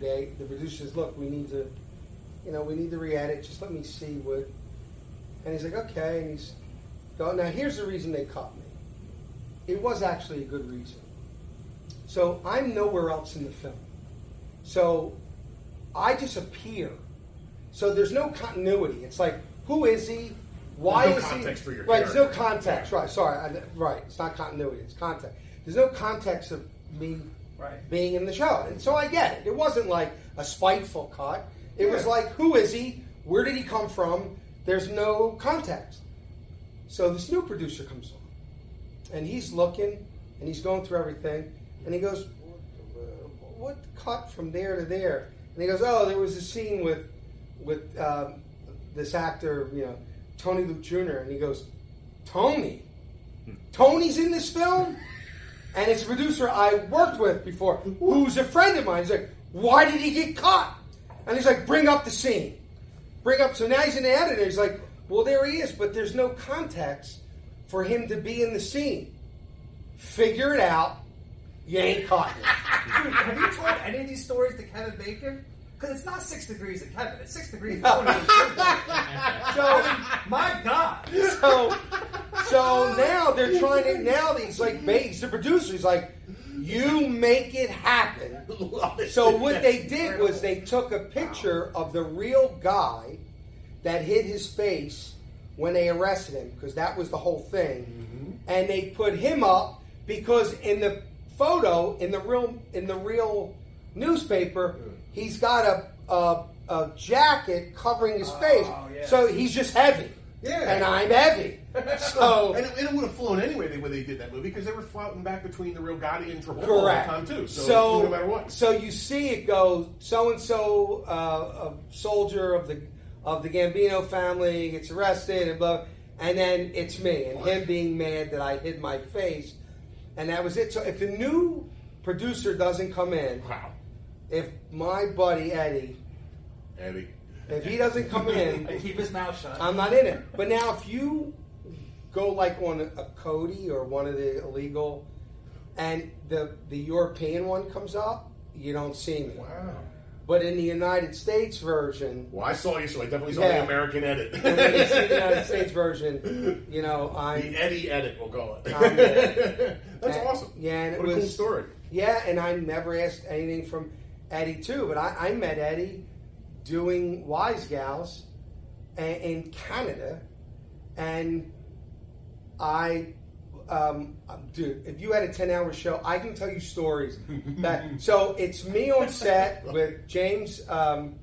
they 0.00 0.30
the 0.38 0.44
producer 0.44 0.84
says, 0.84 0.96
Look, 0.96 1.16
we 1.18 1.28
need 1.28 1.48
to 1.50 1.70
you 2.46 2.52
know, 2.52 2.62
we 2.62 2.74
need 2.74 2.90
to 2.90 2.98
re-edit, 2.98 3.42
just 3.42 3.60
let 3.60 3.70
me 3.72 3.82
see 3.82 4.14
what 4.24 4.48
and 5.44 5.54
he's 5.54 5.64
like, 5.64 5.74
Okay, 5.74 6.20
and 6.20 6.30
he's 6.30 6.54
go 7.16 7.32
now 7.32 7.44
here's 7.44 7.76
the 7.76 7.86
reason 7.86 8.12
they 8.12 8.24
cut 8.24 8.54
me. 8.56 8.62
It 9.66 9.82
was 9.82 10.02
actually 10.02 10.42
a 10.42 10.46
good 10.46 10.68
reason. 10.70 11.00
So 12.06 12.40
I'm 12.44 12.74
nowhere 12.74 13.10
else 13.10 13.36
in 13.36 13.44
the 13.44 13.50
film. 13.50 13.74
So 14.62 15.14
I 15.94 16.14
just 16.14 16.36
appear. 16.36 16.90
So 17.72 17.92
there's 17.92 18.12
no 18.12 18.28
continuity. 18.30 19.04
It's 19.04 19.18
like, 19.20 19.40
who 19.66 19.84
is 19.84 20.08
he? 20.08 20.32
Why 20.76 21.06
no 21.06 21.16
is 21.16 21.24
context 21.24 21.62
he? 21.62 21.70
for 21.70 21.72
your 21.72 21.84
right. 21.84 22.04
There's 22.04 22.14
no 22.14 22.28
character. 22.28 22.42
context. 22.42 22.92
Right. 22.92 23.10
Sorry. 23.10 23.36
I, 23.36 23.62
right. 23.74 24.02
It's 24.06 24.18
not 24.18 24.36
continuity. 24.36 24.78
It's 24.78 24.94
context. 24.94 25.36
There's 25.64 25.76
no 25.76 25.88
context 25.88 26.50
of 26.50 26.66
me 26.98 27.18
Right. 27.58 27.90
being 27.90 28.14
in 28.14 28.24
the 28.24 28.32
show, 28.32 28.66
and 28.68 28.80
so 28.80 28.94
I 28.94 29.08
get 29.08 29.38
it. 29.38 29.46
It 29.48 29.54
wasn't 29.54 29.88
like 29.88 30.12
a 30.36 30.44
spiteful 30.44 31.12
cut. 31.14 31.48
It 31.76 31.90
was 31.90 32.06
like, 32.06 32.28
who 32.28 32.54
is 32.54 32.72
he? 32.72 33.02
Where 33.24 33.44
did 33.44 33.56
he 33.56 33.64
come 33.64 33.88
from? 33.88 34.36
There's 34.64 34.88
no 34.88 35.30
context. 35.40 36.00
So 36.88 37.12
this 37.12 37.30
new 37.30 37.42
producer 37.42 37.84
comes 37.84 38.12
on, 38.12 39.16
and 39.16 39.26
he's 39.26 39.52
looking, 39.52 39.98
and 40.38 40.48
he's 40.48 40.60
going 40.60 40.84
through 40.84 40.98
everything, 40.98 41.52
and 41.84 41.92
he 41.94 42.00
goes, 42.00 42.26
"What 43.56 43.76
cut 43.96 44.30
from 44.30 44.50
there 44.52 44.76
to 44.76 44.84
there?" 44.84 45.28
And 45.54 45.62
he 45.62 45.68
goes, 45.68 45.82
"Oh, 45.84 46.06
there 46.06 46.18
was 46.18 46.36
a 46.36 46.40
scene 46.42 46.84
with 46.84 47.06
with 47.60 47.98
um, 47.98 48.34
this 48.94 49.14
actor, 49.14 49.68
you 49.72 49.84
know, 49.84 49.96
Tony 50.38 50.64
Luke 50.64 50.80
Jr." 50.80 51.18
And 51.18 51.30
he 51.32 51.38
goes, 51.38 51.64
"Tony, 52.24 52.82
Tony's 53.72 54.16
in 54.18 54.30
this 54.30 54.50
film." 54.50 54.96
And 55.78 55.88
it's 55.88 56.02
a 56.02 56.06
producer 56.06 56.50
I 56.50 56.74
worked 56.90 57.20
with 57.20 57.44
before, 57.44 57.76
who's 58.00 58.36
a 58.36 58.42
friend 58.42 58.76
of 58.76 58.84
mine. 58.84 59.04
He's 59.04 59.12
like, 59.12 59.30
"Why 59.52 59.84
did 59.84 60.00
he 60.00 60.10
get 60.10 60.36
caught?" 60.36 60.76
And 61.24 61.36
he's 61.36 61.46
like, 61.46 61.66
"Bring 61.66 61.86
up 61.86 62.04
the 62.04 62.10
scene." 62.10 62.58
Bring 63.22 63.40
up. 63.40 63.54
So 63.54 63.68
now 63.68 63.82
he's 63.82 63.94
in 63.94 64.04
an 64.04 64.10
editor. 64.10 64.44
He's 64.44 64.58
like, 64.58 64.80
"Well, 65.08 65.22
there 65.22 65.46
he 65.46 65.58
is, 65.58 65.70
but 65.70 65.94
there's 65.94 66.16
no 66.16 66.30
context 66.30 67.20
for 67.68 67.84
him 67.84 68.08
to 68.08 68.16
be 68.16 68.42
in 68.42 68.52
the 68.52 68.58
scene. 68.58 69.14
Figure 69.98 70.52
it 70.52 70.60
out. 70.60 70.96
You 71.68 71.78
ain't 71.78 72.08
caught 72.08 72.34
yet." 72.42 73.04
Dude, 73.04 73.14
have 73.14 73.38
you 73.38 73.52
told 73.52 73.76
any 73.84 73.98
of 73.98 74.08
these 74.08 74.24
stories 74.24 74.56
to 74.56 74.64
Kevin 74.64 74.96
Bacon? 74.98 75.44
Because 75.78 75.96
it's 75.96 76.06
not 76.06 76.22
six 76.22 76.46
degrees 76.46 76.82
of 76.82 76.94
Kevin; 76.94 77.14
it's 77.22 77.32
six 77.32 77.50
degrees. 77.50 77.82
Of 77.84 78.04
Tony 78.04 78.10
So, 79.54 79.96
My 80.28 80.60
God. 80.64 81.08
so, 81.40 81.76
so 82.46 82.94
now 82.96 83.30
they're 83.30 83.58
trying 83.60 83.84
to. 83.84 83.98
Now 83.98 84.32
these 84.32 84.58
like, 84.58 84.80
he's 84.80 85.20
the 85.20 85.28
producers 85.28 85.84
like, 85.84 86.16
"You 86.58 87.06
make 87.06 87.54
it 87.54 87.70
happen." 87.70 88.38
So 89.08 89.30
what 89.36 89.62
they 89.62 89.86
did 89.86 90.18
was 90.18 90.40
they 90.40 90.60
took 90.60 90.90
a 90.90 91.00
picture 91.00 91.70
of 91.76 91.92
the 91.92 92.02
real 92.02 92.58
guy 92.60 93.18
that 93.84 94.02
hid 94.02 94.26
his 94.26 94.48
face 94.48 95.14
when 95.56 95.74
they 95.74 95.88
arrested 95.88 96.34
him 96.34 96.50
because 96.50 96.74
that 96.74 96.96
was 96.96 97.08
the 97.10 97.18
whole 97.18 97.40
thing, 97.40 97.84
mm-hmm. 97.84 98.30
and 98.48 98.68
they 98.68 98.92
put 98.96 99.14
him 99.14 99.44
up 99.44 99.80
because 100.06 100.54
in 100.60 100.80
the 100.80 101.02
photo 101.36 101.96
in 101.98 102.10
the 102.10 102.18
real 102.18 102.60
in 102.72 102.88
the 102.88 102.96
real 102.96 103.54
newspaper 103.94 104.76
mm. 104.76 104.97
He's 105.12 105.38
got 105.38 105.64
a 105.64 106.12
a, 106.12 106.44
a 106.68 106.90
jacket 106.96 107.74
covering 107.74 108.18
his 108.18 108.30
oh, 108.30 108.40
face, 108.40 108.66
yeah. 108.66 109.06
so 109.06 109.26
he's 109.26 109.54
just 109.54 109.74
heavy. 109.74 110.10
Yeah. 110.42 110.72
and 110.72 110.84
I'm 110.84 111.10
heavy. 111.10 111.60
So 111.98 112.54
and 112.54 112.66
it, 112.66 112.72
it 112.78 112.92
would 112.92 113.04
have 113.04 113.14
flown 113.14 113.40
anyway 113.40 113.68
the 113.68 113.78
way 113.78 113.88
they 113.88 114.02
did 114.02 114.18
that 114.18 114.32
movie 114.32 114.48
because 114.48 114.64
they 114.64 114.72
were 114.72 114.82
floating 114.82 115.22
back 115.22 115.44
between 115.44 115.74
the 115.74 115.80
real 115.80 115.96
Gotti 115.96 116.30
and 116.30 116.42
Travolta 116.42 116.64
Correct. 116.64 117.08
all 117.08 117.20
the 117.20 117.26
time 117.26 117.36
too. 117.36 117.46
So, 117.46 117.62
so 117.62 118.02
no 118.02 118.08
matter 118.08 118.26
what. 118.26 118.50
So 118.50 118.70
you 118.72 118.90
see 118.90 119.28
it 119.28 119.46
go 119.46 119.88
so 120.00 120.32
and 120.32 120.40
so 120.40 121.04
a 121.06 121.94
soldier 121.94 122.54
of 122.54 122.66
the 122.66 122.80
of 123.24 123.42
the 123.42 123.48
Gambino 123.48 124.04
family 124.08 124.70
gets 124.70 124.90
arrested 124.90 125.48
and 125.48 125.58
blah, 125.58 125.84
and 126.18 126.36
then 126.36 126.72
it's 126.74 126.98
me 126.98 127.26
and 127.26 127.44
him 127.44 127.64
being 127.64 127.96
mad 127.96 128.32
that 128.32 128.40
I 128.40 128.56
hid 128.56 128.80
my 128.80 128.98
face, 128.98 129.54
and 130.16 130.28
that 130.30 130.42
was 130.42 130.56
it. 130.56 130.72
So 130.72 130.82
if 130.82 130.98
the 130.98 131.08
new 131.08 131.68
producer 132.02 132.56
doesn't 132.56 132.92
come 132.92 133.12
in, 133.12 133.42
Wow, 133.48 133.70
if 134.30 134.48
my 134.70 135.06
buddy 135.06 135.52
Eddie, 135.52 135.96
Eddie. 136.78 137.08
if 137.48 137.64
he 137.64 137.76
doesn't 137.76 138.08
come 138.10 138.28
in, 138.44 138.66
And 138.66 138.80
keep 138.82 138.98
his 138.98 139.10
mouth 139.10 139.40
shut. 139.40 139.60
I'm 139.60 139.76
not 139.76 139.92
in 139.92 140.06
it. 140.06 140.20
But 140.36 140.48
now, 140.48 140.74
if 140.74 140.88
you 140.88 141.34
go 142.12 142.30
like 142.30 142.60
on 142.62 142.80
a, 142.80 142.84
a 143.00 143.06
Kodi 143.16 143.70
or 143.70 143.84
one 143.84 144.06
of 144.06 144.16
the 144.16 144.42
illegal, 144.42 145.06
and 145.76 146.10
the 146.28 146.56
the 146.68 146.78
European 146.78 147.46
one 147.46 147.70
comes 147.70 147.94
up, 147.94 148.30
you 148.54 148.72
don't 148.72 148.96
see 148.96 149.24
me. 149.24 149.34
Wow. 149.36 149.74
But 150.26 150.42
in 150.42 150.56
the 150.58 150.62
United 150.62 151.14
States 151.16 151.56
version, 151.56 152.28
Well, 152.30 152.44
I 152.44 152.52
saw 152.52 152.76
you, 152.76 152.86
so 152.86 153.00
I 153.00 153.04
definitely 153.04 153.32
saw 153.32 153.40
Yeah. 153.48 153.58
the 153.60 153.64
American 153.64 154.04
edit. 154.04 154.32
when 154.42 154.58
you 154.74 154.84
see 154.84 155.06
the 155.06 155.14
United 155.14 155.44
States 155.46 155.72
version, 155.72 156.66
you 156.70 156.82
know 156.82 157.14
I'm. 157.16 157.40
the 157.40 157.56
Eddie 157.56 157.90
edit, 157.90 158.18
we'll 158.20 158.28
call 158.28 158.56
it. 158.62 158.74
I'm. 158.74 158.96
That's 160.00 160.16
And- 160.18 160.28
awesome. 160.28 160.52
Yeah, 160.58 160.82
and 160.82 160.94
it 160.96 161.00
what 161.00 161.08
a 161.08 161.14
was 161.14 161.24
cool 161.24 161.28
story. 161.32 161.64
Yeah, 161.90 162.22
and 162.26 162.38
I 162.38 162.56
never 162.56 162.94
asked 162.98 163.22
anything 163.26 163.64
from 163.64 163.90
Eddie 164.30 164.56
too, 164.62 164.86
but 164.88 164.98
I, 164.98 165.28
I 165.28 165.32
met 165.32 165.58
Eddie 165.58 166.04
doing 166.64 167.26
Wise 167.26 167.66
Gals 167.66 168.24
a- 168.98 169.22
in 169.32 169.50
Canada, 169.50 170.20
and 170.96 171.50
I 172.60 173.14
um, 173.68 174.16
dude, 174.54 174.86
if 174.86 175.00
you 175.00 175.12
had 175.12 175.22
a 175.24 175.32
ten-hour 175.32 175.72
show, 175.72 176.00
I 176.04 176.18
can 176.18 176.34
tell 176.34 176.48
you 176.50 176.60
stories. 176.60 177.18
That 177.58 178.00
so 178.00 178.34
it's 178.38 178.64
me 178.66 178.90
on 178.90 179.08
set 179.08 179.64
with 179.72 180.06
James 180.08 180.66
um, 180.68 181.16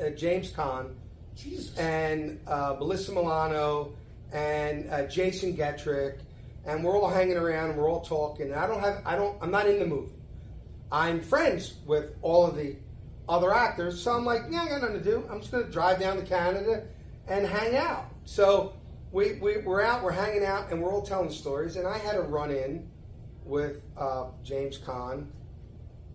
uh, 0.00 0.10
James 0.10 0.52
Caan 0.52 0.94
Jesus. 1.36 1.76
and 1.76 2.40
uh, 2.46 2.76
Melissa 2.78 3.12
Milano 3.12 3.92
and 4.32 4.88
uh, 4.90 5.06
Jason 5.06 5.56
Gedrick, 5.56 6.18
and 6.64 6.82
we're 6.84 6.96
all 6.98 7.08
hanging 7.10 7.36
around 7.36 7.70
and 7.70 7.78
we're 7.78 7.90
all 7.90 8.00
talking. 8.02 8.46
And 8.46 8.54
I 8.54 8.66
don't 8.66 8.80
have, 8.80 9.02
I 9.04 9.16
don't, 9.16 9.36
I'm 9.42 9.50
not 9.50 9.66
in 9.66 9.78
the 9.80 9.86
movie. 9.86 10.12
I'm 10.92 11.20
friends 11.20 11.74
with 11.86 12.10
all 12.22 12.46
of 12.46 12.56
the 12.56 12.76
other 13.28 13.54
actors, 13.54 14.00
so 14.00 14.12
I'm 14.12 14.24
like, 14.24 14.42
yeah, 14.50 14.62
I 14.62 14.68
got 14.68 14.80
nothing 14.82 14.98
to 14.98 15.04
do. 15.04 15.24
I'm 15.30 15.40
just 15.40 15.52
going 15.52 15.64
to 15.64 15.70
drive 15.70 16.00
down 16.00 16.16
to 16.16 16.22
Canada 16.22 16.84
and 17.28 17.46
hang 17.46 17.76
out. 17.76 18.10
So 18.24 18.74
we, 19.12 19.34
we 19.34 19.58
we're 19.58 19.82
out, 19.82 20.02
we're 20.02 20.10
hanging 20.10 20.44
out, 20.44 20.70
and 20.70 20.82
we're 20.82 20.92
all 20.92 21.02
telling 21.02 21.30
stories. 21.30 21.76
And 21.76 21.86
I 21.86 21.98
had 21.98 22.16
a 22.16 22.22
run 22.22 22.50
in 22.50 22.88
with 23.44 23.82
uh, 23.96 24.26
James 24.42 24.78
Caan 24.78 25.26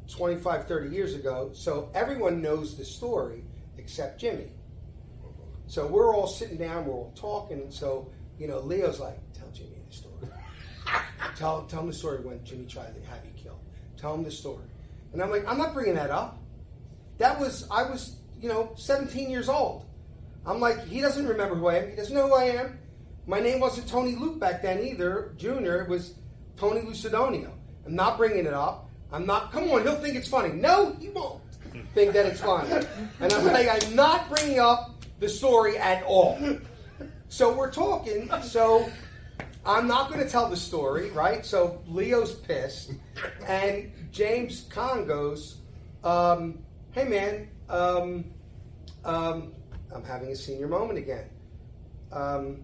25, 0.09 0.67
30 0.67 0.95
years 0.95 1.15
ago, 1.15 1.49
so 1.53 1.89
everyone 1.93 2.41
knows 2.41 2.77
the 2.77 2.85
story 2.85 3.43
except 3.77 4.19
Jimmy. 4.19 4.51
So 5.67 5.87
we're 5.87 6.15
all 6.15 6.27
sitting 6.27 6.57
down, 6.57 6.85
we're 6.85 6.93
all 6.93 7.11
talking, 7.15 7.59
and 7.59 7.73
so 7.73 8.11
you 8.37 8.47
know, 8.47 8.59
Leo's 8.59 8.99
like, 8.99 9.17
"Tell 9.33 9.49
Jimmy 9.51 9.77
the 9.89 9.95
story. 9.95 10.13
tell 11.35 11.65
tell 11.65 11.81
him 11.81 11.87
the 11.87 11.93
story 11.93 12.19
when 12.19 12.43
Jimmy 12.43 12.65
tried 12.65 12.93
to 12.93 13.09
have 13.09 13.25
you. 13.25 13.34
Tell 14.05 14.13
him 14.13 14.23
the 14.23 14.29
story." 14.29 14.67
And 15.13 15.21
I'm 15.23 15.31
like, 15.31 15.47
"I'm 15.47 15.57
not 15.57 15.73
bringing 15.73 15.95
that 15.95 16.11
up. 16.11 16.37
That 17.17 17.39
was 17.39 17.67
I 17.71 17.89
was 17.89 18.17
you 18.39 18.47
know 18.47 18.71
17 18.75 19.31
years 19.31 19.49
old. 19.49 19.85
I'm 20.45 20.59
like, 20.59 20.85
he 20.85 21.01
doesn't 21.01 21.25
remember 21.25 21.55
who 21.55 21.65
I 21.69 21.77
am. 21.77 21.89
He 21.89 21.95
doesn't 21.95 22.13
know 22.13 22.27
who 22.27 22.35
I 22.35 22.43
am. 22.43 22.77
My 23.25 23.39
name 23.39 23.59
wasn't 23.59 23.87
Tony 23.87 24.15
Luke 24.15 24.39
back 24.39 24.61
then 24.61 24.83
either, 24.85 25.33
Junior. 25.37 25.81
It 25.81 25.89
was 25.89 26.13
Tony 26.55 26.81
Lucidonio. 26.81 27.49
I'm 27.87 27.95
not 27.95 28.19
bringing 28.19 28.45
it 28.45 28.53
up. 28.53 28.91
I'm 29.11 29.25
not. 29.25 29.51
Come 29.51 29.71
on, 29.71 29.81
he'll 29.81 29.95
think 29.95 30.15
it's 30.15 30.27
funny. 30.27 30.53
No, 30.53 30.95
he 30.99 31.09
won't 31.09 31.41
think 31.95 32.13
that 32.13 32.27
it's 32.27 32.41
funny. 32.41 32.69
And 33.19 33.33
I'm 33.33 33.45
like, 33.47 33.67
I'm 33.67 33.95
not 33.95 34.29
bringing 34.29 34.59
up 34.59 35.03
the 35.19 35.29
story 35.29 35.79
at 35.79 36.03
all. 36.03 36.37
So 37.29 37.51
we're 37.57 37.71
talking. 37.71 38.29
So 38.43 38.87
I'm 39.65 39.87
not 39.87 40.11
going 40.11 40.23
to 40.23 40.29
tell 40.29 40.49
the 40.49 40.57
story, 40.57 41.09
right? 41.11 41.45
So 41.45 41.81
Leo's 41.87 42.35
pissed, 42.35 42.91
and 43.47 43.91
James 44.11 44.65
Caan 44.69 45.07
goes, 45.07 45.57
um, 46.03 46.59
"Hey 46.91 47.05
man, 47.05 47.49
um, 47.69 48.25
um, 49.03 49.53
I'm 49.93 50.03
having 50.03 50.29
a 50.29 50.35
senior 50.35 50.67
moment 50.67 50.99
again." 50.99 51.29
Um, 52.11 52.63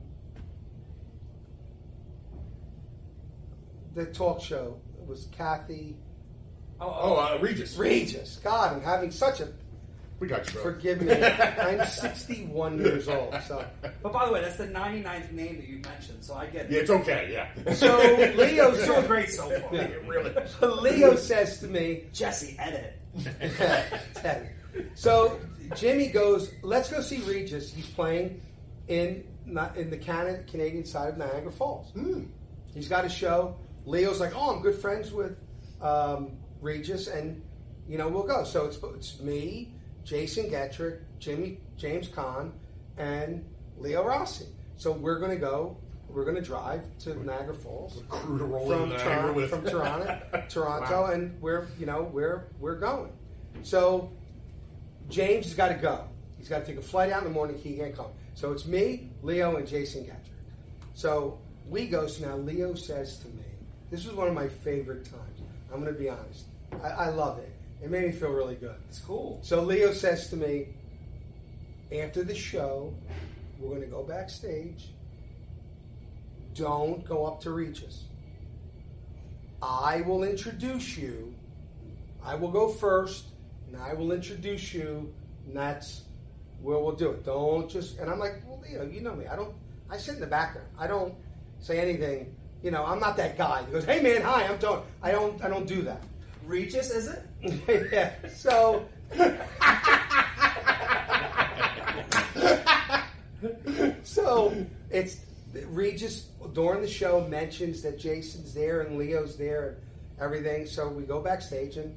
the 3.96 4.06
talk 4.06 4.42
show 4.42 4.80
was 5.08 5.28
Kathy 5.32 5.98
Oh, 6.84 7.16
uh, 7.16 7.38
Regis. 7.40 7.78
Regis. 7.78 8.40
God, 8.44 8.74
I'm 8.74 8.82
having 8.82 9.12
such 9.12 9.40
a 9.40 9.50
We 10.22 10.28
got 10.28 10.46
you, 10.46 10.54
bro. 10.54 10.64
forgive 10.64 11.02
me. 11.02 11.12
I'm 11.12 11.84
61 11.84 12.78
years 12.78 13.08
old, 13.08 13.36
so 13.48 13.66
But 13.82 14.14
by 14.14 14.28
the 14.28 14.32
way, 14.32 14.42
that's 14.42 14.56
the 14.56 14.68
99th 14.68 15.32
name 15.32 15.56
that 15.56 15.68
you 15.68 15.80
mentioned, 15.80 16.24
so 16.24 16.36
I 16.36 16.46
get 16.46 16.68
it. 16.68 16.72
Yeah, 16.72 16.80
it's 16.82 16.92
okay. 16.92 17.30
Yeah. 17.34 17.74
so 17.74 17.98
Leo 18.38 18.72
You're 18.72 18.86
doing 18.86 19.08
great 19.08 19.32
so 19.32 19.50
far. 19.50 19.74
Yeah. 19.74 19.88
really. 20.06 20.32
Leo 20.62 21.16
says 21.16 21.60
to 21.62 21.68
me, 21.68 22.04
Jesse, 22.14 22.56
edit. 22.60 23.00
Teddy. 24.14 24.50
So 24.94 25.40
Jimmy 25.76 26.10
goes, 26.10 26.52
let's 26.62 26.92
go 26.92 27.02
see 27.02 27.18
Regis. 27.22 27.74
He's 27.74 27.88
playing 27.88 28.42
in 28.90 29.24
not 29.48 29.76
in 29.76 29.90
the 29.90 29.98
Canada, 29.98 30.44
Canadian 30.44 30.86
side 30.86 31.10
of 31.10 31.18
Niagara 31.18 31.52
Falls. 31.52 31.92
He's 32.76 32.88
got 32.88 33.06
a 33.06 33.10
show. 33.10 33.56
Leo's 33.88 34.20
like, 34.20 34.34
oh, 34.36 34.56
I'm 34.56 34.62
good 34.62 34.76
friends 34.76 35.12
with 35.12 35.36
um, 35.82 36.34
Regis, 36.62 37.08
and 37.08 37.42
you 37.88 37.98
know 37.98 38.08
we'll 38.08 38.28
go. 38.28 38.44
So 38.44 38.66
it's 38.66 38.78
it's 38.96 39.20
me, 39.20 39.74
Jason 40.04 40.50
Gedrick, 40.50 41.00
Jimmy 41.20 41.60
James 41.78 42.08
Caan, 42.10 42.52
and 42.98 43.46
Leo 43.78 44.04
Rossi. 44.04 44.46
So 44.78 44.92
we're 44.92 45.20
going 45.20 45.32
to 45.32 45.38
go. 45.38 45.78
We're 46.10 46.26
going 46.26 46.36
to 46.36 46.42
drive 46.42 46.82
to 47.00 47.24
Niagara 47.24 47.54
Falls 47.54 48.02
Crew 48.10 48.38
to 48.38 48.44
roll 48.44 48.68
from 48.68 48.90
Toronto, 48.92 49.34
with. 49.34 49.50
from 49.50 49.64
Toronto, 49.66 50.44
Toronto, 50.50 51.02
Wow. 51.04 51.12
and 51.12 51.42
we're 51.42 51.68
you 51.80 51.86
know 51.86 52.04
we're 52.12 52.48
we're 52.60 52.76
going. 52.80 53.14
So 53.64 54.12
James 55.10 55.46
has 55.46 55.54
got 55.54 55.70
to 55.70 55.76
go. 55.76 56.06
He's 56.38 56.50
got 56.50 56.60
to 56.60 56.66
take 56.66 56.78
a 56.78 56.82
flight 56.82 57.12
out 57.12 57.20
in 57.20 57.28
the 57.28 57.34
morning. 57.34 57.58
He 57.58 57.76
can't 57.78 57.96
come. 57.96 58.08
So 58.34 58.52
it's 58.52 58.66
me, 58.66 59.10
Leo, 59.22 59.56
and 59.58 59.68
Jason 59.68 60.04
Gedrick. 60.04 60.18
So 60.96 61.38
we 61.70 61.88
go. 61.88 62.08
So 62.08 62.28
now 62.28 62.36
Leo 62.38 62.74
says 62.74 63.18
to 63.20 63.28
me, 63.30 63.44
"This 63.90 64.06
was 64.06 64.16
one 64.16 64.28
of 64.28 64.34
my 64.34 64.48
favorite 64.48 65.06
times. 65.06 65.40
I'm 65.74 65.80
going 65.82 65.94
to 65.94 65.98
be 66.00 66.10
honest. 66.10 66.46
I, 66.84 66.88
I 66.90 67.10
love 67.10 67.40
it. 67.40 67.51
It 67.82 67.90
made 67.90 68.06
me 68.06 68.12
feel 68.12 68.32
really 68.32 68.56
good." 68.56 68.76
It's 68.90 69.00
cool. 69.00 69.40
So 69.42 69.62
Leo 69.62 69.92
says 69.94 70.30
to 70.30 70.36
me, 70.36 70.68
after 71.92 72.24
the 72.24 72.36
show, 72.36 72.94
we're 73.60 73.70
going 73.70 73.82
to 73.82 73.88
go 73.88 74.04
backstage. 74.04 74.90
Don't 76.54 77.06
go 77.06 77.26
up 77.26 77.42
to 77.42 77.52
Regis. 77.52 78.04
I 79.62 80.02
will 80.02 80.24
introduce 80.24 80.98
you. 80.98 81.34
I 82.24 82.36
will 82.36 82.52
go 82.52 82.70
first, 82.70 83.26
and 83.68 83.78
I 83.78 83.94
will 83.94 84.12
introduce 84.12 84.74
you, 84.74 85.14
and 85.46 85.56
that's 85.56 86.04
where 86.62 86.78
we'll 86.80 86.96
do 86.96 87.12
it. 87.12 87.26
Don't 87.26 87.70
just. 87.70 87.98
And 88.00 88.10
I'm 88.10 88.20
like, 88.20 88.42
well, 88.48 88.62
Leo, 88.62 88.86
you 88.88 89.02
know 89.02 89.16
me. 89.16 89.28
I 89.28 89.36
don't. 89.36 89.54
I 89.90 89.98
sit 89.98 90.16
in 90.16 90.22
the 90.22 90.28
background. 90.28 90.68
I 90.78 90.88
don't 90.88 91.14
say 91.60 91.80
anything. 91.80 92.36
You 92.64 92.72
know, 92.72 92.86
I'm 92.86 93.00
not 93.00 93.18
that 93.18 93.38
guy. 93.38 93.64
He 93.66 93.72
goes, 93.72 93.86
"Hey, 93.86 94.02
man, 94.02 94.22
hi, 94.22 94.48
I'm 94.48 94.60
Tony." 94.60 94.84
I 95.02 95.12
don't. 95.12 95.44
I 95.44 95.50
don't 95.50 95.68
do 95.68 95.82
that. 95.84 96.02
Regis, 96.52 96.92
is 96.92 97.08
it? 97.08 97.24
yeah. 97.94 98.12
So. 98.28 98.86
so 104.04 104.54
it's 104.90 105.22
Regis 105.68 106.28
during 106.54 106.82
the 106.82 106.90
show 106.90 107.26
mentions 107.28 107.82
that 107.84 107.98
Jason's 107.98 108.54
there 108.54 108.82
and 108.82 108.98
Leo's 108.98 109.38
there 109.38 109.70
and 109.70 109.78
everything. 110.20 110.66
So 110.66 110.90
we 110.90 111.04
go 111.04 111.22
backstage 111.22 111.78
and 111.78 111.96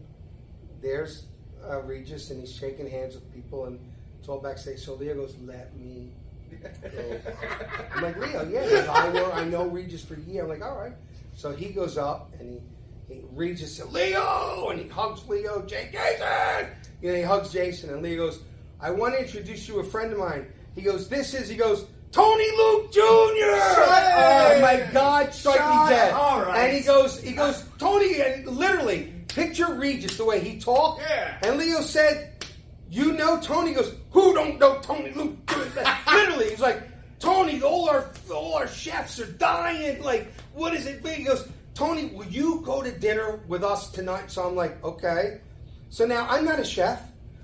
there's 0.80 1.24
uh, 1.68 1.82
Regis 1.82 2.30
and 2.30 2.38
he's 2.40 2.54
shaking 2.54 2.88
hands 2.88 3.16
with 3.16 3.34
people 3.34 3.64
and 3.66 3.80
it's 4.20 4.28
all 4.28 4.38
backstage. 4.38 4.78
So 4.78 4.94
Leo 4.94 5.16
goes, 5.16 5.34
"Let 5.44 5.76
me." 5.76 6.12
go." 6.62 6.70
I'm 7.96 8.02
like 8.02 8.16
Leo, 8.18 8.48
yeah. 8.48 8.86
I 8.88 9.10
know, 9.10 9.32
I 9.32 9.44
know 9.44 9.66
Regis 9.66 10.04
for 10.04 10.14
years. 10.14 10.44
I'm 10.44 10.48
like, 10.48 10.62
all 10.62 10.78
right. 10.78 10.94
So 11.34 11.50
he 11.52 11.70
goes 11.70 11.98
up 11.98 12.32
and 12.38 12.48
he, 12.48 12.60
he 13.08 13.22
Regis 13.32 13.76
said, 13.76 13.92
Leo, 13.92 14.68
and 14.70 14.80
he 14.80 14.88
hugs 14.88 15.26
Leo, 15.28 15.62
Jason. 15.62 15.90
You 17.02 17.10
know, 17.10 17.16
he 17.16 17.22
hugs 17.22 17.52
Jason, 17.52 17.90
and 17.90 18.02
Leo 18.02 18.26
goes, 18.26 18.40
I 18.80 18.90
want 18.90 19.14
to 19.14 19.20
introduce 19.20 19.68
you 19.68 19.74
to 19.74 19.80
a 19.80 19.84
friend 19.84 20.12
of 20.12 20.18
mine. 20.18 20.46
He 20.74 20.82
goes, 20.82 21.08
this 21.08 21.34
is, 21.34 21.48
he 21.48 21.56
goes, 21.56 21.86
Tony 22.12 22.50
Luke 22.56 22.92
Jr. 22.92 23.00
Oh 23.00 24.58
my 24.60 24.88
God, 24.92 25.34
strike 25.34 25.56
Shut 25.56 25.82
me 25.84 25.88
dead. 25.90 26.12
All 26.12 26.42
right. 26.42 26.68
And 26.68 26.76
he 26.76 26.84
goes, 26.84 27.20
he 27.20 27.32
goes, 27.32 27.64
Tony, 27.78 28.20
and 28.20 28.46
literally, 28.46 29.12
picture 29.28 29.74
Regis 29.74 30.16
the 30.16 30.24
way 30.24 30.40
he 30.40 30.58
talked. 30.58 31.00
Yeah. 31.00 31.38
And 31.42 31.58
Leo 31.58 31.80
said, 31.80 32.44
you 32.88 33.12
know 33.12 33.40
Tony 33.40 33.70
He 33.70 33.74
goes, 33.74 33.94
who 34.10 34.32
don't 34.34 34.60
know 34.60 34.78
Tony 34.80 35.10
Luke? 35.12 35.36
Literally, 36.06 36.50
he's 36.50 36.60
like, 36.60 36.82
Tony, 37.18 37.60
all 37.62 37.88
our 37.88 38.10
all 38.30 38.54
our 38.54 38.68
chefs 38.68 39.18
are 39.18 39.26
dying. 39.26 40.02
Like, 40.02 40.32
what 40.52 40.74
is 40.74 40.86
it? 40.86 41.04
He 41.04 41.24
goes, 41.24 41.48
Tony, 41.74 42.06
will 42.06 42.26
you 42.26 42.62
go 42.64 42.82
to 42.82 42.92
dinner 42.92 43.40
with 43.48 43.64
us 43.64 43.90
tonight? 43.90 44.30
So 44.30 44.46
I'm 44.46 44.54
like, 44.54 44.82
okay. 44.84 45.40
So 45.90 46.06
now 46.06 46.26
I'm 46.28 46.44
not 46.44 46.60
a 46.60 46.64
chef. 46.64 47.02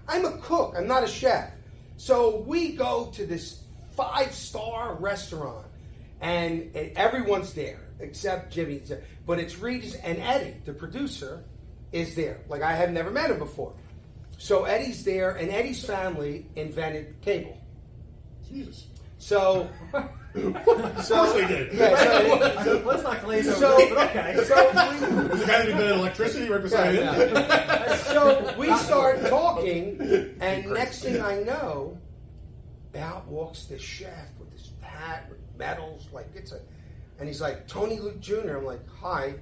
I'm 0.08 0.24
a 0.24 0.38
cook. 0.38 0.74
I'm 0.76 0.86
not 0.86 1.04
a 1.04 1.08
chef. 1.08 1.50
So 1.96 2.38
we 2.46 2.72
go 2.72 3.10
to 3.14 3.26
this 3.26 3.62
five 3.96 4.32
star 4.32 4.94
restaurant, 4.94 5.66
and, 6.20 6.74
and 6.74 6.96
everyone's 6.96 7.52
there 7.52 7.80
except 8.00 8.54
there. 8.54 9.02
But 9.26 9.38
it's 9.38 9.58
Regis 9.58 9.94
and 9.96 10.18
Eddie, 10.18 10.56
the 10.64 10.72
producer, 10.72 11.44
is 11.92 12.14
there. 12.14 12.40
Like 12.48 12.62
I 12.62 12.74
have 12.74 12.90
never 12.90 13.10
met 13.10 13.30
him 13.30 13.38
before. 13.38 13.74
So 14.38 14.64
Eddie's 14.64 15.04
there, 15.04 15.32
and 15.32 15.50
Eddie's 15.50 15.84
family 15.84 16.46
invented 16.56 17.20
cable. 17.20 17.58
Jesus. 18.48 18.86
So, 19.18 19.68
Of 20.34 20.64
course 20.64 21.32
they 21.32 21.46
did. 21.46 21.72
yeah, 21.72 22.62
so, 22.62 22.82
Let's 22.86 23.02
not 23.02 23.22
glaze 23.22 23.48
over 23.48 23.58
so, 23.58 23.76
this, 23.76 23.88
but 23.90 24.10
okay. 24.10 24.44
so 24.44 24.70
we, 24.70 25.28
Was 25.28 25.40
the 25.40 25.46
guy 25.46 25.58
that 25.58 25.68
invented 25.68 25.96
electricity 25.96 26.48
right 26.48 26.62
beside 26.62 26.94
Yeah, 26.94 27.14
him? 27.14 27.34
yeah. 27.34 27.96
so 27.96 28.54
we 28.56 28.72
start 28.76 29.26
talking, 29.26 30.00
and 30.40 30.70
next 30.70 31.02
thing 31.02 31.20
I 31.20 31.40
know, 31.42 31.98
out 32.96 33.26
walks 33.26 33.64
this 33.64 33.82
chef 33.82 34.28
with 34.38 34.50
this 34.52 34.70
hat 34.80 35.26
with 35.28 35.38
medals, 35.58 36.08
like 36.12 36.28
it's 36.34 36.52
a, 36.52 36.60
and 37.18 37.28
he's 37.28 37.40
like 37.40 37.66
Tony 37.66 37.98
Luke 37.98 38.20
Jr. 38.20 38.56
I'm 38.58 38.64
like, 38.64 38.88
hi, 38.88 39.34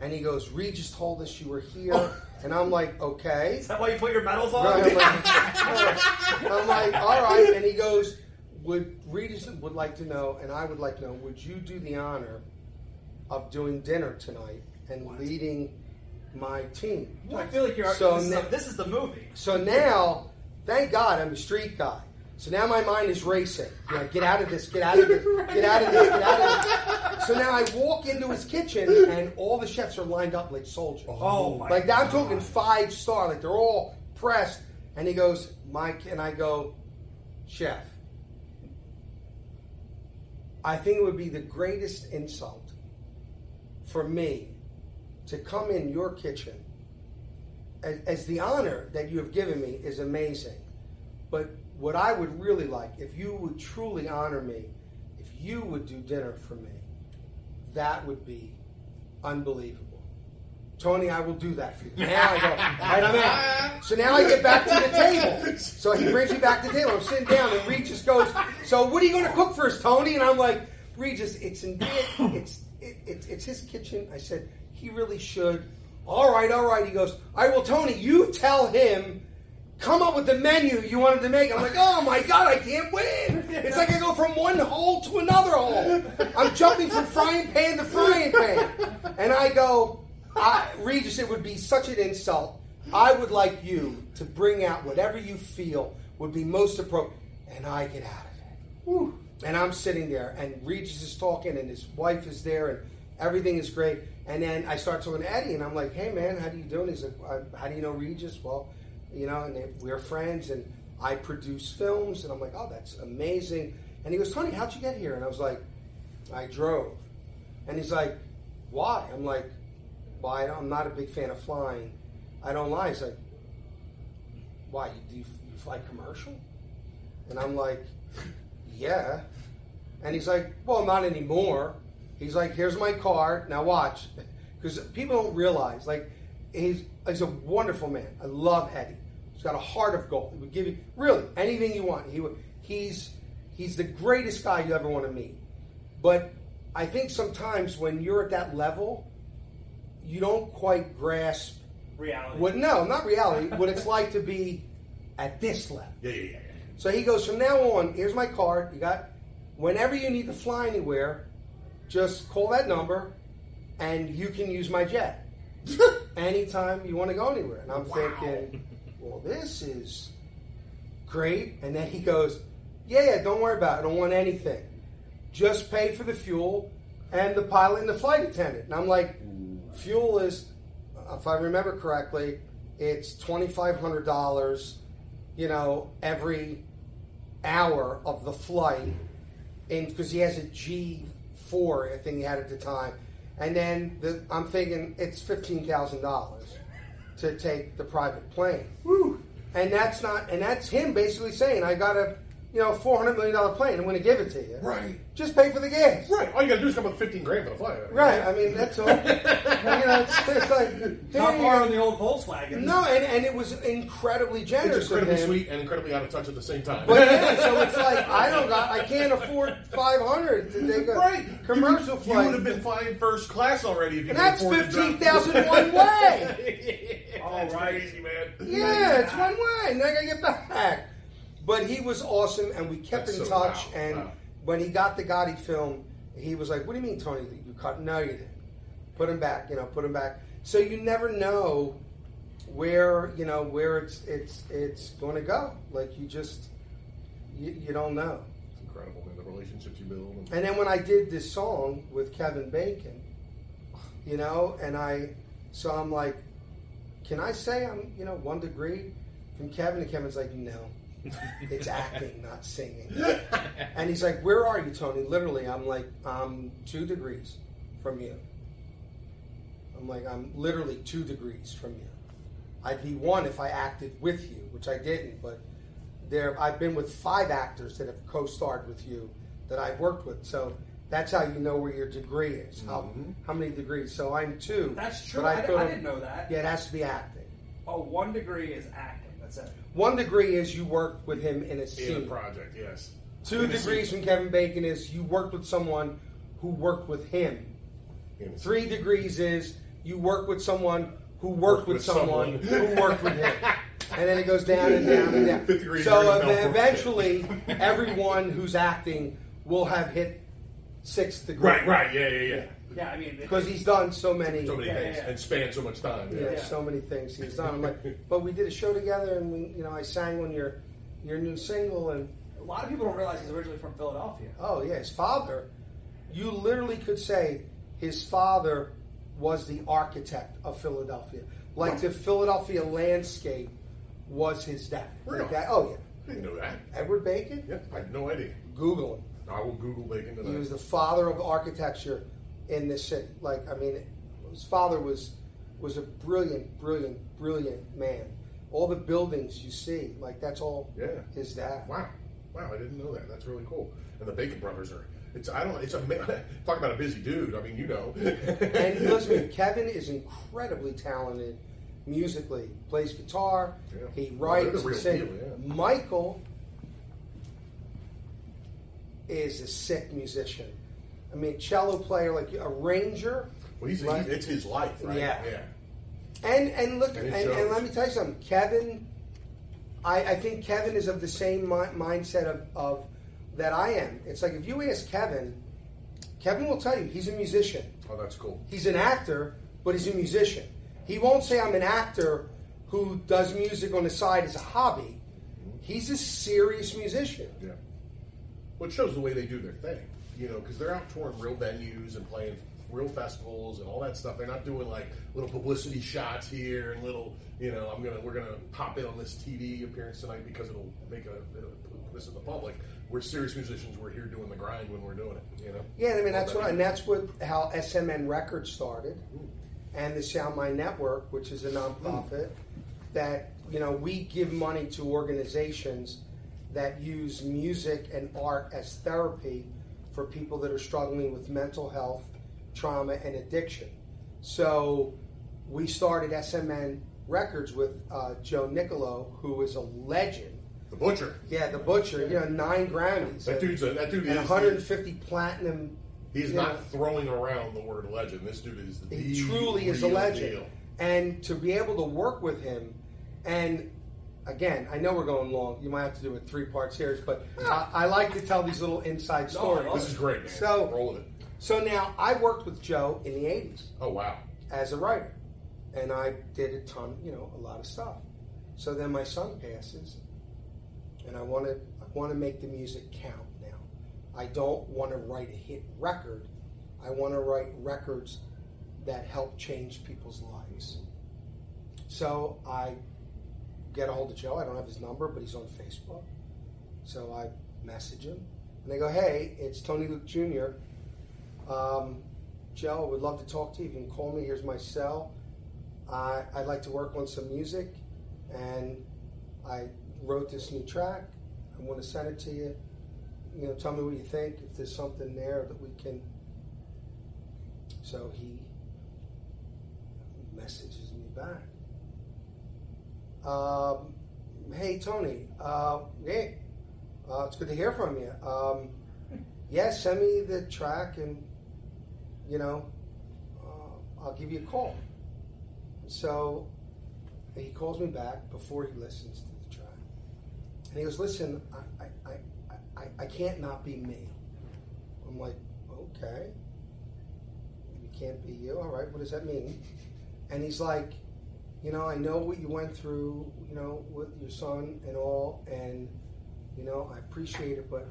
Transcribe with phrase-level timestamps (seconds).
[0.00, 2.10] and he goes, Regis told us you were here,
[2.42, 3.56] and I'm like, okay.
[3.60, 4.66] Is that why you put your medals on?
[4.66, 7.52] Right, I'm, like, I'm like, all right.
[7.54, 8.16] And he goes,
[8.64, 11.78] would Regis would like to know, and I would like to know, would you do
[11.78, 12.40] the honor
[13.30, 15.70] of doing dinner tonight and leading
[16.34, 17.18] my team.
[17.34, 17.94] I feel like you're.
[17.94, 19.28] So this, is the, this is the movie.
[19.34, 20.30] So now,
[20.66, 22.00] thank God, I'm a street guy.
[22.36, 23.70] So now my mind is racing.
[23.90, 26.22] You know, get out of this, get out of this, get out of this, get
[26.22, 27.26] out of this.
[27.28, 30.66] So now I walk into his kitchen and all the chefs are lined up like
[30.66, 31.06] soldiers.
[31.08, 31.68] Oh my!
[31.68, 34.62] Like I'm talking five star, like they're all pressed.
[34.96, 36.74] And he goes, Mike, and I go,
[37.46, 37.82] Chef,
[40.64, 42.72] I think it would be the greatest insult
[43.84, 44.48] for me
[45.26, 46.64] to come in your kitchen
[47.82, 50.56] as, as the honor that you have given me is amazing.
[51.30, 54.70] But what I would really like, if you would truly honor me,
[55.18, 56.70] if you would do dinner for me,
[57.74, 58.54] that would be
[59.22, 59.93] unbelievable.
[60.78, 62.06] Tony, I will do that for you.
[62.06, 63.84] Now I go, right, I'm out.
[63.84, 65.58] So now I get back to the table.
[65.58, 66.92] So he brings me back to the table.
[66.92, 68.28] I'm sitting down, and Regis goes,
[68.64, 70.62] "So what are you going to cook for us, Tony?" And I'm like,
[70.96, 75.64] "Regis, it's in it's it, it's it's his kitchen." I said, "He really should."
[76.06, 76.84] All right, all right.
[76.84, 79.20] He goes, "All right, well, Tony, you tell him."
[79.80, 81.52] Come up with the menu you wanted to make.
[81.52, 83.44] I'm like, oh my god, I can't win.
[83.50, 86.00] It's like I go from one hole to another hole.
[86.38, 88.70] I'm jumping from frying pan to frying pan.
[89.18, 90.03] And I go,
[90.36, 92.60] I, Regis, it would be such an insult.
[92.92, 97.20] I would like you to bring out whatever you feel would be most appropriate.
[97.56, 98.56] And I get out of it.
[98.84, 99.18] Whew.
[99.44, 102.78] And I'm sitting there, and Regis is talking, and his wife is there, and
[103.18, 104.00] everything is great.
[104.26, 106.64] And then I start talking to Eddie, and I'm like, hey, man, how do you
[106.64, 106.88] doing?
[106.88, 108.38] He's like, "Uh, how do you know Regis?
[108.42, 108.68] Well,
[109.12, 110.64] you know, and they, we're friends, and
[111.00, 113.76] I produce films, and I'm like, oh, that's amazing.
[114.04, 115.14] And he goes, Tony, how'd you get here?
[115.14, 115.62] And I was like,
[116.32, 116.92] I drove.
[117.68, 118.16] And he's like,
[118.70, 119.06] why?
[119.12, 119.50] I'm like,
[120.24, 121.92] well, I, I'm not a big fan of flying.
[122.42, 122.88] I don't lie.
[122.88, 123.18] He's like,
[124.70, 124.86] why?
[124.86, 126.34] You, do you, you fly commercial?
[127.28, 127.84] And I'm like,
[128.74, 129.20] yeah.
[130.02, 131.74] And he's like, well, not anymore.
[132.18, 133.50] He's like, here's my card.
[133.50, 134.08] Now watch.
[134.60, 136.10] Because people don't realize, like,
[136.54, 138.06] he's, he's a wonderful man.
[138.22, 138.96] I love Eddie.
[139.34, 140.30] He's got a heart of gold.
[140.32, 142.10] He would give you, really, anything you want.
[142.10, 143.10] He would, he's,
[143.58, 145.34] he's the greatest guy you ever want to meet.
[146.00, 146.32] But
[146.74, 149.06] I think sometimes when you're at that level,
[150.06, 151.58] you don't quite grasp
[151.98, 152.38] Reality.
[152.38, 154.62] what, no, not reality, what it's like to be
[155.18, 155.88] at this level.
[156.02, 156.30] Yeah, yeah, yeah.
[156.32, 156.38] yeah.
[156.76, 158.74] So he goes, from now on, here's my card.
[158.74, 159.10] You got,
[159.56, 161.26] whenever you need to fly anywhere,
[161.88, 163.12] just call that number
[163.78, 165.26] and you can use my jet.
[166.16, 167.60] Anytime you want to go anywhere.
[167.60, 168.62] And I'm thinking,
[169.00, 170.10] well, this is
[171.08, 171.54] great.
[171.62, 172.40] And then he goes,
[172.86, 173.80] yeah, yeah, don't worry about it.
[173.80, 174.62] I don't want anything.
[175.32, 176.70] Just pay for the fuel
[177.12, 178.66] and the pilot and the flight attendant.
[178.66, 179.20] And I'm like,
[179.76, 180.46] fuel is,
[181.12, 182.38] if I remember correctly,
[182.78, 184.74] it's $2,500,
[185.36, 186.62] you know, every
[187.44, 188.92] hour of the flight,
[189.70, 192.94] and because he has a G4, I think he had at the time,
[193.38, 196.58] and then the, I'm thinking it's fifteen thousand dollars
[197.18, 198.66] to take the private plane.
[198.84, 199.22] Woo!
[199.54, 202.16] And that's not, and that's him basically saying, I got a,
[202.54, 203.78] you know, four hundred million dollar plane.
[203.80, 204.58] I'm going to give it to you.
[204.62, 205.00] Right.
[205.16, 206.08] Just pay for the gas.
[206.08, 206.32] Right.
[206.34, 207.92] All you gotta do is come up with 15 grand for the flight.
[207.92, 208.20] Right.
[208.20, 208.86] I mean, that's all.
[208.88, 210.80] you know, it's, it's like
[211.12, 212.62] Not here far on the old Volkswagen.
[212.62, 215.26] No, and, and it was incredibly It's generous of incredibly him.
[215.26, 216.86] sweet and incredibly out of touch at the same time.
[216.86, 220.88] But yeah, so it's like I don't got, I can't afford five hundred to take
[220.88, 221.26] a right.
[221.44, 222.18] commercial you, flight.
[222.26, 224.96] You would have been flying first class already if you and that's afford to fifteen
[224.98, 227.20] drop- thousand one way.
[227.22, 227.68] all right, That's right.
[227.80, 228.32] crazy, man.
[228.44, 229.74] Yeah, it's one way.
[229.74, 230.90] Now I gotta get back.
[231.46, 233.66] But he was awesome, and we kept That's in so- touch.
[233.66, 234.12] wow, and wow.
[234.44, 235.84] when he got the Gotti film,
[236.16, 237.26] he was like, "What do you mean, Tony?
[237.46, 237.80] You cut?
[237.80, 238.28] No, you didn't.
[238.96, 239.50] Put him back.
[239.50, 241.74] You know, put him back." So you never know
[242.52, 245.52] where you know where it's it's it's going to go.
[245.72, 246.48] Like you just
[247.38, 248.20] you, you don't know.
[248.52, 249.16] It's incredible, man.
[249.16, 250.14] The relationships you build.
[250.16, 253.00] And, And then when I did this song with Kevin Bacon,
[254.06, 255.10] you know, and I,
[255.52, 256.16] so I'm like,
[257.04, 258.92] can I say I'm, you know, one degree
[259.36, 259.82] from Kevin?
[259.82, 260.68] And Kevin's like, no,
[261.42, 262.92] it's acting, not singing.
[263.76, 265.04] And he's like, where are you, Tony?
[265.04, 267.38] Literally, I'm like, I'm two degrees
[267.82, 268.16] from you.
[269.78, 271.86] I'm like, I'm literally two degrees from you.
[272.64, 275.40] I'd be one if I acted with you, which I didn't, but
[276.08, 279.10] there I've been with five actors that have co-starred with you
[279.48, 280.24] that I've worked with.
[280.24, 280.56] So
[280.90, 282.62] that's how you know where your degree is.
[282.62, 283.12] How mm-hmm.
[283.26, 283.94] how many degrees?
[283.94, 284.72] So I'm two.
[284.76, 285.22] That's true.
[285.22, 286.30] but I, I didn't know that.
[286.30, 287.22] Yeah, it has to be acting.
[287.66, 289.12] Oh, one degree is acting.
[289.20, 289.50] That's it.
[289.74, 291.96] One degree is you worked with him in a in scene.
[292.04, 292.92] a project, yes.
[293.24, 295.98] Two In degrees from Kevin Bacon is you worked with someone
[296.40, 297.44] who worked with him.
[298.20, 302.66] In Three degrees is you work with someone who worked with, with someone, someone.
[302.68, 303.34] who worked with him.
[303.96, 305.82] And then it goes down and down and down.
[305.82, 310.22] So uh, eventually, everyone who's acting will have hit
[310.82, 311.50] sixth degree.
[311.50, 312.44] Right, right, yeah, yeah, yeah.
[312.76, 315.06] Yeah, I mean, Because he's done so many, So many Yeah, things yeah.
[315.08, 316.08] and span so much time.
[316.12, 316.30] yeah, Yeah.
[316.32, 316.42] Yeah.
[316.44, 317.54] so many things he's done.
[317.54, 320.32] I'm like, but we did a show together, and we, you know, I sang on
[320.32, 320.62] your
[321.04, 322.08] your new single, and
[322.38, 324.28] a lot of people don't realize he's originally from Philadelphia.
[324.40, 325.48] oh yeah, his father.
[326.12, 327.42] You literally could say
[327.78, 328.72] his father
[329.18, 331.22] was the architect of Philadelphia,
[331.56, 333.50] like the Philadelphia landscape
[334.08, 334.88] was his dad.
[335.06, 335.46] Like that.
[335.50, 336.56] Oh yeah, I didn't know that.
[336.74, 337.44] Edward Bacon.
[337.48, 338.30] Yeah, I had no idea.
[338.54, 339.02] Google him.
[339.28, 340.30] I will Google bacon tonight.
[340.32, 342.04] He was the father of architecture
[342.48, 343.08] in this city.
[343.20, 343.82] Like, I mean,
[344.30, 345.12] his father was
[345.60, 348.04] was a brilliant, brilliant, brilliant man.
[348.50, 350.86] All the buildings you see, like that's all Yeah.
[351.14, 351.66] his dad.
[351.68, 351.88] Wow,
[352.34, 352.50] wow!
[352.52, 353.08] I didn't know that.
[353.08, 353.72] That's really cool.
[353.98, 354.86] And the Bacon brothers are.
[355.14, 355.62] It's I don't.
[355.62, 355.80] It's a
[356.46, 357.34] talk about a busy dude.
[357.34, 357.94] I mean, you know.
[357.96, 361.38] And listen, Kevin is incredibly talented
[361.86, 362.48] musically.
[362.68, 363.54] Plays guitar.
[363.72, 363.86] Yeah.
[363.94, 364.60] He writes.
[364.62, 364.82] sings.
[364.82, 365.54] deal, yeah.
[365.54, 366.20] Michael
[369.08, 370.46] is a sick musician.
[371.14, 373.30] I mean, cello player, like a ranger.
[373.60, 374.06] Well, he's, Right.
[374.06, 374.98] it's his life, right?
[374.98, 375.22] Yeah.
[375.24, 375.42] yeah.
[376.28, 378.16] And and look, And and, and, let me tell you something.
[378.20, 378.86] Kevin,
[379.84, 382.86] I, I think Kevin is of the same mi- mindset of, of
[383.36, 384.00] that I am.
[384.06, 385.34] It's like if you ask Kevin,
[386.20, 387.64] Kevin will tell you he's a musician.
[387.90, 388.40] Oh, that's cool.
[388.48, 390.44] He's an actor, but he's a musician.
[390.86, 392.26] He won't say I'm an actor
[392.68, 394.82] who does music on the side as a hobby.
[394.82, 395.58] Mm-hmm.
[395.60, 397.28] He's a serious musician.
[397.42, 397.50] Yeah.
[398.58, 399.80] Well, it shows the way they do their thing,
[400.18, 402.36] you know, because they're out touring real venues and playing
[402.70, 404.18] real festivals and all that stuff.
[404.18, 408.14] They're not doing like little publicity shots here and little, you know, I'm gonna we're
[408.14, 412.08] gonna pop in on this TV appearance tonight because it'll make a it'll put this
[412.08, 412.56] in the public.
[412.90, 413.78] We're serious musicians.
[413.78, 415.44] We're here doing the grind when we're doing it.
[415.44, 415.60] You know.
[415.78, 419.26] Yeah, I mean that's what, and that's what how SMN Records started, mm.
[419.74, 422.30] and the Sound Mind Network, which is a nonprofit mm.
[422.92, 425.98] that you know we give money to organizations
[426.52, 429.44] that use music and art as therapy
[429.94, 432.02] for people that are struggling with mental health,
[432.54, 433.68] trauma, and addiction.
[434.20, 434.94] So
[435.48, 440.38] we started SMN Records with uh, Joe Nicolo, who is a legend.
[440.70, 441.20] the butcher.
[441.28, 442.06] Yeah, the butcher.
[442.08, 443.26] You know, nine Grammys.
[443.26, 445.76] That dude's a, that dude and is 150 platinum.
[446.12, 448.26] He's not know, throwing around the word legend.
[448.26, 450.32] This dude is the he truly is a legend.
[450.32, 450.46] deal.
[450.78, 452.72] And to be able to work with him,
[453.24, 453.70] and
[454.26, 455.58] again, I know we're going long.
[455.62, 458.42] You might have to do a three part series, but I, I like to tell
[458.42, 459.66] these little inside stories.
[459.66, 460.28] love This is great, man.
[460.28, 461.08] So- roll with it.
[461.40, 464.16] So now I worked with Joe in the 80s Oh wow.
[464.50, 465.12] as a writer,
[465.74, 467.96] and I did a ton, you know, a lot of stuff.
[468.56, 469.96] So then my son passes,
[471.06, 471.52] and I want to
[471.82, 473.58] I want to make the music count now.
[474.16, 476.26] I don't want to write a hit record.
[476.82, 478.20] I want to write records
[478.86, 480.78] that help change people's lives.
[481.88, 482.74] So I
[483.74, 484.36] get a hold of Joe.
[484.38, 486.04] I don't have his number, but he's on Facebook.
[486.84, 487.28] So I
[487.66, 488.20] message him,
[488.62, 490.52] and they go, "Hey, it's Tony Luke Jr.
[491.50, 492.02] Um,
[492.54, 493.68] Joe, would love to talk to you.
[493.68, 494.24] You can call me.
[494.24, 495.12] Here's my cell.
[495.90, 497.74] I, I'd like to work on some music,
[498.32, 498.76] and
[499.48, 499.64] I
[500.02, 501.04] wrote this new track.
[501.58, 502.54] I want to send it to you.
[503.36, 504.36] You know, tell me what you think.
[504.42, 506.00] If there's something there that we can.
[507.82, 508.38] So he
[510.34, 511.42] messages me back.
[513.26, 513.94] Um,
[514.52, 516.36] hey Tony, uh, hey,
[517.10, 518.12] uh, it's good to hear from you.
[518.26, 518.68] Um,
[519.50, 521.22] yeah, send me the track and
[522.28, 522.66] you know,
[523.42, 524.76] uh, I'll give you a call.
[525.86, 526.46] So
[527.34, 529.76] he calls me back before he listens to the track.
[530.70, 534.08] And he goes, Listen, I, I, I, I, I can't not be me.
[535.08, 535.36] I'm like,
[535.70, 536.28] Okay.
[537.82, 538.58] You can't be you?
[538.58, 539.62] All right, what does that mean?
[540.30, 540.92] And he's like,
[541.64, 545.42] You know, I know what you went through, you know, with your son and all,
[545.50, 545.88] and,
[546.58, 547.88] you know, I appreciate it, but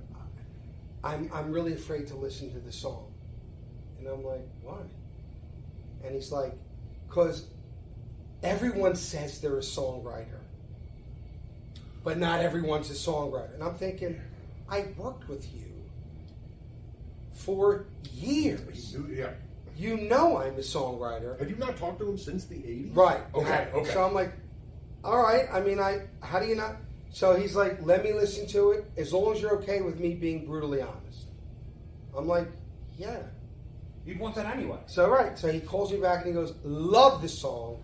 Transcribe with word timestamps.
I'm, 1.04 1.28
I'm 1.34 1.52
really 1.52 1.74
afraid 1.74 2.06
to 2.08 2.16
listen 2.16 2.52
to 2.54 2.60
the 2.60 2.72
song. 2.72 3.12
And 3.98 4.08
I'm 4.08 4.24
like, 4.24 4.48
why? 4.62 4.78
And 6.06 6.14
he's 6.14 6.32
like, 6.32 6.54
because 7.08 7.48
everyone 8.44 8.96
says 8.96 9.42
they're 9.42 9.58
a 9.58 9.62
songwriter, 9.62 10.42
but 12.04 12.20
not 12.20 12.42
everyone's 12.42 12.92
a 12.92 12.94
songwriter. 12.94 13.56
And 13.56 13.64
I'm 13.64 13.76
thinking, 13.76 14.22
I 14.70 14.86
worked 14.98 15.28
with 15.28 15.52
you 15.52 15.72
for 17.34 17.88
years. 18.14 18.96
Yeah. 19.10 19.32
You 19.76 19.98
know 19.98 20.38
I'm 20.38 20.56
a 20.56 20.60
songwriter. 20.60 21.38
Have 21.40 21.50
you 21.50 21.56
not 21.56 21.78
talked 21.78 22.00
to 22.00 22.10
him 22.10 22.18
since 22.18 22.46
the 22.46 22.56
80s? 22.56 22.96
Right. 22.96 23.22
Okay, 23.34 23.68
okay. 23.74 23.92
So 23.92 24.04
I'm 24.04 24.14
like, 24.14 24.34
all 25.04 25.22
right. 25.22 25.48
I 25.52 25.62
mean, 25.62 25.80
I 25.80 26.08
how 26.22 26.40
do 26.40 26.46
you 26.46 26.56
not? 26.56 26.78
So 27.12 27.36
he's 27.36 27.56
like, 27.56 27.84
let 27.86 28.04
me 28.04 28.14
listen 28.14 28.48
to 28.48 28.72
it 28.72 28.86
as 28.98 29.14
long 29.14 29.34
as 29.34 29.42
you're 29.42 29.58
okay 29.58 29.82
with 29.82 30.00
me 30.00 30.16
being 30.16 30.46
brutally 30.46 30.82
honest. 30.82 31.28
I'm 32.18 32.28
like, 32.28 32.48
yeah. 32.98 33.20
You'd 34.06 34.20
want 34.20 34.36
that 34.36 34.46
anyway. 34.46 34.80
So 34.86 35.10
right, 35.10 35.38
so 35.38 35.52
he 35.52 35.60
calls 35.60 35.92
me 35.92 36.00
back 36.00 36.26
and 36.26 36.28
he 36.28 36.34
goes, 36.34 36.54
"Love 36.64 37.22
this 37.22 37.40
song. 37.40 37.82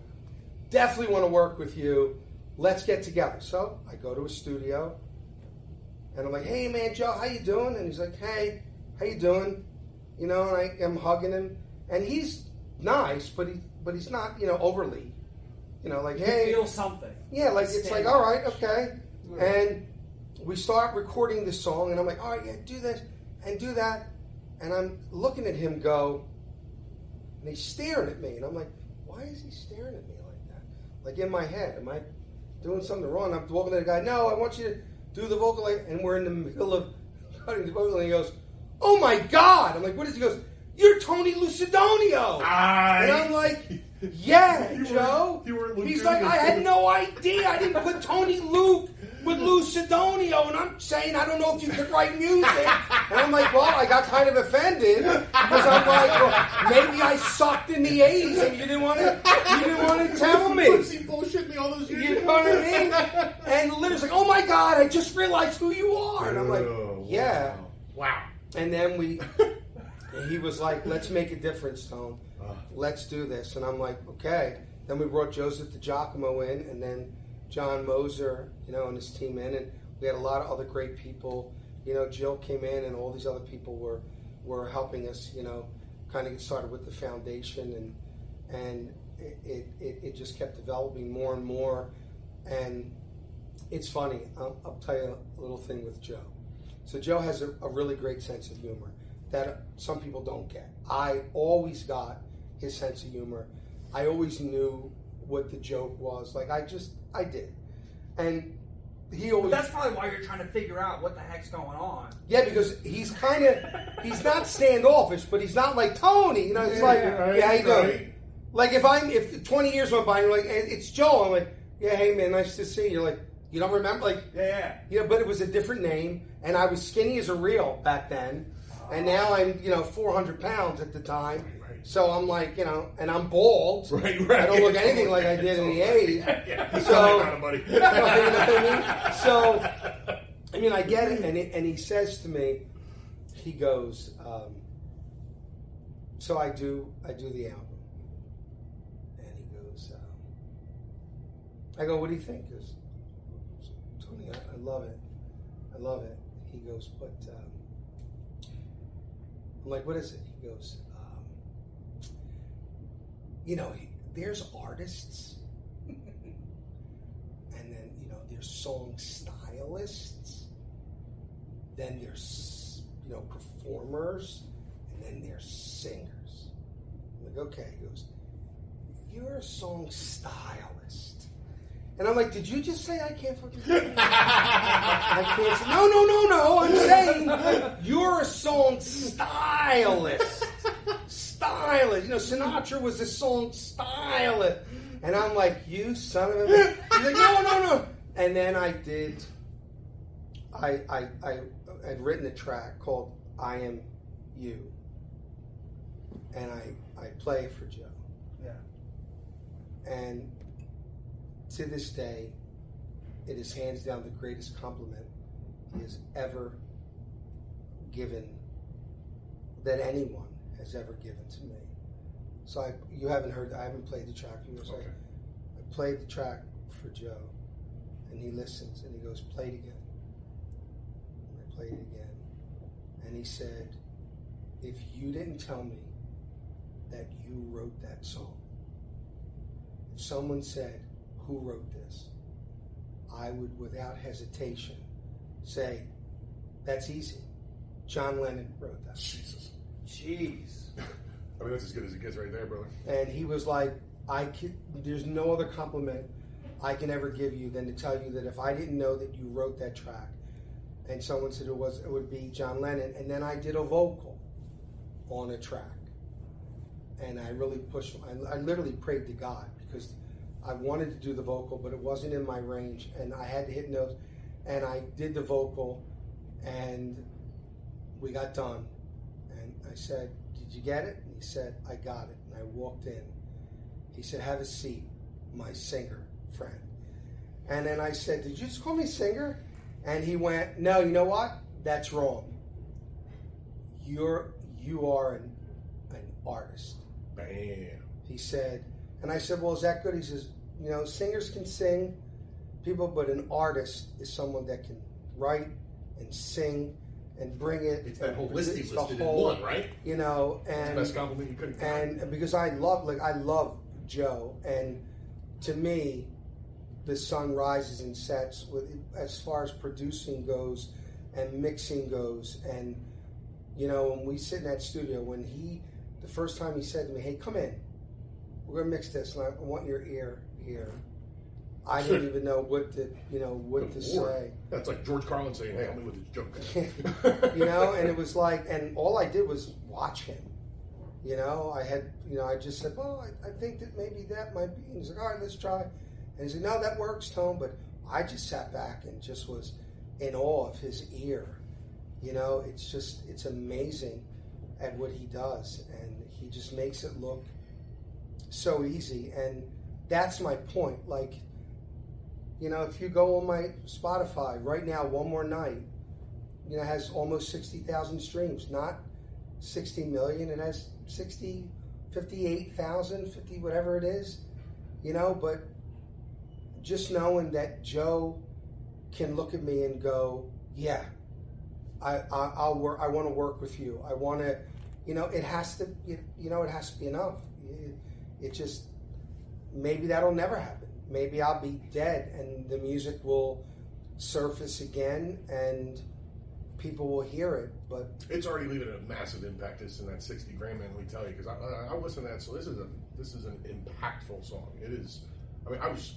Definitely 0.68 1.12
want 1.12 1.24
to 1.24 1.30
work 1.30 1.58
with 1.58 1.78
you. 1.78 2.20
Let's 2.58 2.84
get 2.84 3.02
together." 3.02 3.40
So 3.40 3.78
I 3.90 3.94
go 3.94 4.14
to 4.14 4.24
his 4.24 4.36
studio, 4.36 4.94
and 6.16 6.26
I'm 6.26 6.32
like, 6.32 6.44
"Hey, 6.44 6.68
man, 6.68 6.94
Joe, 6.94 7.12
how 7.12 7.24
you 7.24 7.40
doing?" 7.40 7.74
And 7.76 7.86
he's 7.86 7.98
like, 7.98 8.18
"Hey, 8.18 8.62
how 8.98 9.06
you 9.06 9.18
doing?" 9.18 9.64
You 10.18 10.26
know, 10.26 10.42
and 10.42 10.56
I 10.56 10.84
am 10.84 10.96
hugging 10.96 11.32
him, 11.32 11.56
and 11.90 12.04
he's 12.04 12.44
nice, 12.78 13.28
but 13.28 13.48
he 13.48 13.60
but 13.84 13.94
he's 13.94 14.10
not, 14.10 14.40
you 14.40 14.46
know, 14.46 14.58
overly, 14.58 15.12
you 15.82 15.90
know, 15.90 16.02
like, 16.02 16.18
You 16.18 16.24
"Hey, 16.26 16.52
feel 16.52 16.66
something. 16.66 17.10
yeah, 17.30 17.50
like 17.50 17.66
it's 17.70 17.90
like, 17.90 18.06
all 18.06 18.20
right, 18.20 18.44
all 18.44 18.52
up. 18.52 18.62
right, 18.62 18.90
okay. 19.38 19.68
And 19.68 19.86
we 20.44 20.56
start 20.56 20.94
recording 20.94 21.44
this 21.44 21.60
song, 21.60 21.90
and 21.90 21.98
I'm 22.00 22.06
like, 22.06 22.22
all 22.22 22.30
right, 22.36 22.44
yeah, 22.44 22.56
do 22.64 22.78
this 22.80 23.00
and 23.44 23.58
do 23.58 23.72
that. 23.74 24.08
and 24.62 24.74
I'm 24.74 24.98
looking 25.10 25.46
at 25.46 25.54
him 25.56 25.80
go, 25.80 26.26
and 27.40 27.48
he's 27.48 27.64
staring 27.64 28.10
at 28.10 28.20
me, 28.20 28.36
and 28.36 28.44
I'm 28.44 28.54
like, 28.54 28.70
why 29.06 29.22
is 29.22 29.42
he 29.42 29.50
staring 29.50 29.94
at 29.94 30.06
me 30.06 30.14
like 30.26 30.48
that? 30.48 30.62
Like 31.04 31.18
in 31.18 31.30
my 31.30 31.44
head, 31.46 31.78
am 31.78 31.88
I 31.88 32.00
doing 32.62 32.82
something 32.82 33.10
wrong? 33.10 33.32
I'm 33.32 33.48
walking 33.48 33.72
to 33.72 33.78
the 33.80 33.84
guy, 33.86 34.02
no, 34.02 34.28
I 34.28 34.34
want 34.34 34.58
you 34.58 34.64
to 34.64 35.20
do 35.20 35.26
the 35.28 35.36
vocal, 35.36 35.66
and 35.66 36.02
we're 36.04 36.18
in 36.18 36.24
the 36.24 36.30
middle 36.30 36.74
of 36.74 36.92
cutting 37.46 37.64
the 37.64 37.72
vocal, 37.72 37.94
and 37.96 38.04
he 38.04 38.10
goes, 38.10 38.32
oh 38.82 38.98
my 38.98 39.18
god! 39.18 39.76
I'm 39.76 39.82
like, 39.82 39.96
what 39.96 40.06
is 40.06 40.14
he? 40.14 40.20
He 40.20 40.26
goes, 40.28 40.40
you're 40.80 40.98
Tony 41.00 41.34
Lucidonio. 41.34 42.42
I- 42.42 43.04
and 43.04 43.12
I'm 43.12 43.32
like, 43.32 43.70
yeah, 44.14 44.72
You 44.72 44.78
were- 44.80 44.84
Joe. 44.86 45.42
you 45.46 45.54
were 45.56 45.74
He's 45.84 46.02
like, 46.04 46.22
I 46.22 46.36
had 46.36 46.62
no 46.62 46.88
idea. 46.88 47.48
I 47.48 47.58
didn't 47.58 47.82
put 47.82 48.00
Tony 48.02 48.40
Luke 48.40 48.88
with 49.24 49.36
Lucidonio, 49.38 50.48
and 50.48 50.56
I'm 50.56 50.80
saying 50.80 51.14
I 51.14 51.26
don't 51.26 51.38
know 51.38 51.54
if 51.54 51.62
you 51.62 51.68
could 51.68 51.90
write 51.90 52.18
music. 52.18 52.66
And 53.10 53.20
I'm 53.20 53.30
like, 53.30 53.52
well, 53.52 53.64
I 53.64 53.84
got 53.84 54.04
kind 54.04 54.28
of 54.30 54.36
offended 54.36 55.02
because 55.04 55.66
I'm 55.66 55.86
like, 55.86 56.10
well, 56.10 56.48
maybe 56.70 57.02
I 57.02 57.16
sucked 57.16 57.68
in 57.68 57.82
the 57.82 58.00
'80s, 58.00 58.46
and 58.46 58.54
you 58.56 58.62
didn't 58.66 58.80
want 58.80 58.98
to, 59.00 59.20
you 59.58 59.64
didn't 59.64 59.86
want 59.86 60.10
to 60.10 60.16
tell 60.18 60.54
me. 60.54 60.82
He 60.84 60.98
bullshit 61.04 61.50
me 61.50 61.56
all 61.58 61.70
those 61.76 61.90
years? 61.90 62.02
You 62.04 62.14
know 62.22 62.32
what 62.32 62.46
I 62.46 62.62
mean? 62.62 62.92
And 63.46 63.72
Lynn's 63.74 64.00
like, 64.00 64.10
oh 64.14 64.24
my 64.26 64.40
god, 64.46 64.78
I 64.78 64.88
just 64.88 65.14
realized 65.14 65.58
who 65.60 65.70
you 65.70 65.92
are, 65.92 66.30
and 66.30 66.38
I'm 66.38 66.48
like, 66.48 66.62
Oh, 66.64 67.04
yeah. 67.06 67.56
Wow. 67.94 68.22
And 68.56 68.72
then 68.72 68.96
we, 68.96 69.20
he 70.28 70.38
was 70.38 70.60
like, 70.60 70.86
let's 70.86 71.10
make 71.10 71.30
a 71.32 71.36
difference, 71.36 71.86
Tone. 71.86 72.18
Uh. 72.40 72.54
Let's 72.74 73.06
do 73.06 73.26
this. 73.26 73.56
And 73.56 73.64
I'm 73.64 73.78
like, 73.78 73.98
okay. 74.08 74.58
Then 74.86 74.98
we 74.98 75.06
brought 75.06 75.32
Joseph 75.32 75.68
DiGiacomo 75.68 76.48
in, 76.48 76.68
and 76.68 76.82
then 76.82 77.12
John 77.48 77.86
Moser, 77.86 78.48
you 78.66 78.72
know, 78.72 78.88
and 78.88 78.96
his 78.96 79.10
team 79.10 79.38
in, 79.38 79.54
and 79.54 79.70
we 80.00 80.06
had 80.06 80.16
a 80.16 80.20
lot 80.20 80.40
of 80.40 80.50
other 80.50 80.64
great 80.64 80.96
people. 80.96 81.52
You 81.86 81.94
know, 81.94 82.08
Jill 82.08 82.36
came 82.38 82.64
in, 82.64 82.84
and 82.84 82.96
all 82.96 83.12
these 83.12 83.26
other 83.26 83.40
people 83.40 83.76
were 83.76 84.00
were 84.44 84.68
helping 84.68 85.08
us. 85.08 85.32
You 85.34 85.44
know, 85.44 85.66
kind 86.12 86.26
of 86.26 86.32
get 86.32 86.40
started 86.40 86.70
with 86.70 86.84
the 86.84 86.90
foundation, 86.90 87.72
and 87.72 87.94
and 88.52 88.92
it 89.18 89.38
it, 89.44 89.66
it, 89.80 90.00
it 90.02 90.16
just 90.16 90.38
kept 90.38 90.56
developing 90.56 91.10
more 91.10 91.34
and 91.34 91.44
more. 91.44 91.90
And 92.46 92.90
it's 93.70 93.88
funny. 93.88 94.22
I'll, 94.36 94.60
I'll 94.64 94.80
tell 94.84 94.96
you 94.96 95.16
a 95.38 95.40
little 95.40 95.58
thing 95.58 95.84
with 95.84 96.00
Joe. 96.00 96.24
So 96.84 96.98
Joe 96.98 97.20
has 97.20 97.42
a, 97.42 97.54
a 97.62 97.68
really 97.68 97.94
great 97.94 98.22
sense 98.22 98.50
of 98.50 98.58
humor 98.58 98.90
that 99.30 99.62
some 99.76 100.00
people 100.00 100.22
don't 100.22 100.48
get. 100.48 100.70
I 100.90 101.20
always 101.34 101.82
got 101.84 102.18
his 102.60 102.76
sense 102.76 103.04
of 103.04 103.10
humor. 103.12 103.46
I 103.94 104.06
always 104.06 104.40
knew 104.40 104.90
what 105.26 105.50
the 105.50 105.56
joke 105.58 105.98
was. 106.00 106.34
Like 106.34 106.50
I 106.50 106.62
just 106.62 106.90
I 107.14 107.24
did, 107.24 107.52
and 108.18 108.56
he 109.12 109.30
But 109.30 109.36
always 109.36 109.50
that's 109.52 109.70
probably 109.70 109.96
why 109.96 110.10
you're 110.10 110.22
trying 110.22 110.38
to 110.38 110.46
figure 110.46 110.78
out 110.80 111.02
what 111.02 111.14
the 111.16 111.20
heck's 111.20 111.48
going 111.48 111.76
on. 111.76 112.10
yeah 112.28 112.44
because 112.44 112.78
he's 112.82 113.10
kind 113.12 113.44
of 113.44 113.58
he's 114.04 114.22
not 114.24 114.46
standoffish, 114.46 115.24
but 115.24 115.40
he's 115.40 115.54
not 115.54 115.76
like 115.76 115.94
Tony. 115.96 116.46
You 116.48 116.54
know, 116.54 116.62
it's 116.62 116.78
Yeah, 116.78 116.84
like 116.84 117.18
right, 117.18 117.36
yeah, 117.38 117.46
how 117.46 117.52
you 117.52 117.62
doing? 117.64 117.74
right. 117.88 118.14
Like 118.52 118.72
if 118.72 118.84
I'm 118.84 119.10
if 119.10 119.44
20 119.44 119.72
years 119.72 119.92
went 119.92 120.06
by 120.06 120.20
and 120.20 120.28
you're 120.28 120.36
like 120.38 120.46
"Hey, 120.46 120.58
it's 120.68 120.90
Joe, 120.90 121.24
I'm 121.24 121.30
like 121.32 121.54
yeah, 121.80 121.94
hey 121.96 122.14
man, 122.14 122.32
nice 122.32 122.56
to 122.56 122.64
see 122.64 122.84
you. 122.86 122.90
You're 122.94 123.02
like 123.02 123.20
you 123.52 123.58
don't 123.58 123.72
remember 123.72 124.04
like 124.04 124.22
Yeah, 124.34 124.46
yeah. 124.48 124.78
yeah, 124.90 125.02
but 125.08 125.20
it 125.20 125.26
was 125.26 125.40
a 125.40 125.46
different 125.46 125.82
name, 125.82 126.22
and 126.42 126.56
I 126.56 126.66
was 126.66 126.80
skinny 126.86 127.18
as 127.18 127.28
a 127.28 127.34
reel 127.34 127.80
back 127.82 128.08
then, 128.10 128.46
and 128.92 129.06
now 129.06 129.34
I'm 129.34 129.58
you 129.62 129.70
know 129.70 129.82
400 129.82 130.40
pounds 130.40 130.80
at 130.80 130.92
the 130.92 131.00
time. 131.00 131.44
So 131.82 132.10
I'm 132.10 132.26
like 132.28 132.56
you 132.58 132.64
know, 132.66 132.90
and 132.98 133.10
I'm 133.10 133.28
bald. 133.28 133.90
Right, 133.90 134.20
right. 134.28 134.40
I 134.42 134.46
don't 134.46 134.60
look 134.60 134.76
anything 134.76 135.08
like 135.10 135.24
I 135.24 135.36
did 135.36 135.58
in 135.58 135.66
the 135.70 135.80
80s. 135.80 136.44
Yeah, 136.46 136.78
So- 136.78 136.92
sound 136.92 137.20
like 137.20 137.30
that, 137.30 137.40
buddy. 137.40 137.64
You 137.68 137.80
know 137.80 137.90
what 137.90 138.48
I 138.48 138.62
mean? 138.62 139.12
So, 139.24 140.16
I 140.54 140.60
mean, 140.60 140.72
I 140.72 140.82
get 140.82 141.10
it, 141.10 141.20
and 141.22 141.36
he, 141.36 141.50
and 141.52 141.64
he 141.64 141.76
says 141.76 142.18
to 142.22 142.28
me, 142.28 142.62
he 143.34 143.52
goes, 143.52 144.12
um, 144.26 144.54
so 146.18 146.36
I 146.38 146.50
do 146.50 146.86
I 147.08 147.12
do 147.12 147.30
the 147.30 147.48
album, 147.48 147.66
and 149.18 149.28
he 149.38 149.56
goes, 149.56 149.92
um, 149.94 151.80
I 151.82 151.86
go, 151.86 151.96
what 151.96 152.08
do 152.10 152.14
you 152.14 152.20
think? 152.20 152.44
He 152.48 152.54
goes, 152.56 152.72
Tony, 154.04 154.30
I, 154.30 154.36
I 154.54 154.56
love 154.58 154.82
it, 154.82 154.98
I 155.74 155.78
love 155.78 156.02
it. 156.02 156.18
He 156.52 156.58
goes, 156.58 156.88
but 156.98 157.14
um, 157.28 157.50
I'm 159.64 159.70
like, 159.70 159.86
what 159.86 159.96
is 159.96 160.14
it? 160.14 160.20
He 160.40 160.48
goes, 160.48 160.76
um, 160.96 162.10
you 163.44 163.56
know, 163.56 163.72
there's 164.14 164.50
artists. 164.54 165.36
And 167.52 167.72
then 167.74 167.90
you 168.00 168.08
know 168.08 168.16
there's 168.30 168.48
song 168.48 168.94
stylists. 168.96 170.46
Then 171.76 172.00
there's 172.00 172.82
you 173.04 173.12
know 173.12 173.20
performers. 173.22 174.44
And 174.94 175.02
then 175.02 175.20
there's 175.20 175.44
singers. 175.44 176.48
I'm 177.18 177.36
like 177.36 177.46
okay. 177.48 177.74
He 177.78 177.86
goes 177.86 178.04
you're 179.12 179.36
a 179.36 179.42
song 179.42 179.90
stylist 179.90 181.09
and 182.00 182.08
I'm 182.08 182.16
like 182.16 182.32
did 182.32 182.48
you 182.48 182.60
just 182.60 182.84
say 182.84 183.00
I 183.00 183.12
can't 183.12 183.38
fucking? 183.38 183.62
I 183.96 185.22
can't 185.36 185.58
sing. 185.58 185.68
no 185.68 185.86
no 185.86 186.04
no 186.06 186.26
no 186.28 186.58
I'm 186.58 186.74
saying 186.74 187.76
you're 187.84 188.22
a 188.22 188.24
song 188.24 188.80
stylist 188.80 190.44
stylist 191.06 192.04
you 192.04 192.10
know 192.10 192.16
Sinatra 192.16 192.80
was 192.80 193.00
a 193.00 193.06
song 193.06 193.52
stylist 193.52 194.58
and 195.02 195.16
I'm 195.16 195.34
like, 195.34 195.62
you 195.66 195.94
son 195.94 196.30
of 196.30 196.38
a 196.38 196.46
bitch. 196.46 196.76
He's 196.92 197.06
like, 197.06 197.14
no, 197.14 197.42
no, 197.42 197.60
no. 197.60 197.86
And 198.16 198.36
then 198.36 198.54
I 198.54 198.72
did, 198.72 199.24
I, 200.54 200.80
I, 200.90 201.08
I 201.22 201.38
had 201.86 202.00
written 202.00 202.26
a 202.26 202.30
track 202.30 202.78
called 202.78 203.12
I 203.38 203.56
Am 203.56 203.80
You. 204.38 204.58
And 206.34 206.50
I, 206.50 206.74
I 207.00 207.06
play 207.18 207.48
for 207.58 207.64
Joe. 207.66 207.82
Yeah. 208.44 208.50
And 209.90 210.30
to 211.56 211.64
this 211.66 211.90
day, 211.90 212.30
it 213.26 213.36
is 213.36 213.52
hands 213.52 213.82
down 213.82 214.02
the 214.02 214.10
greatest 214.10 214.60
compliment 214.60 215.04
he 215.74 215.82
has 215.82 215.98
ever 216.14 216.52
given, 217.92 218.28
that 219.64 219.80
anyone 219.80 220.28
has 220.58 220.74
ever 220.74 220.92
given 220.94 221.24
to 221.30 221.42
me. 221.44 221.56
So 222.44 222.60
I, 222.60 222.74
you 222.92 223.08
haven't 223.08 223.32
heard, 223.32 223.52
I 223.52 223.64
haven't 223.64 223.86
played 223.86 224.06
the 224.06 224.12
track 224.12 224.44
for 224.44 224.50
you. 224.52 224.64
So 224.64 224.74
I- 224.74 224.76
Okay. 224.76 224.86
I 225.58 225.72
played 225.74 226.00
the 226.00 226.06
track 226.06 226.42
for 226.68 226.88
Joe, 226.88 227.20
and 228.10 228.18
he 228.18 228.30
listens 228.30 228.82
and 228.82 228.92
he 228.94 229.00
goes, 229.00 229.20
"Play 229.20 229.48
it 229.48 229.54
again." 229.54 229.82
And 231.28 231.38
I 231.40 231.56
played 231.56 231.72
it 231.72 231.80
again, 231.80 232.10
and 233.06 233.16
he 233.16 233.22
said, 233.22 233.68
"If 234.62 234.76
you 234.96 235.12
didn't 235.12 235.38
tell 235.38 235.62
me 235.62 235.78
that 236.90 237.06
you 237.24 237.36
wrote 237.50 237.80
that 237.82 238.04
song, 238.04 238.36
if 239.94 240.00
someone 240.00 240.42
said, 240.42 240.80
who 241.26 241.38
wrote 241.38 241.70
this?' 241.72 242.06
I 243.12 243.30
would, 243.30 243.58
without 243.58 243.96
hesitation, 243.96 244.76
say, 245.44 245.82
that's 246.64 246.90
easy. 246.90 247.20
John 247.86 248.20
Lennon 248.20 248.52
wrote 248.60 248.84
that." 248.86 248.96
Jesus. 248.96 249.50
Jeez. 249.86 250.68
I 250.78 251.44
mean, 251.44 251.52
that's 251.52 251.64
as 251.64 251.72
good 251.72 251.84
as 251.84 251.94
it 251.94 252.00
gets 252.00 252.16
right 252.16 252.30
there, 252.30 252.46
brother. 252.46 252.66
And 252.86 253.08
he 253.08 253.24
was 253.24 253.46
like, 253.46 253.72
I 254.08 254.26
can, 254.26 254.56
there's 254.84 255.06
no 255.06 255.32
other 255.32 255.46
compliment 255.46 256.04
I 256.62 256.74
can 256.74 256.90
ever 256.90 257.08
give 257.08 257.34
you 257.34 257.48
than 257.50 257.66
to 257.66 257.72
tell 257.72 258.00
you 258.00 258.10
that 258.10 258.26
if 258.26 258.38
I 258.38 258.52
didn't 258.52 258.76
know 258.76 258.96
that 258.96 259.14
you 259.14 259.28
wrote 259.28 259.58
that 259.58 259.74
track, 259.74 260.08
and 260.88 261.02
someone 261.02 261.32
said 261.32 261.46
it 261.46 261.56
was, 261.56 261.80
it 261.80 261.90
would 261.90 262.10
be 262.10 262.30
John 262.32 262.60
Lennon, 262.60 262.94
and 262.98 263.10
then 263.10 263.22
I 263.22 263.36
did 263.36 263.54
a 263.54 263.62
vocal 263.62 264.18
on 265.08 265.30
a 265.30 265.38
track, 265.38 265.62
and 267.00 267.18
I 267.18 267.30
really 267.30 267.58
pushed. 267.58 267.96
I, 268.06 268.34
I 268.34 268.36
literally 268.38 268.72
prayed 268.72 269.06
to 269.06 269.12
God 269.12 269.46
because 269.66 269.94
I 270.46 270.54
wanted 270.54 270.90
to 270.90 271.06
do 271.06 271.12
the 271.12 271.22
vocal, 271.22 271.58
but 271.58 271.72
it 271.72 271.78
wasn't 271.78 272.14
in 272.14 272.26
my 272.26 272.38
range, 272.38 272.90
and 272.98 273.12
I 273.12 273.24
had 273.24 273.46
to 273.46 273.52
hit 273.52 273.70
notes, 273.70 273.94
and 274.46 274.64
I 274.64 274.82
did 274.96 275.14
the 275.14 275.22
vocal, 275.22 275.82
and 276.44 277.04
we 278.00 278.12
got 278.12 278.34
done, 278.34 278.66
and 279.30 279.52
I 279.70 279.74
said, 279.74 280.10
"Did 280.34 280.54
you 280.54 280.62
get 280.62 280.84
it?" 280.84 280.96
And 281.04 281.14
he 281.14 281.20
said, 281.20 281.56
"I 281.68 281.76
got 281.76 282.08
it." 282.08 282.16
And 282.30 282.40
I 282.40 282.44
walked 282.44 282.86
in. 282.86 283.02
He 283.94 284.02
said, 284.02 284.20
"Have 284.20 284.40
a 284.40 284.44
seat, 284.44 284.84
my 285.34 285.52
singer 285.52 286.06
friend." 286.32 286.58
And 287.48 287.66
then 287.66 287.80
I 287.80 287.92
said, 287.92 288.22
"Did 288.22 288.32
you 288.32 288.46
just 288.46 288.62
call 288.62 288.74
me 288.74 288.86
singer?" 288.86 289.44
And 289.84 290.02
he 290.02 290.16
went, 290.16 290.58
"No, 290.58 290.80
you 290.80 290.90
know 290.90 291.04
what? 291.04 291.38
That's 291.64 291.92
wrong. 291.92 292.34
You're 293.84 294.32
you 294.58 294.90
are 294.90 295.16
an, 295.16 295.36
an 295.90 296.06
artist." 296.26 296.76
Bam. 297.14 297.82
He 298.02 298.16
said, 298.16 298.64
and 299.02 299.10
I 299.10 299.18
said, 299.18 299.40
"Well, 299.42 299.52
is 299.54 299.62
that 299.62 299.82
good?" 299.82 299.94
He 299.94 300.02
says, 300.02 300.28
"You 300.60 300.70
know, 300.70 300.84
singers 300.84 301.30
can 301.30 301.46
sing, 301.46 301.96
people, 302.64 302.88
but 302.88 303.08
an 303.08 303.26
artist 303.30 303.88
is 303.98 304.12
someone 304.12 304.46
that 304.46 304.64
can 304.64 304.76
write 305.16 305.48
and 305.98 306.14
sing 306.14 306.76
and 307.18 307.38
bring 307.38 307.64
it. 307.64 307.84
It's 307.86 307.98
that 307.98 308.08
and 308.10 308.16
whole 308.16 308.28
list 308.28 308.56
he 308.56 308.62
the 308.62 308.88
in 308.90 308.98
whole- 308.98 309.24
one, 309.24 309.42
right? 309.42 309.66
You 309.84 309.96
know, 309.96 310.40
and 310.48 310.74
Best 310.76 310.94
compliment 310.94 311.30
you 311.30 311.36
could 311.36 311.54
have 311.56 311.62
and 312.00 312.10
because 312.10 312.34
I 312.34 312.50
love 312.50 312.86
like 312.86 313.00
I 313.00 313.12
love 313.18 313.58
Joe, 313.86 314.36
and 314.44 314.82
to 315.42 315.54
me, 315.54 316.06
the 316.86 316.96
sun 316.96 317.34
rises 317.34 317.80
and 317.80 317.96
sets 317.96 318.46
with 318.48 318.64
as 318.94 319.20
far 319.20 319.44
as 319.44 319.50
producing 319.52 320.24
goes 320.26 320.70
and 321.14 321.42
mixing 321.42 321.88
goes, 321.88 322.40
and 322.44 322.76
You 323.56 323.68
know, 323.68 323.90
when 323.90 324.06
we 324.06 324.16
sit 324.16 324.38
in 324.38 324.44
that 324.44 324.62
studio, 324.62 325.02
when 325.02 325.22
he, 325.22 325.60
the 326.00 326.08
first 326.08 326.38
time 326.38 326.56
he 326.56 326.62
said 326.62 326.86
to 326.86 326.94
me, 326.94 327.00
"Hey, 327.02 327.16
come 327.16 327.36
in, 327.36 327.60
we're 328.50 328.60
gonna 328.60 328.70
mix 328.70 328.88
this, 328.88 329.16
and 329.16 329.24
I 329.24 329.30
want 329.38 329.66
your 329.66 329.86
ear 329.86 330.22
here." 330.44 330.72
I 331.66 331.82
didn't 331.82 332.08
even 332.08 332.24
know 332.24 332.40
what 332.40 332.72
to, 332.72 332.90
you 333.12 333.20
know, 333.20 333.34
what 333.34 333.70
to 333.72 333.78
lord. 333.94 334.12
say. 334.12 334.30
That's 334.48 334.66
like 334.66 334.84
George 334.84 335.06
Carlin 335.06 335.34
saying, 335.34 335.54
"Hey, 335.54 335.64
help 335.64 335.76
me 335.76 335.84
with 335.84 335.94
this 335.94 336.14
joke." 336.14 337.34
you 337.36 337.44
know, 337.44 337.74
and 337.74 337.88
it 337.88 337.96
was 337.96 338.16
like, 338.16 338.46
and 338.48 338.76
all 338.76 338.98
I 338.98 339.06
did 339.06 339.28
was 339.28 339.52
watch 339.68 340.02
him. 340.04 340.18
You 341.04 341.16
know, 341.16 341.52
I 341.54 341.62
had, 341.62 341.92
you 342.08 342.16
know, 342.16 342.26
I 342.26 342.36
just 342.36 342.60
said, 342.60 342.76
well, 342.76 343.06
I, 343.06 343.28
I 343.28 343.32
think 343.32 343.60
that 343.60 343.76
maybe 343.76 344.04
that 344.10 344.34
might 344.34 344.54
be. 344.54 344.62
And 344.70 344.78
he's 344.78 344.90
like, 344.90 345.00
all 345.00 345.08
right, 345.08 345.20
let's 345.20 345.36
try. 345.36 345.62
And 345.62 346.26
he 346.26 346.28
said, 346.28 346.42
no, 346.42 346.60
that 346.60 346.78
works, 346.78 347.08
Tone. 347.08 347.38
But 347.38 347.56
I 347.90 348.02
just 348.02 348.28
sat 348.28 348.52
back 348.52 348.84
and 348.84 349.00
just 349.00 349.28
was 349.28 349.52
in 350.00 350.14
awe 350.14 350.50
of 350.50 350.58
his 350.58 350.92
ear. 350.92 351.38
You 352.02 352.12
know, 352.12 352.44
it's 352.46 352.70
just, 352.70 353.08
it's 353.08 353.24
amazing 353.24 354.02
at 354.60 354.76
what 354.76 354.90
he 354.90 355.06
does. 355.06 355.64
And 355.80 355.96
he 356.10 356.28
just 356.28 356.52
makes 356.52 356.84
it 356.84 357.00
look 357.00 357.24
so 358.30 358.64
easy. 358.64 359.12
And 359.14 359.42
that's 359.88 360.20
my 360.20 360.36
point. 360.36 360.88
Like, 360.88 361.14
you 362.40 362.48
know, 362.48 362.62
if 362.62 362.80
you 362.80 362.88
go 362.88 363.18
on 363.18 363.26
my 363.26 363.52
Spotify 363.66 364.42
right 364.42 364.66
now, 364.66 364.86
one 364.86 365.08
more 365.08 365.24
night, 365.24 365.62
you 366.48 366.56
know, 366.56 366.64
has 366.64 366.90
almost 366.90 367.30
60,000 367.30 368.00
streams, 368.00 368.50
not 368.50 368.80
60 369.40 369.84
million. 369.84 370.30
It 370.30 370.38
has 370.38 370.70
60, 370.86 371.44
58,000, 371.92 373.12
50, 373.12 373.38
whatever 373.38 373.76
it 373.76 373.84
is, 373.84 374.18
you 374.82 374.92
know, 374.92 375.16
but 375.20 375.44
just 376.62 376.90
knowing 376.90 377.30
that 377.32 377.62
Joe 377.62 378.20
can 378.92 379.16
look 379.16 379.34
at 379.34 379.42
me 379.42 379.64
and 379.64 379.80
go, 379.80 380.30
yeah, 380.56 380.84
I, 381.82 381.96
I, 382.12 382.32
I'll 382.36 382.58
work, 382.58 382.78
I 382.80 382.88
want 382.88 383.06
to 383.06 383.12
work 383.12 383.40
with 383.40 383.58
you. 383.58 383.82
I 383.88 383.94
want 383.94 384.20
to, 384.20 384.38
you 384.86 384.94
know, 384.94 385.06
it 385.06 385.24
has 385.24 385.56
to, 385.58 385.68
you, 385.86 385.98
know, 386.18 386.42
it 386.42 386.50
has 386.50 386.72
to 386.72 386.80
be 386.80 386.86
enough. 386.86 387.14
It, 387.48 387.74
it 388.22 388.32
just, 388.32 388.64
maybe 389.52 389.86
that'll 389.86 390.14
never 390.14 390.38
happen. 390.38 390.68
Maybe 390.88 391.22
I'll 391.22 391.40
be 391.40 391.60
dead 391.72 392.12
and 392.18 392.48
the 392.48 392.58
music 392.58 393.02
will 393.04 393.46
surface 393.98 394.60
again 394.60 395.18
and 395.28 395.80
people 396.58 396.88
will 396.88 397.02
hear 397.02 397.34
it. 397.36 397.50
But 397.68 397.90
it's 398.08 398.26
already 398.26 398.48
leaving 398.48 398.68
a 398.68 398.88
massive 398.88 399.24
impact. 399.24 399.60
Just 399.60 399.80
in 399.80 399.86
that 399.86 400.02
60 400.02 400.32
grand 400.32 400.60
man 400.60 400.70
we 400.76 400.84
tell 400.84 401.02
you 401.02 401.14
because 401.16 401.26
I, 401.26 401.34
I, 401.34 401.74
I 401.74 401.76
listen 401.76 402.02
to 402.02 402.08
that 402.08 402.22
so 402.22 402.32
this 402.34 402.46
is 402.46 402.58
a 402.58 402.66
this 402.98 403.14
is 403.14 403.24
an 403.24 403.38
impactful 403.48 404.28
song. 404.28 404.52
It 404.62 404.72
is 404.72 405.00
i 405.46 405.50
mean 405.50 405.60
i 405.62 405.68
was 405.68 405.94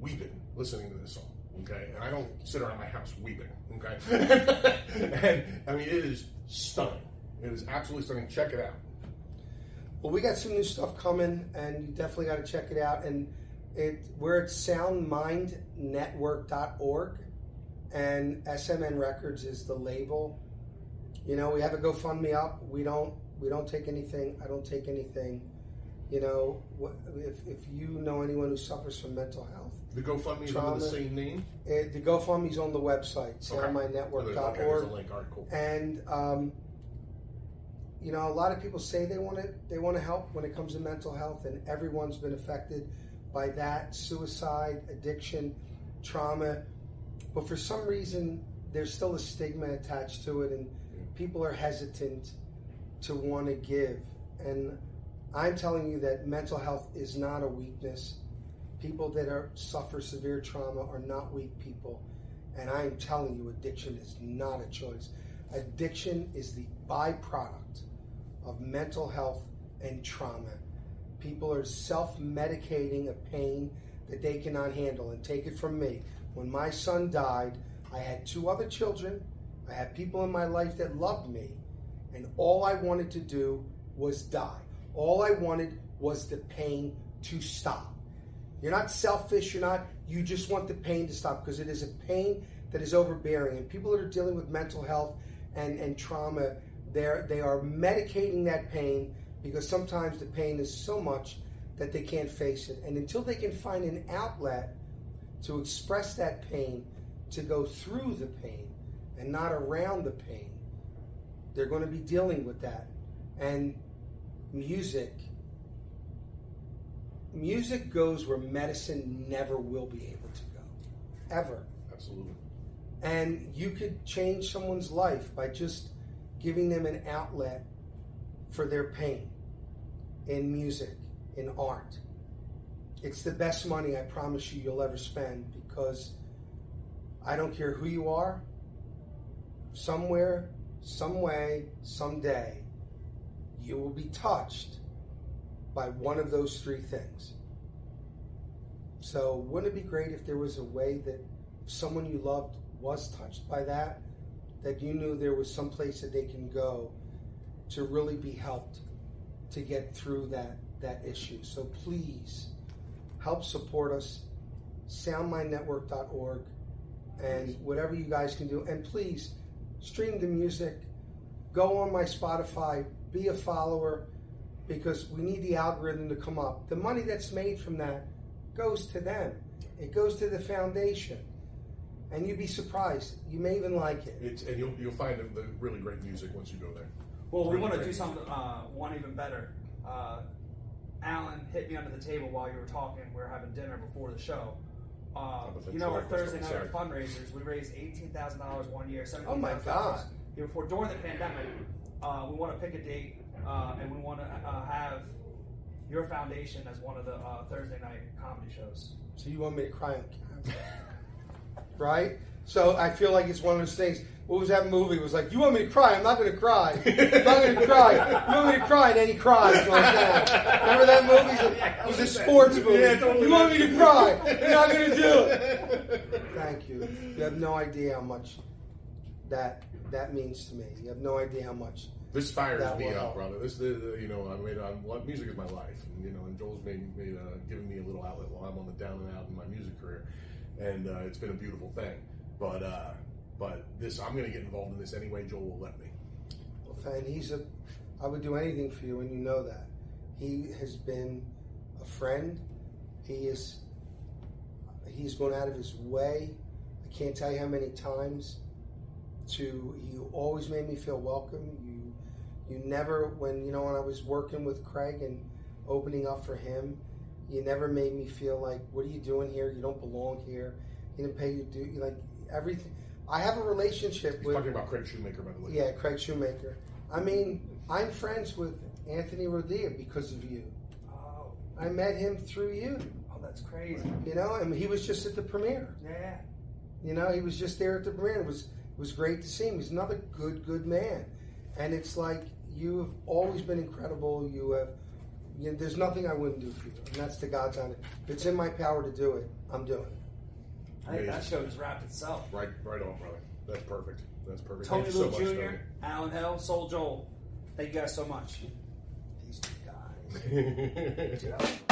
weeping 0.00 0.38
listening 0.56 0.90
to 0.90 0.96
this 0.98 1.14
song 1.14 1.30
okay? 1.62 1.88
And 1.94 2.04
i 2.04 2.10
don't 2.10 2.28
sit 2.46 2.62
around 2.62 2.78
my 2.78 2.86
house 2.86 3.14
weeping 3.22 3.48
okay? 3.76 3.96
And 4.94 5.44
i 5.66 5.72
mean 5.72 5.88
it 5.88 6.04
is 6.04 6.26
stunning. 6.46 7.00
It 7.42 7.52
is 7.52 7.66
absolutely 7.68 8.04
stunning. 8.04 8.28
Check 8.28 8.52
it 8.52 8.60
out 8.60 8.74
Well, 10.02 10.12
we 10.12 10.20
got 10.20 10.36
some 10.36 10.52
new 10.52 10.64
stuff 10.64 10.96
coming, 10.98 11.44
and 11.54 11.86
you 11.86 11.92
definitely 11.94 12.26
got 12.26 12.44
to 12.44 12.50
check 12.50 12.70
it 12.72 12.78
out. 12.78 13.04
And 13.04 13.32
it 13.76 14.00
we're 14.18 14.42
at 14.42 14.48
soundmindnetwork.org, 14.48 17.18
and 17.94 18.44
SMN 18.44 18.98
Records 18.98 19.44
is 19.44 19.64
the 19.64 19.74
label. 19.74 20.38
You 21.26 21.36
know, 21.36 21.50
we 21.50 21.60
have 21.60 21.72
a 21.72 21.78
GoFundMe 21.78 22.34
up. 22.34 22.60
We 22.68 22.82
don't 22.82 23.14
we 23.40 23.48
don't 23.48 23.68
take 23.68 23.86
anything. 23.86 24.36
I 24.42 24.48
don't 24.48 24.64
take 24.64 24.88
anything. 24.88 25.40
You 26.10 26.20
know, 26.20 26.62
if, 27.16 27.46
if 27.46 27.58
you 27.72 27.86
know 27.88 28.20
anyone 28.20 28.48
who 28.50 28.56
suffers 28.56 28.98
from 29.00 29.14
mental 29.14 29.46
health, 29.54 29.72
the 29.94 30.02
gofundme 30.02 30.42
is 30.42 30.54
under 30.54 30.78
the 30.78 30.90
same 30.90 31.14
name 31.14 31.46
it, 31.64 31.94
the 31.94 32.00
GoFundMe's 32.00 32.58
on 32.58 32.70
the 32.72 32.80
website, 32.80 33.50
Okay. 33.50 33.66
okay 33.66 33.92
soundmindnetwork.org. 33.92 34.82
a 34.84 34.86
link 34.86 35.10
all 35.10 35.18
right 35.18 35.26
cool 35.30 35.48
and 35.52 36.02
um, 36.08 36.52
you 38.02 38.10
know 38.10 38.26
a 38.26 38.32
lot 38.32 38.50
of 38.52 38.60
people 38.60 38.78
say 38.78 39.04
they 39.04 39.18
want 39.18 39.36
to 39.38 39.48
they 39.70 39.78
want 39.78 39.96
to 39.96 40.02
help 40.02 40.34
when 40.34 40.44
it 40.44 40.54
comes 40.54 40.74
to 40.74 40.80
mental 40.80 41.14
health 41.14 41.44
and 41.44 41.66
everyone's 41.68 42.16
been 42.16 42.34
affected 42.34 42.88
by 43.32 43.48
that 43.48 43.94
suicide 43.94 44.82
addiction 44.90 45.54
trauma. 46.02 46.62
But 47.34 47.46
for 47.46 47.56
some 47.56 47.86
reason 47.86 48.44
there's 48.72 48.92
still 48.92 49.14
a 49.14 49.18
stigma 49.18 49.66
attached 49.66 50.24
to 50.24 50.42
it 50.42 50.52
and 50.52 50.68
people 51.14 51.44
are 51.44 51.52
hesitant 51.52 52.30
to 53.02 53.14
want 53.14 53.46
to 53.46 53.54
give. 53.54 53.98
And 54.44 54.78
i'm 55.34 55.56
telling 55.56 55.90
you 55.90 55.98
that 56.00 56.26
mental 56.26 56.58
health 56.58 56.88
is 56.94 57.16
not 57.16 57.42
a 57.42 57.48
weakness. 57.48 58.16
People 58.80 59.08
that 59.10 59.28
are 59.28 59.50
suffer 59.54 60.00
severe 60.00 60.40
trauma 60.40 60.82
are 60.90 60.98
not 60.98 61.32
weak 61.32 61.56
people. 61.60 62.02
And 62.58 62.68
I 62.68 62.82
am 62.82 62.96
telling 62.96 63.36
you, 63.36 63.48
addiction 63.48 63.96
is 63.96 64.16
not 64.20 64.60
a 64.60 64.66
choice. 64.70 65.10
Addiction 65.54 66.30
is 66.34 66.52
the 66.52 66.66
byproduct 66.88 67.82
of 68.44 68.60
mental 68.60 69.08
health 69.08 69.42
and 69.80 70.04
trauma. 70.04 70.50
People 71.20 71.52
are 71.52 71.64
self 71.64 72.18
medicating 72.18 73.08
a 73.08 73.12
pain 73.30 73.70
that 74.08 74.22
they 74.22 74.38
cannot 74.38 74.72
handle. 74.72 75.10
And 75.10 75.22
take 75.22 75.46
it 75.46 75.58
from 75.58 75.78
me. 75.78 76.02
When 76.34 76.50
my 76.50 76.70
son 76.70 77.10
died, 77.10 77.58
I 77.92 77.98
had 77.98 78.26
two 78.26 78.48
other 78.48 78.68
children, 78.68 79.22
I 79.70 79.74
had 79.74 79.94
people 79.94 80.24
in 80.24 80.32
my 80.32 80.44
life 80.44 80.76
that 80.78 80.96
loved 80.96 81.30
me, 81.30 81.50
and 82.14 82.26
all 82.36 82.64
I 82.64 82.74
wanted 82.74 83.10
to 83.12 83.20
do 83.20 83.64
was 83.96 84.22
die. 84.22 84.60
All 84.94 85.22
I 85.22 85.30
wanted 85.30 85.78
was 85.98 86.28
the 86.28 86.38
pain 86.38 86.96
to 87.22 87.40
stop. 87.40 87.94
You're 88.60 88.72
not 88.72 88.90
selfish. 88.90 89.54
You're 89.54 89.62
not. 89.62 89.86
You 90.08 90.22
just 90.22 90.50
want 90.50 90.68
the 90.68 90.74
pain 90.74 91.06
to 91.06 91.12
stop 91.14 91.44
because 91.44 91.60
it 91.60 91.68
is 91.68 91.82
a 91.82 91.88
pain 92.06 92.46
that 92.70 92.82
is 92.82 92.94
overbearing. 92.94 93.58
And 93.58 93.68
people 93.68 93.90
that 93.92 94.00
are 94.00 94.08
dealing 94.08 94.34
with 94.34 94.48
mental 94.48 94.82
health 94.82 95.16
and 95.54 95.78
and 95.78 95.98
trauma, 95.98 96.56
they're 96.92 97.26
they 97.28 97.40
are 97.40 97.58
medicating 97.60 98.44
that 98.44 98.70
pain 98.72 99.14
because 99.42 99.68
sometimes 99.68 100.18
the 100.18 100.26
pain 100.26 100.60
is 100.60 100.72
so 100.72 101.00
much 101.00 101.38
that 101.78 101.92
they 101.92 102.02
can't 102.02 102.30
face 102.30 102.68
it. 102.68 102.82
And 102.86 102.96
until 102.96 103.22
they 103.22 103.34
can 103.34 103.52
find 103.52 103.84
an 103.84 104.04
outlet 104.10 104.76
to 105.44 105.58
express 105.58 106.14
that 106.14 106.48
pain, 106.50 106.84
to 107.32 107.42
go 107.42 107.64
through 107.64 108.16
the 108.20 108.26
pain 108.26 108.68
and 109.18 109.32
not 109.32 109.52
around 109.52 110.04
the 110.04 110.10
pain, 110.10 110.50
they're 111.54 111.66
going 111.66 111.80
to 111.80 111.88
be 111.88 111.98
dealing 111.98 112.44
with 112.44 112.60
that. 112.60 112.86
And 113.40 113.74
music 114.52 115.14
music 117.32 117.90
goes 117.90 118.26
where 118.26 118.36
medicine 118.36 119.24
never 119.26 119.56
will 119.56 119.86
be 119.86 120.04
able 120.04 120.28
to 120.34 120.42
go 120.52 120.60
ever 121.30 121.62
absolutely 121.90 122.34
and 123.02 123.50
you 123.54 123.70
could 123.70 124.04
change 124.04 124.52
someone's 124.52 124.90
life 124.90 125.34
by 125.34 125.48
just 125.48 125.88
giving 126.42 126.68
them 126.68 126.86
an 126.86 127.02
outlet 127.08 127.64
for 128.50 128.66
their 128.66 128.84
pain 128.84 129.28
in 130.28 130.52
music 130.52 130.96
in 131.36 131.50
art 131.58 131.98
it's 133.02 133.22
the 133.22 133.30
best 133.30 133.66
money 133.66 133.96
i 133.96 134.02
promise 134.02 134.52
you 134.52 134.62
you'll 134.62 134.82
ever 134.82 134.96
spend 134.96 135.44
because 135.52 136.12
i 137.26 137.36
don't 137.36 137.56
care 137.56 137.72
who 137.72 137.86
you 137.86 138.08
are 138.08 138.42
somewhere 139.72 140.50
some 140.82 141.20
way 141.20 141.64
someday 141.82 142.62
you 143.62 143.76
will 143.76 143.90
be 143.90 144.04
touched 144.12 144.76
by 145.74 145.88
one 145.88 146.18
of 146.18 146.30
those 146.30 146.60
three 146.60 146.80
things. 146.80 147.34
So, 149.00 149.36
wouldn't 149.48 149.72
it 149.72 149.82
be 149.82 149.88
great 149.88 150.12
if 150.12 150.26
there 150.26 150.36
was 150.36 150.58
a 150.58 150.64
way 150.64 150.98
that 151.04 151.24
someone 151.66 152.06
you 152.06 152.18
loved 152.18 152.56
was 152.80 153.16
touched 153.16 153.48
by 153.48 153.64
that, 153.64 154.00
that 154.62 154.80
you 154.80 154.94
knew 154.94 155.16
there 155.16 155.34
was 155.34 155.52
some 155.52 155.68
place 155.68 156.00
that 156.00 156.12
they 156.12 156.24
can 156.24 156.48
go 156.48 156.90
to 157.70 157.84
really 157.84 158.16
be 158.16 158.32
helped 158.32 158.78
to 159.50 159.60
get 159.60 159.94
through 159.94 160.26
that 160.26 160.56
that 160.80 161.02
issue. 161.06 161.38
So 161.42 161.64
please 161.84 162.48
help 163.22 163.44
support 163.44 163.92
us, 163.92 164.22
soundmindnetwork.org, 164.88 166.42
and 167.22 167.56
whatever 167.64 167.94
you 167.94 168.04
guys 168.04 168.34
can 168.34 168.48
do. 168.48 168.66
And 168.68 168.84
please 168.84 169.30
stream 169.80 170.20
the 170.20 170.26
music, 170.26 170.78
go 171.52 171.78
on 171.78 171.92
my 171.92 172.02
Spotify, 172.02 172.84
be 173.12 173.28
a 173.28 173.34
follower 173.34 174.08
because 174.66 175.08
we 175.08 175.22
need 175.22 175.42
the 175.42 175.56
algorithm 175.56 176.08
to 176.08 176.16
come 176.16 176.38
up. 176.38 176.68
The 176.68 176.76
money 176.76 177.02
that's 177.02 177.32
made 177.32 177.60
from 177.60 177.78
that 177.78 178.06
goes 178.56 178.86
to 178.88 179.00
them. 179.00 179.32
It 179.78 179.94
goes 179.94 180.16
to 180.16 180.28
the 180.28 180.38
foundation. 180.38 181.18
And 182.12 182.26
you'd 182.26 182.38
be 182.38 182.46
surprised. 182.46 183.16
You 183.30 183.38
may 183.38 183.56
even 183.56 183.74
like 183.74 184.06
it. 184.06 184.18
it's 184.20 184.42
and 184.42 184.58
you'll, 184.58 184.74
you'll 184.78 184.92
find 184.92 185.18
the, 185.18 185.24
the 185.40 185.46
really 185.60 185.80
great 185.80 186.02
music 186.02 186.30
once 186.34 186.52
you 186.52 186.58
go 186.58 186.70
there 186.74 186.88
Well, 187.30 187.48
we 187.50 187.56
want 187.56 187.72
to 187.74 187.84
do 187.84 187.92
something, 187.92 188.22
uh, 188.28 188.62
one 188.74 188.94
even 188.94 189.14
better. 189.14 189.52
Uh, 189.86 190.20
Alan 191.02 191.40
hit 191.52 191.70
me 191.70 191.76
under 191.76 191.90
the 191.90 192.02
table 192.02 192.28
while 192.28 192.48
you 192.48 192.58
were 192.58 192.66
talking. 192.66 193.04
We 193.14 193.22
were 193.22 193.28
having 193.28 193.52
dinner 193.52 193.78
before 193.78 194.10
the 194.10 194.18
show. 194.18 194.56
Uh, 195.16 195.46
you 195.72 195.78
know, 195.78 195.92
our 195.92 196.08
sorry, 196.08 196.18
Thursday 196.18 196.40
night 196.40 196.50
sorry. 196.50 196.68
fundraisers, 196.68 197.32
we 197.34 197.42
raised 197.42 197.74
eighteen 197.74 198.10
thousand 198.14 198.38
dollars 198.38 198.66
one 198.68 198.88
year. 198.88 199.04
Oh 199.26 199.36
my 199.36 199.52
$17,000 199.54 199.64
God. 199.64 200.00
Year 200.36 200.46
before, 200.46 200.66
during 200.66 200.88
the 200.88 200.94
pandemic, 200.96 201.46
uh, 202.02 202.26
we 202.30 202.36
want 202.36 202.58
to 202.58 202.66
pick 202.66 202.74
a 202.74 202.82
date 202.82 203.16
uh, 203.46 203.74
and 203.80 203.94
we 203.94 203.98
want 203.98 204.20
to 204.20 204.24
uh, 204.24 204.64
have 204.64 205.02
your 205.90 206.06
foundation 206.06 206.62
as 206.70 206.78
one 206.78 206.96
of 206.96 207.04
the 207.04 207.14
uh, 207.14 207.44
Thursday 207.50 207.78
night 207.82 208.00
comedy 208.20 208.50
shows. 208.54 208.92
So 209.16 209.28
you 209.28 209.40
want 209.40 209.56
me 209.56 209.64
to 209.64 209.68
cry 209.70 209.94
on 209.96 210.04
camera? 210.44 210.91
Right? 211.78 212.18
So 212.44 212.76
I 212.76 212.90
feel 212.90 213.12
like 213.12 213.26
it's 213.26 213.42
one 213.42 213.54
of 213.54 213.60
those 213.60 213.74
things. 213.74 214.00
What 214.26 214.38
was 214.40 214.48
that 214.48 214.70
movie? 214.70 214.96
It 214.96 215.02
was 215.02 215.12
like, 215.12 215.32
you 215.32 215.40
want 215.40 215.54
me 215.54 215.60
to 215.60 215.66
cry? 215.66 215.94
I'm 215.94 216.02
not 216.02 216.16
going 216.16 216.30
to 216.30 216.36
cry. 216.38 216.72
I'm 216.86 217.24
not 217.24 217.42
going 217.42 217.56
to 217.56 217.66
cry. 217.66 217.92
You 218.28 218.34
want 218.36 218.46
me 218.54 218.60
to 218.60 218.66
cry? 218.66 218.90
And 218.90 218.98
then 218.98 219.08
he 219.08 219.14
cries. 219.14 219.56
Like 219.68 219.82
that. 219.82 220.62
Remember 220.62 220.86
that 220.86 221.04
movie? 221.04 221.58
It 221.66 221.86
was 221.86 221.98
a 221.98 222.06
sports 222.06 222.56
movie. 222.56 222.78
Yeah, 222.80 222.98
totally. 222.98 223.26
You 223.26 223.32
want 223.32 223.52
me 223.52 223.58
to 223.58 223.76
cry? 223.76 224.20
You're 224.40 224.50
not 224.50 224.70
going 224.70 224.90
to 224.90 224.96
do 224.96 225.18
it. 225.24 226.22
Thank 226.36 226.68
you. 226.68 226.88
You 227.16 227.22
have 227.24 227.36
no 227.36 227.54
idea 227.54 227.94
how 227.94 228.00
much 228.00 228.38
that 229.28 229.64
that 229.90 230.14
means 230.14 230.46
to 230.48 230.54
me. 230.54 230.64
You 230.82 230.88
have 230.88 230.98
no 230.98 231.18
idea 231.18 231.44
how 231.44 231.52
much. 231.52 231.88
This 232.12 232.30
fires 232.30 232.60
That 232.62 232.78
me 232.78 232.88
up, 232.88 232.94
help. 232.94 233.14
brother. 233.14 233.38
This, 233.38 233.56
the, 233.56 233.70
the, 233.70 233.98
you 234.00 234.06
know, 234.06 234.30
I 234.30 234.36
mean, 234.36 234.58
I'm, 234.62 234.82
what 234.84 235.06
music 235.06 235.28
is 235.28 235.36
my 235.36 235.46
life, 235.46 235.80
and 235.96 236.04
you 236.04 236.10
know, 236.10 236.24
and 236.26 236.38
Joel's 236.38 236.62
made, 236.64 236.94
made 236.96 237.16
uh, 237.16 237.38
given 237.48 237.66
me 237.68 237.78
a 237.78 237.82
little 237.82 238.04
outlet 238.04 238.28
while 238.30 238.50
I'm 238.50 238.58
on 238.58 238.66
the 238.66 238.72
down 238.72 239.00
and 239.00 239.16
out 239.16 239.24
in 239.30 239.34
my 239.34 239.46
music 239.46 239.80
career, 239.80 240.04
and 240.60 240.88
uh, 240.88 241.00
it's 241.06 241.18
been 241.18 241.30
a 241.30 241.34
beautiful 241.34 241.72
thing. 241.74 241.94
But, 242.38 242.62
uh, 242.62 242.90
but 243.38 243.64
this, 243.78 244.00
I'm 244.00 244.12
going 244.12 244.24
to 244.24 244.30
get 244.30 244.42
involved 244.42 244.74
in 244.74 244.80
this 244.80 244.94
anyway. 244.94 245.26
Joel 245.28 245.42
will 245.42 245.58
let 245.58 245.78
me. 245.78 245.86
And 246.84 247.06
he's 247.06 247.30
a. 247.32 247.40
I 248.02 248.08
would 248.08 248.22
do 248.22 248.34
anything 248.34 248.70
for 248.70 248.84
you, 248.84 249.00
and 249.00 249.10
you 249.10 249.18
know 249.18 249.42
that. 249.44 249.66
He 250.18 250.48
has 250.58 250.76
been 250.76 251.24
a 251.80 251.84
friend. 251.84 252.38
He 253.06 253.28
is. 253.28 253.56
He's 254.86 255.14
gone 255.14 255.32
out 255.32 255.48
of 255.48 255.54
his 255.54 255.74
way. 255.76 256.30
I 256.84 256.96
can't 256.96 257.16
tell 257.16 257.32
you 257.32 257.38
how 257.38 257.46
many 257.46 257.68
times. 257.70 258.38
To 259.34 259.80
you 259.88 260.10
always 260.12 260.48
made 260.48 260.68
me 260.68 260.74
feel 260.74 260.98
welcome. 260.98 261.56
You, 261.64 261.94
you 262.50 262.62
never 262.64 263.14
when 263.18 263.46
you 263.46 263.52
know 263.52 263.62
when 263.62 263.76
I 263.76 263.80
was 263.80 264.02
working 264.02 264.44
with 264.44 264.64
Craig 264.64 265.00
and 265.00 265.24
opening 265.68 266.08
up 266.08 266.26
for 266.26 266.34
him, 266.34 266.76
you 267.32 267.42
never 267.42 267.66
made 267.68 267.94
me 267.94 268.06
feel 268.06 268.38
like 268.38 268.60
what 268.72 268.84
are 268.84 268.88
you 268.88 269.00
doing 269.00 269.30
here? 269.32 269.50
You 269.50 269.62
don't 269.62 269.80
belong 269.80 270.22
here. 270.26 270.54
You 270.96 271.06
didn't 271.06 271.18
pay 271.18 271.30
you 271.32 271.44
do 271.44 271.70
like 271.80 271.94
everything. 272.30 272.74
I 273.08 273.20
have 273.20 273.38
a 273.38 273.42
relationship 273.42 274.18
He's 274.18 274.26
with 274.26 274.36
talking 274.36 274.52
about 274.52 274.68
Craig 274.68 274.86
Shoemaker, 274.86 275.22
by 275.22 275.32
the 275.32 275.40
way. 275.40 275.50
yeah, 275.52 275.72
Craig 275.72 275.98
Shoemaker. 275.98 276.56
I 276.92 277.00
mean, 277.00 277.40
I'm 277.68 277.90
friends 277.90 278.36
with 278.36 278.54
Anthony 278.88 279.24
Rodia 279.26 279.76
because 279.76 280.12
of 280.12 280.30
you. 280.30 280.44
Oh, 280.92 281.32
I 281.58 281.68
met 281.68 281.96
him 281.96 282.16
through 282.18 282.52
you. 282.52 282.78
oh, 283.10 283.16
that's 283.22 283.40
crazy. 283.40 283.90
You 284.06 284.14
know, 284.14 284.34
and 284.34 284.54
he 284.54 284.66
was 284.66 284.86
just 284.86 285.06
at 285.06 285.14
the 285.16 285.22
premiere. 285.22 285.74
Yeah. 285.82 286.16
You 286.84 286.94
know, 286.94 287.10
he 287.12 287.20
was 287.20 287.38
just 287.38 287.58
there 287.58 287.78
at 287.78 287.84
the 287.84 287.90
premiere. 287.92 288.20
It 288.20 288.26
was 288.26 288.42
it 288.42 288.78
was 288.78 288.92
great 288.92 289.22
to 289.22 289.28
see 289.28 289.46
him. 289.48 289.56
He's 289.56 289.70
another 289.70 290.02
good, 290.12 290.44
good 290.44 290.66
man. 290.66 291.04
And 291.56 291.72
it's 291.74 291.96
like 291.96 292.24
you 292.54 292.78
have 292.78 292.90
always 293.06 293.42
been 293.42 293.58
incredible. 293.58 294.28
You 294.32 294.52
have. 294.52 294.68
You 295.42 295.50
know, 295.50 295.56
there's 295.58 295.76
nothing 295.76 296.06
I 296.06 296.14
wouldn't 296.14 296.38
do 296.38 296.52
for 296.52 296.68
you, 296.68 296.74
and 296.86 296.94
that's 296.94 297.16
the 297.16 297.26
God's 297.26 297.58
on 297.58 297.72
it. 297.72 297.78
If 298.04 298.10
it's 298.10 298.26
in 298.26 298.36
my 298.36 298.48
power 298.48 298.88
to 298.88 298.96
do 298.96 299.16
it, 299.16 299.28
I'm 299.52 299.64
doing 299.64 299.80
it. 299.80 299.92
I 300.86 300.92
think 300.92 301.06
that 301.06 301.14
Amazing. 301.14 301.38
show 301.38 301.44
just 301.44 301.58
wrapped 301.58 301.84
itself. 301.84 302.28
Right, 302.30 302.48
right 302.62 302.80
on, 302.80 302.96
brother. 302.98 303.18
That's 303.48 303.64
perfect. 303.64 304.02
That's 304.24 304.40
perfect. 304.40 304.68
Tony 304.68 304.84
Thank 304.84 304.94
you 304.94 305.00
so 305.00 305.08
Luke 305.08 305.36
much, 305.40 305.50
Jr., 305.50 305.56
Alan 305.84 306.10
Hill, 306.12 306.38
Soul 306.38 306.68
Joel. 306.68 307.10
Thank 307.56 307.74
you 307.74 307.80
guys 307.80 307.92
so 307.92 308.04
much. 308.04 308.38
These 309.26 309.40
two 309.40 309.50
guys. 309.66 311.22
Tony. 311.38 311.71